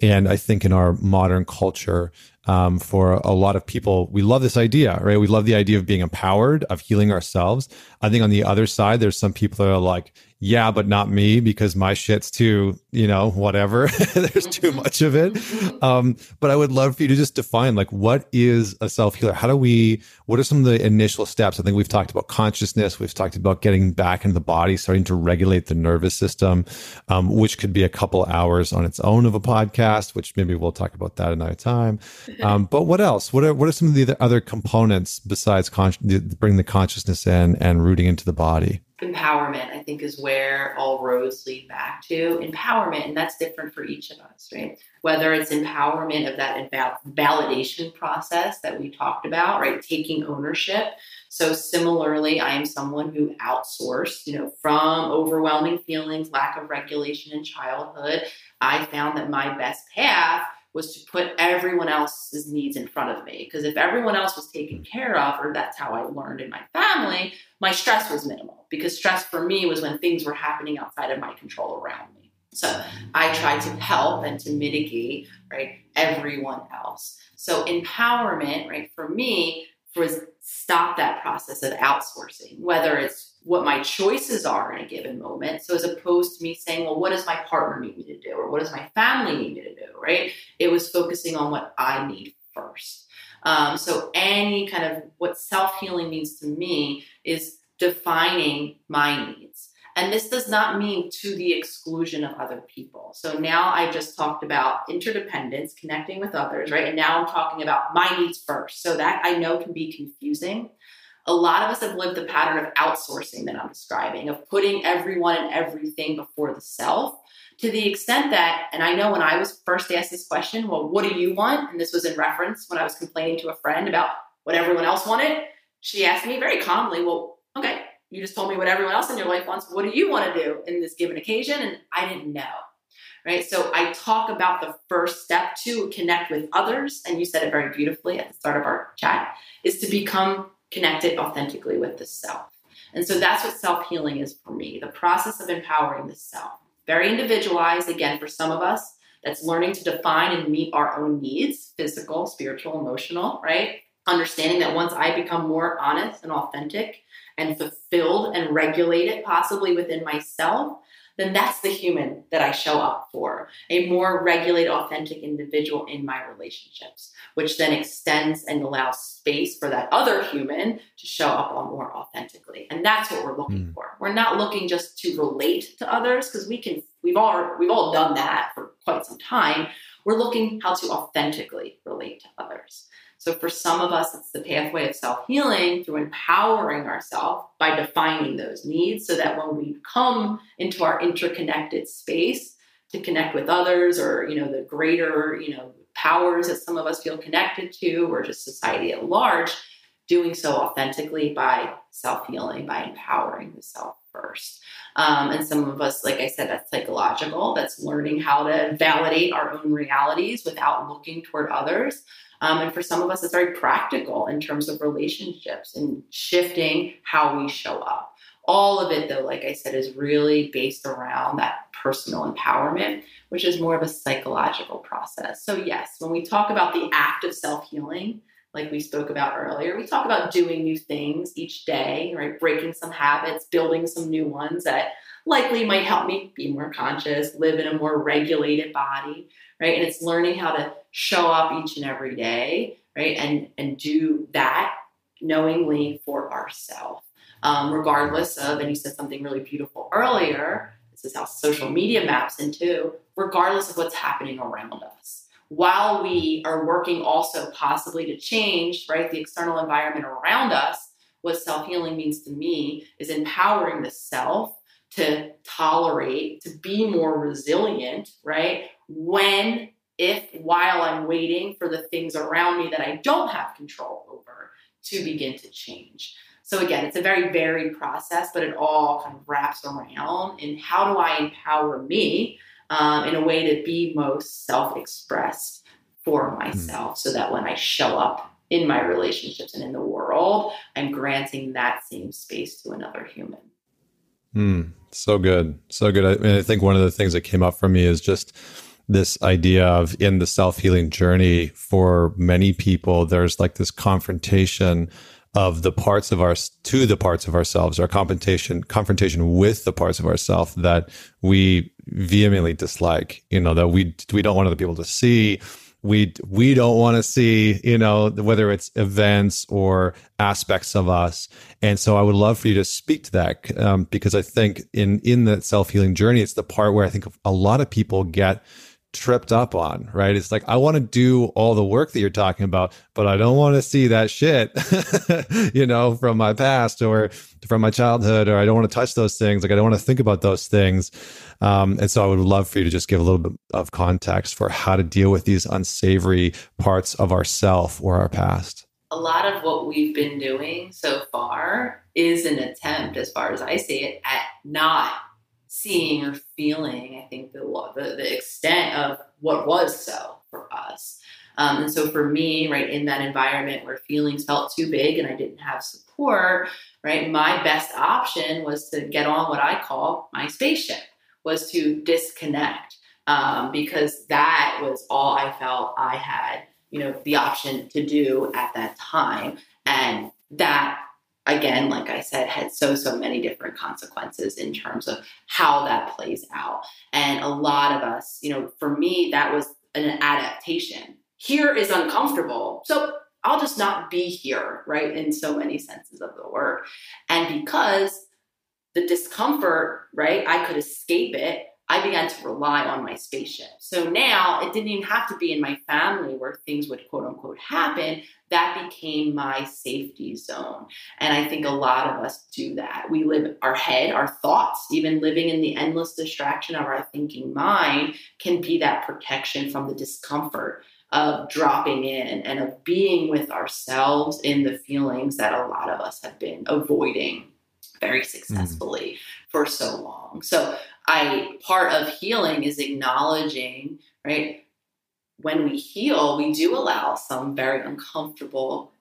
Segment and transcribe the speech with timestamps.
[0.01, 2.11] and I think in our modern culture,
[2.45, 5.19] um, for a lot of people, we love this idea, right?
[5.19, 7.69] We love the idea of being empowered, of healing ourselves.
[8.01, 10.13] I think on the other side, there's some people that are like,
[10.43, 13.87] yeah, but not me because my shit's too, you know, whatever.
[14.15, 15.37] There's too much of it.
[15.83, 19.13] Um, but I would love for you to just define like what is a self
[19.13, 19.33] healer?
[19.33, 21.59] How do we, what are some of the initial steps?
[21.59, 22.99] I think we've talked about consciousness.
[22.99, 26.65] We've talked about getting back into the body, starting to regulate the nervous system,
[27.07, 30.55] um, which could be a couple hours on its own of a podcast, which maybe
[30.55, 31.99] we'll talk about that another time.
[32.41, 33.31] Um, but what else?
[33.31, 35.93] What are, what are some of the other components besides con-
[36.39, 38.81] bring the consciousness in and rooting into the body?
[39.01, 43.83] Empowerment i think is where all roads lead back to empowerment and that's different for
[43.83, 44.77] each of us right?
[45.01, 49.81] Whether it's empowerment of that validation process that we talked about right?
[49.81, 50.93] Taking ownership.
[51.29, 57.33] So similarly i am someone who outsourced you know from overwhelming feelings lack of regulation
[57.33, 58.23] in childhood.
[58.59, 60.43] I found that my best path
[60.73, 63.43] was to put everyone else's needs in front of me.
[63.43, 66.61] Because if everyone else was taken care of, or that's how I learned in my
[66.73, 68.65] family, my stress was minimal.
[68.69, 72.31] Because stress for me was when things were happening outside of my control around me.
[72.53, 72.83] So
[73.13, 77.17] I tried to help and to mitigate, right, everyone else.
[77.35, 83.81] So empowerment, right, for me was stop that process of outsourcing, whether it's what my
[83.81, 85.61] choices are in a given moment.
[85.61, 88.31] So as opposed to me saying, well, what does my partner need me to do?
[88.35, 89.99] Or what does my family need me to do?
[90.01, 90.31] Right?
[90.59, 93.00] It was focusing on what I need first.
[93.43, 99.69] Um, so any kind of what self-healing means to me is defining my needs.
[99.95, 103.11] And this does not mean to the exclusion of other people.
[103.13, 106.87] So now I just talked about interdependence, connecting with others, right?
[106.87, 108.81] And now I'm talking about my needs first.
[108.81, 110.69] So that I know can be confusing.
[111.25, 114.85] A lot of us have lived the pattern of outsourcing that I'm describing, of putting
[114.85, 117.20] everyone and everything before the self
[117.61, 120.89] to the extent that, and I know when I was first asked this question, well,
[120.89, 121.71] what do you want?
[121.71, 124.09] And this was in reference when I was complaining to a friend about
[124.43, 125.43] what everyone else wanted.
[125.79, 129.17] She asked me very calmly, well, okay, you just told me what everyone else in
[129.17, 129.67] your life wants.
[129.71, 131.61] What do you want to do in this given occasion?
[131.61, 132.41] And I didn't know.
[133.23, 133.47] Right.
[133.47, 137.03] So I talk about the first step to connect with others.
[137.07, 140.49] And you said it very beautifully at the start of our chat is to become
[140.71, 142.47] connected authentically with the self.
[142.95, 146.60] And so that's what self healing is for me the process of empowering the self.
[146.87, 151.21] Very individualized, again, for some of us, that's learning to define and meet our own
[151.21, 153.81] needs physical, spiritual, emotional, right?
[154.07, 157.03] Understanding that once I become more honest and authentic
[157.37, 160.79] and fulfilled and regulated, possibly within myself,
[161.17, 166.05] then that's the human that I show up for a more regulated, authentic individual in
[166.05, 171.53] my relationships, which then extends and allows space for that other human to show up
[171.69, 172.67] more authentically.
[172.69, 173.73] And that's what we're looking mm.
[173.73, 173.97] for.
[173.99, 177.91] We're not looking just to relate to others because we can, we've all, we've all
[177.91, 179.67] done that for quite some time.
[180.05, 182.87] We're looking how to authentically relate to others.
[183.21, 187.75] So for some of us, it's the pathway of self healing through empowering ourselves by
[187.75, 192.55] defining those needs so that when we come into our interconnected space
[192.91, 196.87] to connect with others or, you know, the greater, you know, powers that some of
[196.87, 199.51] us feel connected to or just society at large,
[200.07, 204.61] doing so authentically by self healing, by empowering the self first.
[204.95, 207.53] Um, and some of us, like I said, that's psychological.
[207.53, 212.01] That's learning how to validate our own realities without looking toward others.
[212.41, 216.95] Um, and for some of us, it's very practical in terms of relationships and shifting
[217.03, 218.15] how we show up.
[218.45, 223.45] All of it, though, like I said, is really based around that personal empowerment, which
[223.45, 225.43] is more of a psychological process.
[225.43, 228.21] So, yes, when we talk about the act of self healing,
[228.53, 232.39] like we spoke about earlier, we talk about doing new things each day, right?
[232.39, 234.93] Breaking some habits, building some new ones that
[235.25, 239.29] likely might help me be more conscious, live in a more regulated body,
[239.61, 239.77] right?
[239.77, 243.17] And it's learning how to show up each and every day, right?
[243.17, 244.75] And and do that
[245.21, 247.05] knowingly for ourselves,
[247.43, 248.59] um, regardless of.
[248.59, 250.73] And you said something really beautiful earlier.
[250.91, 255.27] This is how social media maps into, regardless of what's happening around us.
[255.49, 261.41] While we are working also possibly to change, right, the external environment around us, what
[261.41, 264.55] self healing means to me is empowering the self
[264.91, 268.65] to tolerate, to be more resilient, right?
[268.87, 274.05] When, if, while I'm waiting for the things around me that I don't have control
[274.09, 274.51] over
[274.83, 276.15] to begin to change.
[276.43, 280.57] So again, it's a very varied process, but it all kind of wraps around in
[280.57, 282.39] how do I empower me
[282.69, 285.65] um, in a way to be most self-expressed
[286.03, 286.39] for hmm.
[286.39, 286.97] myself, mm.
[286.97, 291.53] so that when I show up in my relationships and in the world, I'm granting
[291.53, 293.39] that same space to another human.
[294.35, 296.05] Mm, so good, so good.
[296.05, 298.35] I, mean, I think one of the things that came up for me is just
[298.87, 304.89] this idea of in the self healing journey for many people, there's like this confrontation
[305.33, 309.73] of the parts of our to the parts of ourselves, our confrontation confrontation with the
[309.73, 310.89] parts of ourselves that
[311.21, 313.23] we vehemently dislike.
[313.29, 315.39] You know that we we don't want other people to see.
[315.83, 317.61] We we don't want to see.
[317.63, 321.29] You know whether it's events or aspects of us.
[321.61, 324.63] And so I would love for you to speak to that um, because I think
[324.73, 327.69] in in the self healing journey, it's the part where I think a lot of
[327.69, 328.43] people get
[328.93, 330.15] tripped up on, right?
[330.15, 333.17] It's like, I want to do all the work that you're talking about, but I
[333.17, 334.51] don't want to see that shit,
[335.55, 337.09] you know, from my past or
[337.47, 339.43] from my childhood, or I don't want to touch those things.
[339.43, 340.91] Like, I don't want to think about those things.
[341.39, 343.71] Um, and so I would love for you to just give a little bit of
[343.71, 348.67] context for how to deal with these unsavory parts of ourself or our past.
[348.91, 353.41] A lot of what we've been doing so far is an attempt, as far as
[353.41, 354.91] I see it, at not
[355.53, 357.39] seeing or feeling, I think, the,
[357.75, 361.01] the, the extent of what was so for us.
[361.37, 365.09] Um, and so for me, right, in that environment where feelings felt too big and
[365.09, 366.47] I didn't have support,
[366.85, 370.83] right, my best option was to get on what I call my spaceship,
[371.25, 372.77] was to disconnect
[373.07, 378.31] um, because that was all I felt I had, you know, the option to do
[378.33, 379.37] at that time.
[379.65, 380.79] And that
[381.25, 385.95] again, like I said, had so, so many different consequences in terms of how that
[385.95, 386.63] plays out.
[386.93, 390.97] And a lot of us, you know, for me, that was an adaptation.
[391.17, 392.63] Here is uncomfortable.
[392.65, 392.93] So
[393.23, 394.95] I'll just not be here, right?
[394.95, 396.63] In so many senses of the word.
[397.07, 398.07] And because
[398.73, 403.47] the discomfort, right, I could escape it I began to rely on my spaceship.
[403.59, 407.05] So now it didn't even have to be in my family where things would quote
[407.05, 408.01] unquote happen.
[408.29, 410.65] That became my safety zone.
[410.99, 412.87] And I think a lot of us do that.
[412.91, 417.33] We live our head, our thoughts, even living in the endless distraction of our thinking
[417.33, 423.31] mind can be that protection from the discomfort of dropping in and of being with
[423.31, 427.31] ourselves in the feelings that a lot of us have been avoiding
[427.79, 428.97] very successfully mm.
[429.29, 430.21] for so long.
[430.21, 430.57] So
[430.87, 434.45] I part of healing is acknowledging, right?
[435.17, 438.71] When we heal, we do allow some very uncomfortable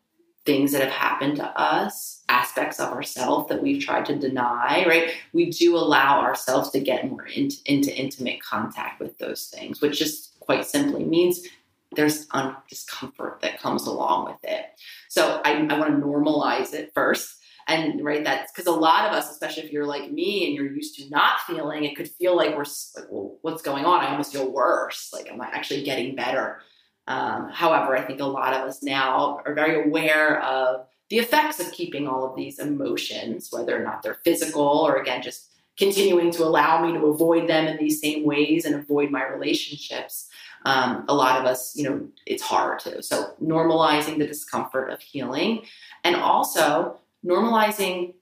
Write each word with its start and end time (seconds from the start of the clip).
things 0.46 0.72
that 0.72 0.82
have 0.82 0.92
happened 0.92 1.36
to 1.36 1.46
us, 1.60 2.24
aspects 2.28 2.80
of 2.80 2.88
ourselves 2.88 3.48
that 3.48 3.62
we've 3.62 3.82
tried 3.82 4.06
to 4.06 4.18
deny, 4.18 4.84
right? 4.88 5.12
We 5.34 5.50
do 5.50 5.76
allow 5.76 6.20
ourselves 6.20 6.70
to 6.70 6.80
get 6.80 7.10
more 7.10 7.26
into, 7.26 7.60
intimate 7.66 8.42
contact 8.42 9.00
with 9.00 9.18
those 9.18 9.48
things, 9.48 9.80
which 9.80 9.98
just 9.98 10.40
quite 10.40 10.64
simply 10.64 11.04
means 11.04 11.46
there's 11.94 12.26
un- 12.30 12.56
discomfort 12.68 13.40
that 13.42 13.60
comes 13.60 13.86
along 13.86 14.26
with 14.26 14.38
it. 14.44 14.66
So 15.08 15.42
I, 15.44 15.66
I 15.66 15.78
want 15.78 15.90
to 15.90 16.06
normalize 16.06 16.72
it 16.72 16.92
first 16.94 17.36
and 17.68 18.04
right 18.04 18.24
that's 18.24 18.52
because 18.52 18.66
a 18.66 18.72
lot 18.72 19.06
of 19.06 19.12
us 19.12 19.30
especially 19.30 19.62
if 19.62 19.72
you're 19.72 19.86
like 19.86 20.10
me 20.10 20.46
and 20.46 20.54
you're 20.54 20.72
used 20.72 20.96
to 20.96 21.08
not 21.10 21.40
feeling 21.46 21.84
it 21.84 21.96
could 21.96 22.08
feel 22.08 22.36
like 22.36 22.56
we're 22.56 22.64
like 22.96 23.10
well 23.10 23.38
what's 23.42 23.62
going 23.62 23.84
on? 23.84 24.04
I 24.04 24.10
almost 24.10 24.32
feel 24.32 24.50
worse. 24.50 25.10
Like 25.12 25.30
i'm 25.32 25.40
actually 25.40 25.82
getting 25.82 26.14
better? 26.14 26.60
Um, 27.06 27.48
however 27.50 27.96
i 27.96 28.02
think 28.02 28.20
a 28.20 28.24
lot 28.24 28.52
of 28.52 28.68
us 28.68 28.82
now 28.82 29.40
are 29.44 29.54
very 29.54 29.84
aware 29.84 30.40
of 30.42 30.86
the 31.08 31.18
effects 31.18 31.58
of 31.58 31.72
keeping 31.72 32.06
all 32.06 32.24
of 32.24 32.36
these 32.36 32.60
emotions 32.60 33.48
whether 33.50 33.76
or 33.76 33.82
not 33.82 34.02
they're 34.02 34.20
physical 34.22 34.62
or 34.62 34.96
again 34.96 35.22
just 35.22 35.50
continuing 35.80 36.30
to 36.30 36.44
allow 36.44 36.84
me 36.84 36.92
to 36.92 37.06
avoid 37.06 37.48
them 37.48 37.66
in 37.66 37.78
these 37.78 38.00
same 38.00 38.22
ways 38.24 38.66
and 38.66 38.74
avoid 38.74 39.10
my 39.10 39.26
relationships. 39.26 40.28
Um, 40.66 41.06
a 41.08 41.14
lot 41.14 41.40
of 41.40 41.46
us 41.46 41.74
you 41.74 41.84
know 41.88 42.06
it's 42.26 42.42
hard 42.42 42.78
to. 42.80 43.02
So 43.02 43.32
normalizing 43.42 44.18
the 44.18 44.26
discomfort 44.26 44.90
of 44.90 45.00
healing 45.00 45.62
and 46.04 46.16
also 46.16 47.00
normalizing 47.24 48.14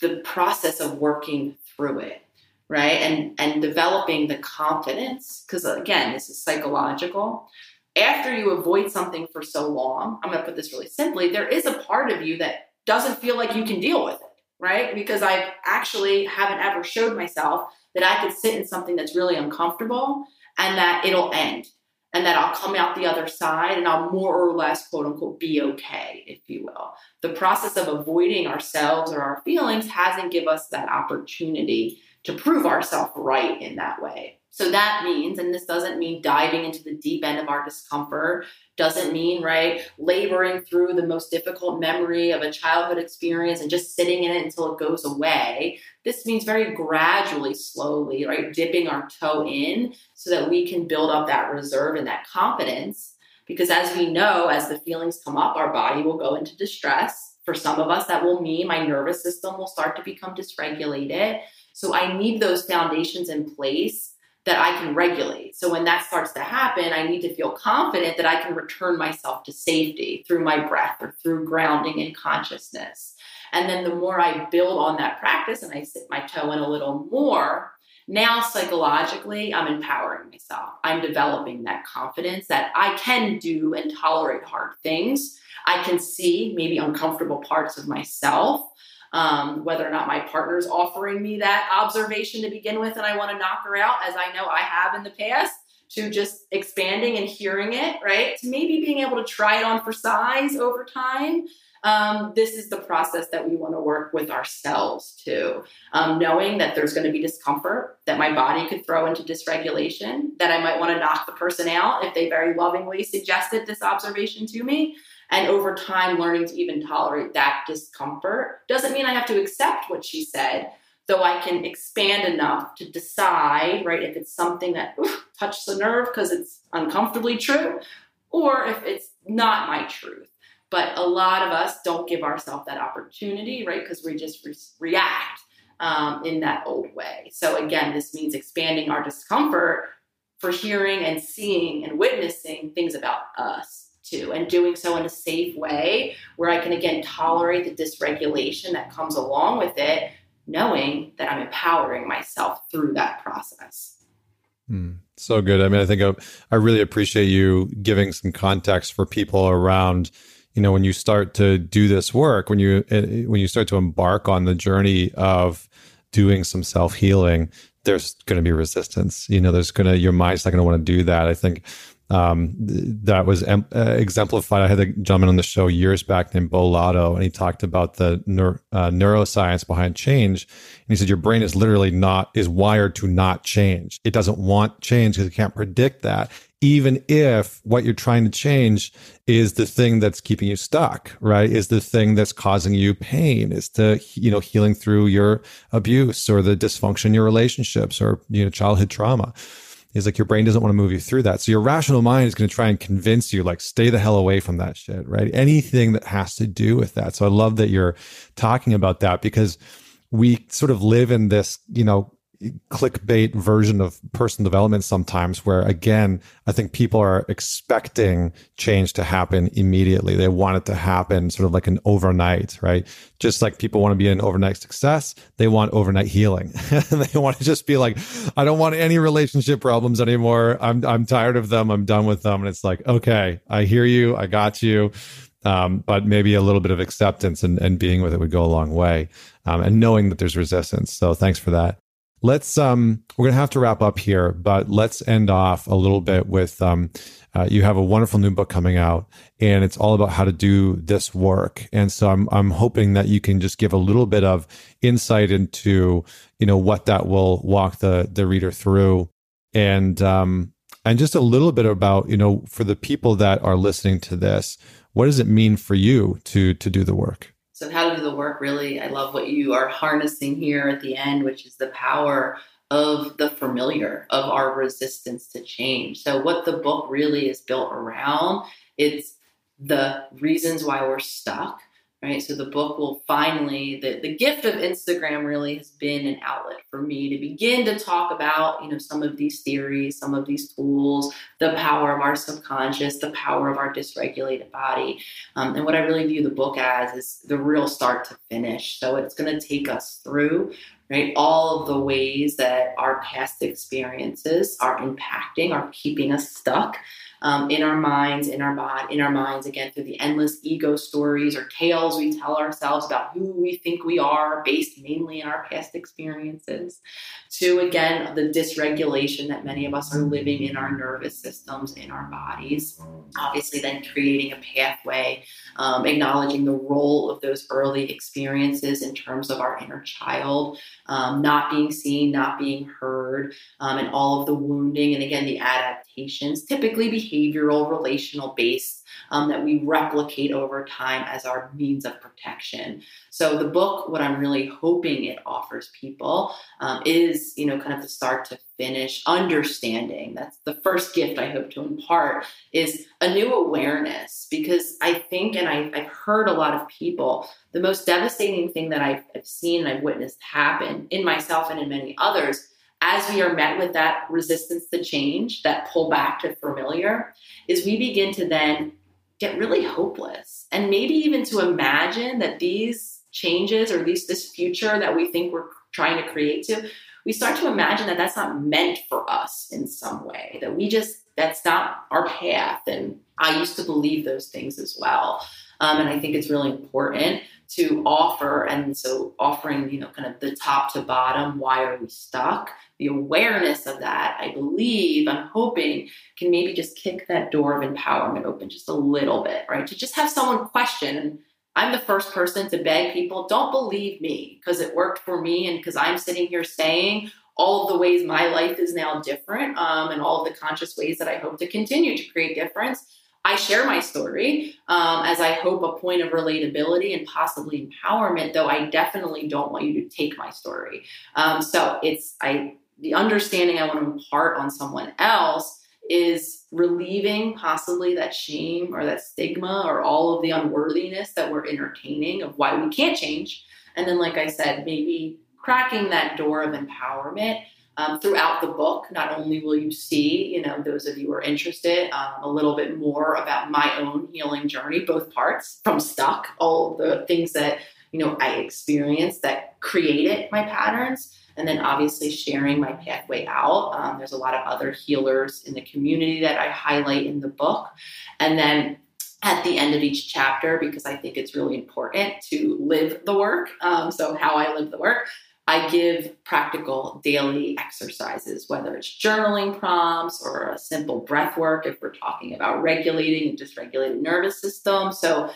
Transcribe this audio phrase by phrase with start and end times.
[0.00, 2.22] the process of working through it
[2.70, 3.02] right?
[3.02, 7.50] And and developing the confidence because again this is psychological.
[8.00, 11.48] After you avoid something for so long i'm going to put this really simply there
[11.48, 14.28] is a part of you that doesn't feel like you can deal with it
[14.60, 14.94] right?
[14.94, 19.34] Because i actually haven't ever showed myself that i could sit in something that's really
[19.34, 20.24] uncomfortable
[20.56, 21.66] and that it'll end
[22.12, 25.38] and that I'll come out the other side and I'll more or less, quote unquote,
[25.38, 26.92] be okay, if you will.
[27.22, 32.66] The process of avoiding ourselves or our feelings hasn't give us that opportunity to prove
[32.66, 34.39] ourselves right in that way.
[34.52, 38.46] So that means, and this doesn't mean diving into the deep end of our discomfort,
[38.76, 43.94] doesn't mean, right, laboring through the most difficult memory of a childhood experience and just
[43.94, 45.78] sitting in it until it goes away.
[46.04, 51.10] This means very gradually, slowly, right, dipping our toe in so that we can build
[51.10, 53.14] up that reserve and that confidence.
[53.46, 57.36] Because as we know, as the feelings come up, our body will go into distress.
[57.44, 61.40] For some of us, that will mean my nervous system will start to become dysregulated.
[61.72, 64.14] So I need those foundations in place
[64.50, 65.56] that I can regulate.
[65.56, 68.98] So when that starts to happen, I need to feel confident that I can return
[68.98, 73.14] myself to safety through my breath or through grounding in consciousness.
[73.52, 76.58] And then the more I build on that practice and I sit my toe in
[76.58, 77.72] a little more,
[78.12, 80.70] Now, psychologically, I'm empowering myself.
[80.82, 85.38] I'm developing that confidence that I can do and tolerate hard things.
[85.64, 88.66] I can see maybe uncomfortable parts of myself.
[89.12, 93.16] Um, whether or not my partner's offering me that observation to begin with and I
[93.16, 95.52] want to knock her out, as I know I have in the past,
[95.90, 98.36] to just expanding and hearing it, right?
[98.38, 101.46] To maybe being able to try it on for size over time
[101.82, 105.64] um, this is the process that we want to work with ourselves too.
[105.92, 110.38] Um, knowing that there's going to be discomfort, that my body could throw into dysregulation,
[110.38, 113.82] that I might want to knock the person out if they very lovingly suggested this
[113.82, 114.96] observation to me.
[115.30, 119.88] And over time, learning to even tolerate that discomfort doesn't mean I have to accept
[119.88, 120.72] what she said,
[121.06, 125.76] though I can expand enough to decide, right, if it's something that oof, touches the
[125.76, 127.78] nerve because it's uncomfortably true,
[128.30, 130.30] or if it's not my truth.
[130.68, 133.82] But a lot of us don't give ourselves that opportunity, right?
[133.82, 135.40] Because we just re- react
[135.80, 137.30] um, in that old way.
[137.32, 139.90] So, again, this means expanding our discomfort
[140.38, 145.08] for hearing and seeing and witnessing things about us too, and doing so in a
[145.08, 150.10] safe way where I can, again, tolerate the dysregulation that comes along with it,
[150.46, 154.04] knowing that I'm empowering myself through that process.
[154.70, 155.60] Mm, so good.
[155.60, 156.14] I mean, I think I,
[156.50, 160.10] I really appreciate you giving some context for people around
[160.54, 163.68] you know when you start to do this work when you eh, when you start
[163.68, 165.68] to embark on the journey of
[166.12, 167.50] doing some self-healing
[167.84, 170.64] there's going to be resistance you know there's going to your mind's not going to
[170.64, 171.62] want to do that i think
[172.10, 174.62] um, that was em- uh, exemplified.
[174.62, 177.62] I had a gentleman on the show years back named Beau Lotto, and he talked
[177.62, 180.44] about the neur- uh, neuroscience behind change.
[180.44, 184.00] And he said your brain is literally not is wired to not change.
[184.04, 186.30] It doesn't want change because it can't predict that
[186.62, 188.92] even if what you're trying to change
[189.26, 193.50] is the thing that's keeping you stuck right is the thing that's causing you pain
[193.52, 195.42] is the you know healing through your
[195.72, 199.32] abuse or the dysfunction in your relationships or you know childhood trauma
[199.94, 201.40] is like your brain doesn't want to move you through that.
[201.40, 204.16] So your rational mind is going to try and convince you like stay the hell
[204.16, 205.30] away from that shit right?
[205.34, 207.14] Anything that has to do with that.
[207.14, 207.96] So i love that you're
[208.36, 209.58] talking about that because
[210.10, 212.12] we sort of live in this you know
[212.70, 219.04] clickbait version of personal development sometimes where again i think people are expecting change to
[219.04, 220.16] happen immediately.
[220.16, 222.86] They want it to happen sort of like an overnight right?
[223.18, 226.52] Just like people want to be an overnight success they want overnight healing.
[226.90, 227.98] They want to just be like
[228.36, 230.56] i don't want any relationship problems anymore.
[230.60, 231.70] I'm i'm tired of them.
[231.70, 232.40] I'm done with them.
[232.40, 234.16] And it's like okay i hear you.
[234.16, 234.92] I got you.
[235.44, 238.44] Um, but maybe a little bit of acceptance and, and being with it would go
[238.44, 239.08] a long way
[239.46, 240.92] um, and knowing that there's resistance.
[240.92, 241.78] So thanks for that
[242.22, 246.00] Let's um we're gonna have to wrap up here, but let's end off a little
[246.00, 246.90] bit with um
[247.34, 249.08] uh, you have a wonderful new book coming out
[249.38, 251.66] and it's all about how to do this work.
[251.72, 254.46] And so I'm I'm hoping that you can just give a little bit of
[254.82, 256.04] insight into,
[256.38, 259.08] you know, what that will walk the the reader through
[259.54, 260.52] and um
[260.84, 264.16] and just a little bit about, you know, for the people that are listening to
[264.16, 264.58] this,
[264.92, 267.34] what does it mean for you to to do the work?
[267.60, 270.80] So, how to do the work really, I love what you are harnessing here at
[270.80, 272.38] the end, which is the power
[272.70, 276.02] of the familiar, of our resistance to change.
[276.02, 278.46] So, what the book really is built around,
[278.78, 279.16] it's
[279.58, 281.60] the reasons why we're stuck,
[282.02, 282.22] right?
[282.22, 286.60] So the book will finally, the, the gift of Instagram really has been an outlet
[286.70, 290.24] for me to begin to talk about, you know, some of these theories, some of
[290.24, 295.02] these tools, the power of our subconscious, the power of our dysregulated body.
[295.36, 298.80] Um, and what I really view the book as is the real start to finish.
[298.80, 300.52] So it's going to take us through
[300.90, 301.12] right?
[301.14, 306.78] All of the ways that our past experiences are impacting, are keeping us stuck
[307.22, 310.76] um, in our minds, in our body, in our minds, again, through the endless ego
[310.76, 315.28] stories or tales we tell ourselves about who we think we are based mainly in
[315.28, 316.80] our past experiences,
[317.30, 321.90] to again, the dysregulation that many of us are living in our nervous systems, in
[321.90, 322.80] our bodies.
[323.18, 325.24] Obviously, then creating a pathway,
[325.56, 331.20] um, acknowledging the role of those early experiences in terms of our inner child, um,
[331.22, 335.38] not being seen, not being heard, um, and all of the wounding, and again, the
[335.38, 342.00] adaptations, typically behavioral, relational based, um, that we replicate over time as our means of
[342.00, 342.82] protection.
[343.10, 347.72] So the book, what I'm really hoping it offers people um, is, you know, kind
[347.72, 350.14] of the start to finish understanding.
[350.14, 355.36] That's the first gift I hope to impart is a new awareness because I think,
[355.36, 359.26] and I, have heard a lot of people, the most devastating thing that I've, I've
[359.26, 362.49] seen and I've witnessed happen in myself and in many others
[362.80, 367.14] as we are met with that resistance to change, that pull back to familiar,
[367.48, 368.72] is we begin to then
[369.18, 374.30] get really hopeless and maybe even to imagine that these changes or at least this
[374.30, 376.70] future that we think we're trying to create to
[377.04, 380.68] we start to imagine that that's not meant for us in some way, that we
[380.68, 382.62] just, that's not our path.
[382.66, 385.26] And I used to believe those things as well.
[385.60, 388.44] Um, and I think it's really important to offer.
[388.44, 392.50] And so, offering, you know, kind of the top to bottom, why are we stuck?
[392.78, 397.68] The awareness of that, I believe, I'm hoping, can maybe just kick that door of
[397.68, 399.66] empowerment open just a little bit, right?
[399.66, 401.18] To just have someone question.
[401.56, 405.48] I'm the first person to beg people, don't believe me because it worked for me
[405.48, 409.58] and because I'm sitting here saying all of the ways my life is now different
[409.58, 412.84] um, and all of the conscious ways that I hope to continue to create difference.
[413.24, 418.32] I share my story um, as I hope a point of relatability and possibly empowerment,
[418.32, 420.84] though I definitely don't want you to take my story.
[421.16, 425.60] Um, so it's I the understanding I want to impart on someone else
[425.90, 431.46] is relieving possibly that shame or that stigma or all of the unworthiness that we're
[431.46, 433.44] entertaining of why we can't change.
[433.76, 437.42] And then, like I said, maybe cracking that door of empowerment
[437.80, 438.86] um, throughout the book.
[438.90, 442.28] Not only will you see, you know, those of you who are interested, um, a
[442.28, 447.32] little bit more about my own healing journey, both parts from stuck, all the things
[447.32, 447.58] that,
[447.92, 451.16] you know, I experienced that created my patterns.
[451.36, 453.72] And then obviously sharing my pathway out.
[453.72, 457.28] Um, there's a lot of other healers in the community that I highlight in the
[457.28, 457.68] book.
[458.18, 458.76] And then
[459.22, 463.16] at the end of each chapter, because I think it's really important to live the
[463.16, 463.50] work.
[463.62, 465.06] Um, so, how I live the work,
[465.46, 471.82] I give practical daily exercises, whether it's journaling prompts or a simple breath work if
[471.82, 474.92] we're talking about regulating and dysregulated nervous system.
[474.92, 475.30] So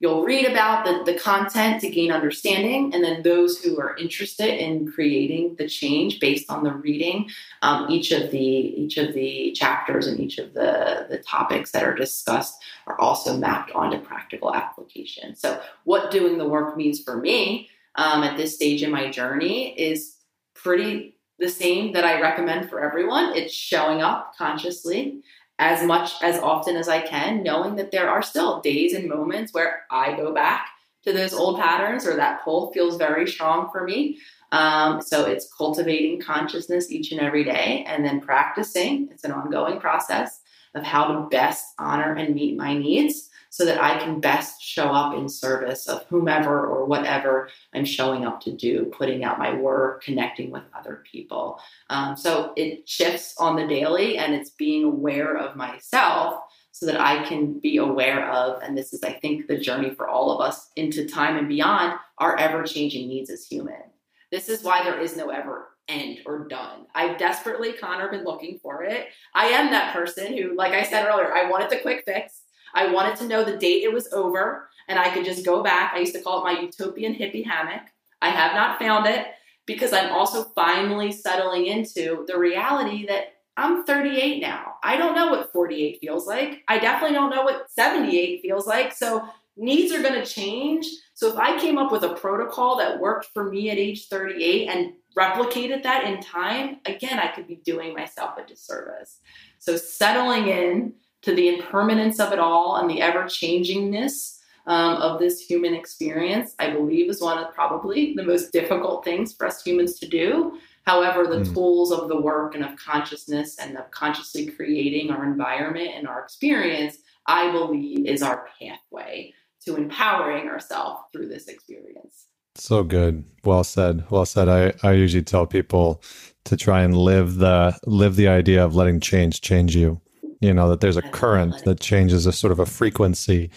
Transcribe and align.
you'll 0.00 0.24
read 0.24 0.46
about 0.46 0.84
the, 0.84 1.12
the 1.12 1.18
content 1.18 1.82
to 1.82 1.90
gain 1.90 2.10
understanding, 2.10 2.92
and 2.94 3.04
then 3.04 3.22
those 3.22 3.62
who 3.62 3.78
are 3.78 3.96
interested 3.96 4.60
in 4.60 4.90
creating 4.90 5.54
the 5.56 5.68
change 5.68 6.18
based 6.18 6.50
on 6.50 6.64
the 6.64 6.72
reading, 6.72 7.28
um, 7.62 7.88
each 7.90 8.10
of 8.10 8.30
the 8.30 8.38
each 8.38 8.96
of 8.96 9.14
the 9.14 9.52
chapters 9.52 10.06
and 10.06 10.18
each 10.18 10.38
of 10.38 10.54
the, 10.54 11.06
the 11.10 11.18
topics 11.18 11.70
that 11.72 11.84
are 11.84 11.94
discussed 11.94 12.56
are 12.86 12.98
also 12.98 13.36
mapped 13.36 13.70
onto 13.72 13.98
practical 14.00 14.54
application. 14.54 15.36
So 15.36 15.60
what 15.84 16.10
doing 16.10 16.38
the 16.38 16.48
work 16.48 16.76
means 16.76 17.00
for 17.00 17.16
me 17.18 17.68
um, 17.94 18.22
at 18.22 18.36
this 18.36 18.54
stage 18.54 18.82
in 18.82 18.90
my 18.90 19.10
journey 19.10 19.78
is 19.78 20.16
pretty 20.54 21.16
the 21.38 21.48
same 21.48 21.92
that 21.92 22.04
I 22.04 22.20
recommend 22.20 22.68
for 22.68 22.82
everyone. 22.82 23.34
It's 23.34 23.54
showing 23.54 24.02
up 24.02 24.32
consciously 24.36 25.22
as 25.58 25.84
much 25.84 26.12
as 26.22 26.38
often 26.38 26.76
as 26.76 26.88
I 26.88 27.00
can, 27.00 27.42
knowing 27.42 27.76
that 27.76 27.90
there 27.90 28.08
are 28.08 28.22
still 28.22 28.60
days 28.60 28.92
and 28.92 29.08
moments 29.08 29.52
where 29.52 29.82
I 29.90 30.16
go 30.16 30.32
back 30.32 30.68
to 31.04 31.12
those 31.12 31.32
old 31.32 31.58
patterns 31.58 32.06
or 32.06 32.16
that 32.16 32.44
pull 32.44 32.72
feels 32.72 32.96
very 32.96 33.26
strong 33.26 33.70
for 33.72 33.84
me. 33.84 34.18
Um, 34.52 35.00
so 35.00 35.26
it's 35.26 35.52
cultivating 35.56 36.20
consciousness 36.20 36.90
each 36.90 37.12
and 37.12 37.20
every 37.20 37.44
day 37.44 37.84
and 37.86 38.04
then 38.04 38.20
practicing. 38.20 39.08
It's 39.10 39.24
an 39.24 39.32
ongoing 39.32 39.80
process 39.80 40.40
of 40.74 40.82
how 40.82 41.06
to 41.06 41.28
best 41.28 41.64
honor 41.78 42.14
and 42.14 42.34
meet 42.34 42.56
my 42.56 42.76
needs 42.76 43.29
so 43.50 43.64
that 43.64 43.82
I 43.82 43.98
can 43.98 44.20
best 44.20 44.62
show 44.62 44.86
up 44.86 45.14
in 45.14 45.28
service 45.28 45.88
of 45.88 46.04
whomever 46.06 46.66
or 46.66 46.86
whatever 46.86 47.50
I'm 47.74 47.84
showing 47.84 48.24
up 48.24 48.40
to 48.42 48.52
do, 48.52 48.86
putting 48.96 49.24
out 49.24 49.38
my 49.38 49.54
work, 49.54 50.02
connecting 50.02 50.50
with 50.50 50.62
other 50.76 51.02
people. 51.10 51.60
Um, 51.90 52.16
so 52.16 52.52
it 52.56 52.88
shifts 52.88 53.34
on 53.38 53.56
the 53.56 53.66
daily 53.66 54.18
and 54.18 54.34
it's 54.34 54.50
being 54.50 54.84
aware 54.84 55.36
of 55.36 55.56
myself 55.56 56.42
so 56.70 56.86
that 56.86 57.00
I 57.00 57.24
can 57.24 57.58
be 57.58 57.78
aware 57.78 58.30
of, 58.30 58.62
and 58.62 58.78
this 58.78 58.92
is, 58.92 59.02
I 59.02 59.12
think, 59.12 59.48
the 59.48 59.58
journey 59.58 59.90
for 59.90 60.08
all 60.08 60.30
of 60.30 60.40
us 60.40 60.70
into 60.76 61.06
time 61.06 61.36
and 61.36 61.48
beyond, 61.48 61.98
our 62.18 62.38
ever 62.38 62.62
changing 62.62 63.08
needs 63.08 63.28
as 63.28 63.44
human. 63.44 63.82
This 64.30 64.48
is 64.48 64.62
why 64.62 64.84
there 64.84 65.00
is 65.00 65.16
no 65.16 65.30
ever 65.30 65.70
end 65.88 66.20
or 66.24 66.46
done. 66.46 66.86
I've 66.94 67.18
desperately, 67.18 67.72
Connor, 67.72 68.10
been 68.10 68.24
looking 68.24 68.60
for 68.62 68.84
it. 68.84 69.08
I 69.34 69.46
am 69.46 69.72
that 69.72 69.92
person 69.92 70.36
who, 70.36 70.54
like 70.54 70.72
I 70.72 70.84
said 70.84 71.06
earlier, 71.06 71.34
I 71.34 71.50
wanted 71.50 71.70
the 71.70 71.80
quick 71.80 72.04
fix. 72.06 72.42
I 72.74 72.92
wanted 72.92 73.16
to 73.16 73.28
know 73.28 73.44
the 73.44 73.56
date 73.56 73.84
it 73.84 73.92
was 73.92 74.12
over 74.12 74.68
and 74.88 74.98
I 74.98 75.10
could 75.10 75.24
just 75.24 75.44
go 75.44 75.62
back. 75.62 75.92
I 75.94 76.00
used 76.00 76.14
to 76.14 76.20
call 76.20 76.40
it 76.40 76.52
my 76.52 76.60
utopian 76.60 77.14
hippie 77.14 77.46
hammock. 77.46 77.82
I 78.22 78.30
have 78.30 78.54
not 78.54 78.78
found 78.78 79.06
it 79.06 79.26
because 79.66 79.92
I'm 79.92 80.12
also 80.12 80.44
finally 80.54 81.12
settling 81.12 81.66
into 81.66 82.24
the 82.26 82.38
reality 82.38 83.06
that 83.06 83.34
I'm 83.56 83.84
38 83.84 84.40
now. 84.40 84.74
I 84.82 84.96
don't 84.96 85.14
know 85.14 85.28
what 85.28 85.52
48 85.52 85.98
feels 86.00 86.26
like. 86.26 86.62
I 86.68 86.78
definitely 86.78 87.14
don't 87.14 87.30
know 87.30 87.42
what 87.42 87.70
78 87.70 88.42
feels 88.42 88.66
like. 88.66 88.92
So 88.92 89.28
needs 89.56 89.92
are 89.92 90.02
going 90.02 90.14
to 90.14 90.26
change. 90.26 90.86
So 91.14 91.28
if 91.28 91.36
I 91.36 91.58
came 91.60 91.78
up 91.78 91.92
with 91.92 92.02
a 92.02 92.14
protocol 92.14 92.78
that 92.78 92.98
worked 92.98 93.26
for 93.34 93.44
me 93.44 93.70
at 93.70 93.78
age 93.78 94.08
38 94.08 94.68
and 94.68 94.94
replicated 95.18 95.82
that 95.82 96.04
in 96.04 96.20
time, 96.20 96.78
again, 96.86 97.18
I 97.18 97.28
could 97.28 97.46
be 97.46 97.56
doing 97.56 97.94
myself 97.94 98.38
a 98.38 98.46
disservice. 98.46 99.18
So 99.58 99.76
settling 99.76 100.48
in 100.48 100.94
to 101.22 101.34
the 101.34 101.48
impermanence 101.48 102.18
of 102.18 102.32
it 102.32 102.38
all 102.38 102.76
and 102.76 102.88
the 102.88 103.00
ever 103.00 103.24
changingness 103.24 104.38
um, 104.66 104.96
of 104.96 105.18
this 105.18 105.40
human 105.40 105.74
experience, 105.74 106.54
I 106.58 106.70
believe 106.70 107.10
is 107.10 107.20
one 107.20 107.38
of 107.38 107.52
probably 107.54 108.14
the 108.14 108.22
most 108.22 108.52
difficult 108.52 109.04
things 109.04 109.32
for 109.32 109.46
us 109.46 109.62
humans 109.62 109.98
to 109.98 110.08
do. 110.08 110.58
However, 110.84 111.26
the 111.26 111.40
mm. 111.40 111.54
tools 111.54 111.92
of 111.92 112.08
the 112.08 112.20
work 112.20 112.54
and 112.54 112.64
of 112.64 112.76
consciousness 112.76 113.58
and 113.58 113.76
of 113.76 113.90
consciously 113.90 114.46
creating 114.46 115.10
our 115.10 115.24
environment 115.24 115.90
and 115.94 116.08
our 116.08 116.22
experience, 116.22 116.98
I 117.26 117.50
believe, 117.50 118.06
is 118.06 118.22
our 118.22 118.46
pathway 118.58 119.34
to 119.64 119.76
empowering 119.76 120.48
ourselves 120.48 121.02
through 121.12 121.28
this 121.28 121.48
experience. 121.48 122.26
So 122.54 122.82
good. 122.82 123.24
Well 123.44 123.64
said. 123.64 124.04
Well 124.10 124.26
said. 124.26 124.48
I, 124.48 124.72
I 124.86 124.92
usually 124.92 125.22
tell 125.22 125.46
people 125.46 126.02
to 126.44 126.56
try 126.56 126.82
and 126.82 126.96
live 126.96 127.36
the 127.36 127.78
live 127.86 128.16
the 128.16 128.28
idea 128.28 128.64
of 128.64 128.74
letting 128.74 129.00
change 129.00 129.40
change 129.40 129.76
you 129.76 130.00
you 130.40 130.54
know 130.54 130.68
that 130.70 130.80
there's 130.80 130.96
a 130.96 131.02
current 131.02 131.64
that 131.64 131.80
changes 131.80 132.26
a 132.26 132.32
sort 132.32 132.52
of 132.52 132.58
a 132.58 132.66
frequency. 132.66 133.50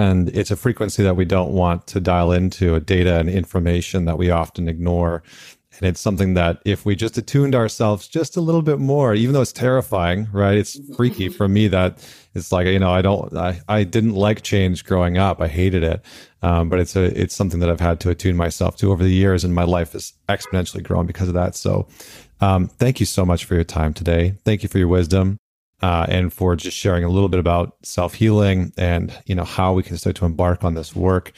And 0.00 0.28
it's 0.28 0.52
a 0.52 0.56
frequency 0.56 1.02
that 1.02 1.16
we 1.16 1.24
don't 1.24 1.52
want 1.52 1.88
to 1.88 2.00
dial 2.00 2.30
into 2.30 2.76
a 2.76 2.80
data 2.80 3.18
and 3.18 3.28
information 3.28 4.04
that 4.04 4.16
we 4.16 4.30
often 4.30 4.68
ignore. 4.68 5.24
And 5.80 5.88
it's 5.88 6.00
something 6.00 6.34
that 6.34 6.60
if 6.64 6.84
we 6.84 6.94
just 6.94 7.18
attuned 7.18 7.54
ourselves 7.54 8.06
just 8.06 8.36
a 8.36 8.40
little 8.40 8.62
bit 8.62 8.78
more 8.78 9.14
even 9.14 9.32
though 9.32 9.42
it's 9.42 9.52
terrifying 9.52 10.28
right? 10.32 10.56
It's 10.56 10.78
mm-hmm. 10.78 10.94
freaky 10.94 11.28
for 11.28 11.48
me 11.48 11.68
that 11.68 12.04
it's 12.34 12.52
like 12.52 12.66
you 12.66 12.78
know 12.78 12.92
i 12.92 13.02
don't 13.02 13.36
i, 13.36 13.60
I 13.68 13.84
didn't 13.84 14.14
like 14.14 14.42
change 14.42 14.84
growing 14.84 15.18
up. 15.18 15.40
I 15.40 15.48
hated 15.48 15.82
it. 15.82 16.04
Um, 16.42 16.68
but 16.68 16.78
it's 16.78 16.96
a 16.96 17.04
it's 17.20 17.34
something 17.34 17.60
that 17.60 17.70
i've 17.70 17.80
had 17.80 18.00
to 18.00 18.10
attune 18.10 18.36
myself 18.36 18.76
to 18.78 18.90
over 18.90 19.02
the 19.04 19.12
years 19.12 19.44
and 19.44 19.54
my 19.54 19.64
life 19.64 19.92
has 19.92 20.14
exponentially 20.28 20.82
grown 20.82 21.06
because 21.06 21.28
of 21.28 21.34
that. 21.34 21.54
So 21.54 21.88
um, 22.40 22.68
thank 22.68 23.00
you 23.00 23.06
so 23.06 23.24
much 23.24 23.44
for 23.44 23.54
your 23.54 23.64
time 23.64 23.92
today. 23.92 24.34
Thank 24.44 24.62
you 24.62 24.68
for 24.68 24.78
your 24.78 24.88
wisdom 24.88 25.38
uh, 25.82 26.06
and 26.08 26.32
for 26.32 26.56
just 26.56 26.76
sharing 26.76 27.04
a 27.04 27.08
little 27.08 27.28
bit 27.28 27.40
about 27.40 27.76
self 27.82 28.14
healing 28.14 28.72
and 28.76 29.12
you 29.26 29.34
know 29.34 29.44
how 29.44 29.72
we 29.72 29.82
can 29.82 29.96
start 29.96 30.16
to 30.16 30.24
embark 30.24 30.64
on 30.64 30.74
this 30.74 30.94
work. 30.94 31.32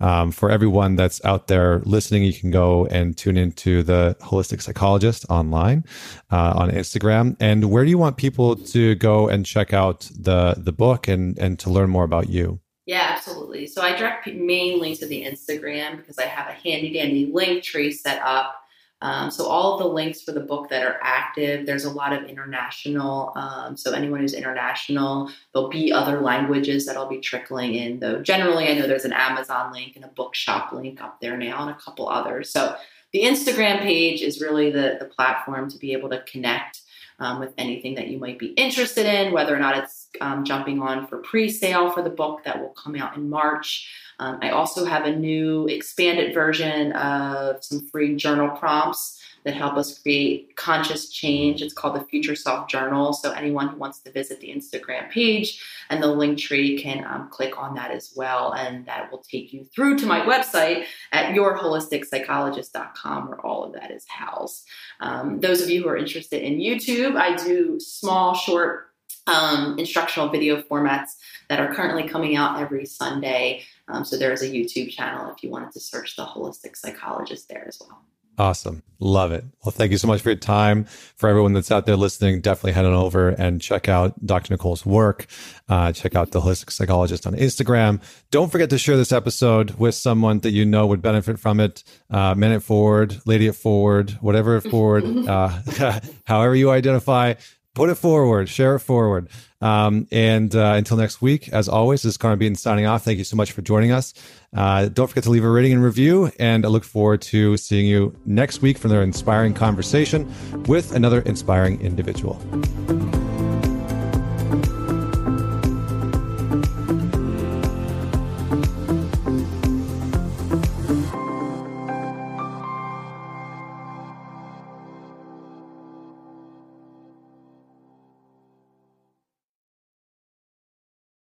Um, 0.00 0.32
for 0.32 0.50
everyone 0.50 0.96
that's 0.96 1.24
out 1.24 1.46
there 1.46 1.80
listening, 1.84 2.24
you 2.24 2.34
can 2.34 2.50
go 2.50 2.86
and 2.86 3.16
tune 3.16 3.36
into 3.36 3.82
the 3.82 4.16
Holistic 4.20 4.60
Psychologist 4.60 5.24
online 5.30 5.84
uh, 6.30 6.52
on 6.56 6.70
Instagram. 6.70 7.36
And 7.40 7.70
where 7.70 7.84
do 7.84 7.90
you 7.90 7.98
want 7.98 8.16
people 8.16 8.56
to 8.56 8.96
go 8.96 9.28
and 9.28 9.46
check 9.46 9.72
out 9.72 10.10
the 10.18 10.54
the 10.58 10.72
book 10.72 11.08
and 11.08 11.38
and 11.38 11.58
to 11.60 11.70
learn 11.70 11.90
more 11.90 12.04
about 12.04 12.28
you? 12.28 12.60
Yeah, 12.86 13.06
absolutely. 13.16 13.66
So 13.66 13.80
I 13.80 13.96
direct 13.96 14.26
mainly 14.26 14.94
to 14.96 15.06
the 15.06 15.24
Instagram 15.24 15.96
because 15.96 16.18
I 16.18 16.24
have 16.24 16.48
a 16.48 16.52
handy 16.52 16.92
dandy 16.92 17.30
link 17.32 17.62
tree 17.62 17.92
set 17.92 18.20
up 18.22 18.63
um, 19.00 19.30
so 19.30 19.44
all 19.44 19.74
of 19.74 19.80
the 19.80 19.88
links 19.88 20.22
for 20.22 20.32
the 20.32 20.40
book 20.40 20.68
that 20.70 20.82
are 20.82 20.98
active, 21.02 21.66
there's 21.66 21.84
a 21.84 21.90
lot 21.90 22.12
of 22.12 22.24
international. 22.24 23.32
Um, 23.36 23.76
so 23.76 23.92
anyone 23.92 24.20
who's 24.20 24.34
international, 24.34 25.30
there'll 25.52 25.68
be 25.68 25.92
other 25.92 26.20
languages 26.20 26.86
that'll 26.86 27.08
be 27.08 27.20
trickling 27.20 27.74
in. 27.74 28.00
Though 28.00 28.22
generally, 28.22 28.68
I 28.68 28.74
know 28.74 28.86
there's 28.86 29.04
an 29.04 29.12
Amazon 29.12 29.72
link 29.72 29.96
and 29.96 30.04
a 30.04 30.08
bookshop 30.08 30.72
link 30.72 31.02
up 31.02 31.20
there 31.20 31.36
now, 31.36 31.62
and 31.62 31.70
a 31.70 31.78
couple 31.78 32.08
others. 32.08 32.50
So 32.50 32.76
the 33.12 33.22
Instagram 33.22 33.80
page 33.80 34.22
is 34.22 34.40
really 34.40 34.70
the, 34.70 34.96
the 34.98 35.06
platform 35.06 35.70
to 35.70 35.78
be 35.78 35.92
able 35.92 36.08
to 36.10 36.22
connect 36.22 36.80
um, 37.18 37.40
with 37.40 37.52
anything 37.58 37.94
that 37.94 38.08
you 38.08 38.18
might 38.18 38.38
be 38.38 38.48
interested 38.48 39.06
in, 39.06 39.32
whether 39.32 39.54
or 39.54 39.58
not 39.58 39.78
it's 39.78 40.08
um, 40.20 40.44
jumping 40.44 40.80
on 40.82 41.06
for 41.06 41.18
pre 41.18 41.48
sale 41.48 41.90
for 41.90 42.02
the 42.02 42.10
book 42.10 42.44
that 42.44 42.60
will 42.60 42.70
come 42.70 42.96
out 42.96 43.16
in 43.16 43.28
March. 43.30 43.90
Um, 44.18 44.38
I 44.42 44.50
also 44.50 44.84
have 44.84 45.06
a 45.06 45.14
new 45.14 45.66
expanded 45.66 46.34
version 46.34 46.92
of 46.92 47.64
some 47.64 47.86
free 47.88 48.14
journal 48.16 48.50
prompts 48.50 49.23
that 49.44 49.54
help 49.54 49.74
us 49.74 49.98
create 49.98 50.56
conscious 50.56 51.10
change. 51.10 51.60
It's 51.62 51.74
called 51.74 51.96
the 51.96 52.04
Future 52.06 52.34
Self 52.34 52.68
Journal. 52.68 53.12
So 53.12 53.30
anyone 53.32 53.68
who 53.68 53.76
wants 53.76 54.00
to 54.00 54.10
visit 54.10 54.40
the 54.40 54.48
Instagram 54.48 55.10
page 55.10 55.62
and 55.90 56.02
the 56.02 56.08
link 56.08 56.38
tree 56.38 56.80
can 56.80 57.04
um, 57.06 57.28
click 57.30 57.58
on 57.58 57.74
that 57.74 57.90
as 57.90 58.14
well. 58.16 58.52
And 58.54 58.86
that 58.86 59.12
will 59.12 59.22
take 59.22 59.52
you 59.52 59.64
through 59.64 59.98
to 59.98 60.06
my 60.06 60.20
website 60.20 60.86
at 61.12 61.34
yourholisticpsychologist.com 61.34 63.28
where 63.28 63.40
all 63.40 63.64
of 63.64 63.74
that 63.74 63.90
is 63.90 64.06
housed. 64.08 64.66
Um, 65.00 65.40
those 65.40 65.60
of 65.60 65.68
you 65.68 65.82
who 65.82 65.88
are 65.88 65.96
interested 65.96 66.42
in 66.42 66.58
YouTube, 66.58 67.16
I 67.16 67.36
do 67.36 67.78
small, 67.80 68.34
short 68.34 68.90
um, 69.26 69.78
instructional 69.78 70.28
video 70.28 70.60
formats 70.62 71.10
that 71.48 71.60
are 71.60 71.74
currently 71.74 72.08
coming 72.08 72.36
out 72.36 72.60
every 72.60 72.84
Sunday. 72.86 73.62
Um, 73.88 74.04
so 74.04 74.16
there 74.16 74.32
is 74.32 74.42
a 74.42 74.48
YouTube 74.48 74.90
channel 74.90 75.30
if 75.30 75.42
you 75.42 75.50
wanted 75.50 75.72
to 75.72 75.80
search 75.80 76.16
the 76.16 76.24
holistic 76.24 76.76
psychologist 76.76 77.48
there 77.48 77.66
as 77.66 77.78
well. 77.80 78.02
Awesome. 78.38 78.82
Love 78.98 79.32
it. 79.32 79.44
Well, 79.64 79.72
thank 79.72 79.92
you 79.92 79.98
so 79.98 80.08
much 80.08 80.22
for 80.22 80.30
your 80.30 80.38
time. 80.38 80.84
For 80.84 81.28
everyone 81.28 81.52
that's 81.52 81.70
out 81.70 81.86
there 81.86 81.96
listening, 81.96 82.40
definitely 82.40 82.72
head 82.72 82.84
on 82.84 82.94
over 82.94 83.28
and 83.28 83.60
check 83.60 83.88
out 83.88 84.24
Dr. 84.24 84.54
Nicole's 84.54 84.86
work. 84.86 85.26
Uh, 85.68 85.92
check 85.92 86.14
out 86.14 86.30
the 86.30 86.40
Holistic 86.40 86.70
Psychologist 86.70 87.26
on 87.26 87.34
Instagram. 87.34 88.00
Don't 88.30 88.50
forget 88.50 88.70
to 88.70 88.78
share 88.78 88.96
this 88.96 89.12
episode 89.12 89.72
with 89.72 89.94
someone 89.94 90.40
that 90.40 90.52
you 90.52 90.64
know 90.64 90.86
would 90.86 91.02
benefit 91.02 91.38
from 91.38 91.60
it. 91.60 91.84
Uh, 92.10 92.34
Men 92.34 92.52
It 92.52 92.60
Forward, 92.60 93.20
Lady 93.26 93.46
It 93.46 93.56
Forward, 93.56 94.10
whatever 94.20 94.56
it 94.56 94.62
forward, 94.62 95.04
uh, 95.28 96.00
however 96.24 96.54
you 96.54 96.70
identify, 96.70 97.34
put 97.74 97.90
it 97.90 97.96
forward, 97.96 98.48
share 98.48 98.76
it 98.76 98.80
forward. 98.80 99.28
Um, 99.60 100.06
and 100.12 100.54
uh, 100.54 100.74
until 100.76 100.96
next 100.96 101.22
week, 101.22 101.48
as 101.48 101.68
always, 101.68 102.02
this 102.02 102.10
is 102.10 102.16
Connor 102.16 102.36
Beaton 102.36 102.54
signing 102.54 102.86
off. 102.86 103.02
Thank 103.04 103.18
you 103.18 103.24
so 103.24 103.36
much 103.36 103.52
for 103.52 103.62
joining 103.62 103.92
us. 103.92 104.14
Uh, 104.54 104.88
don't 104.88 105.08
forget 105.08 105.24
to 105.24 105.30
leave 105.30 105.44
a 105.44 105.50
rating 105.50 105.72
and 105.72 105.82
review. 105.82 106.30
And 106.38 106.64
I 106.64 106.68
look 106.68 106.84
forward 106.84 107.22
to 107.22 107.56
seeing 107.56 107.86
you 107.86 108.14
next 108.24 108.62
week 108.62 108.78
for 108.78 108.88
another 108.88 109.02
inspiring 109.02 109.54
conversation 109.54 110.32
with 110.64 110.94
another 110.94 111.20
inspiring 111.22 111.80
individual. 111.80 112.40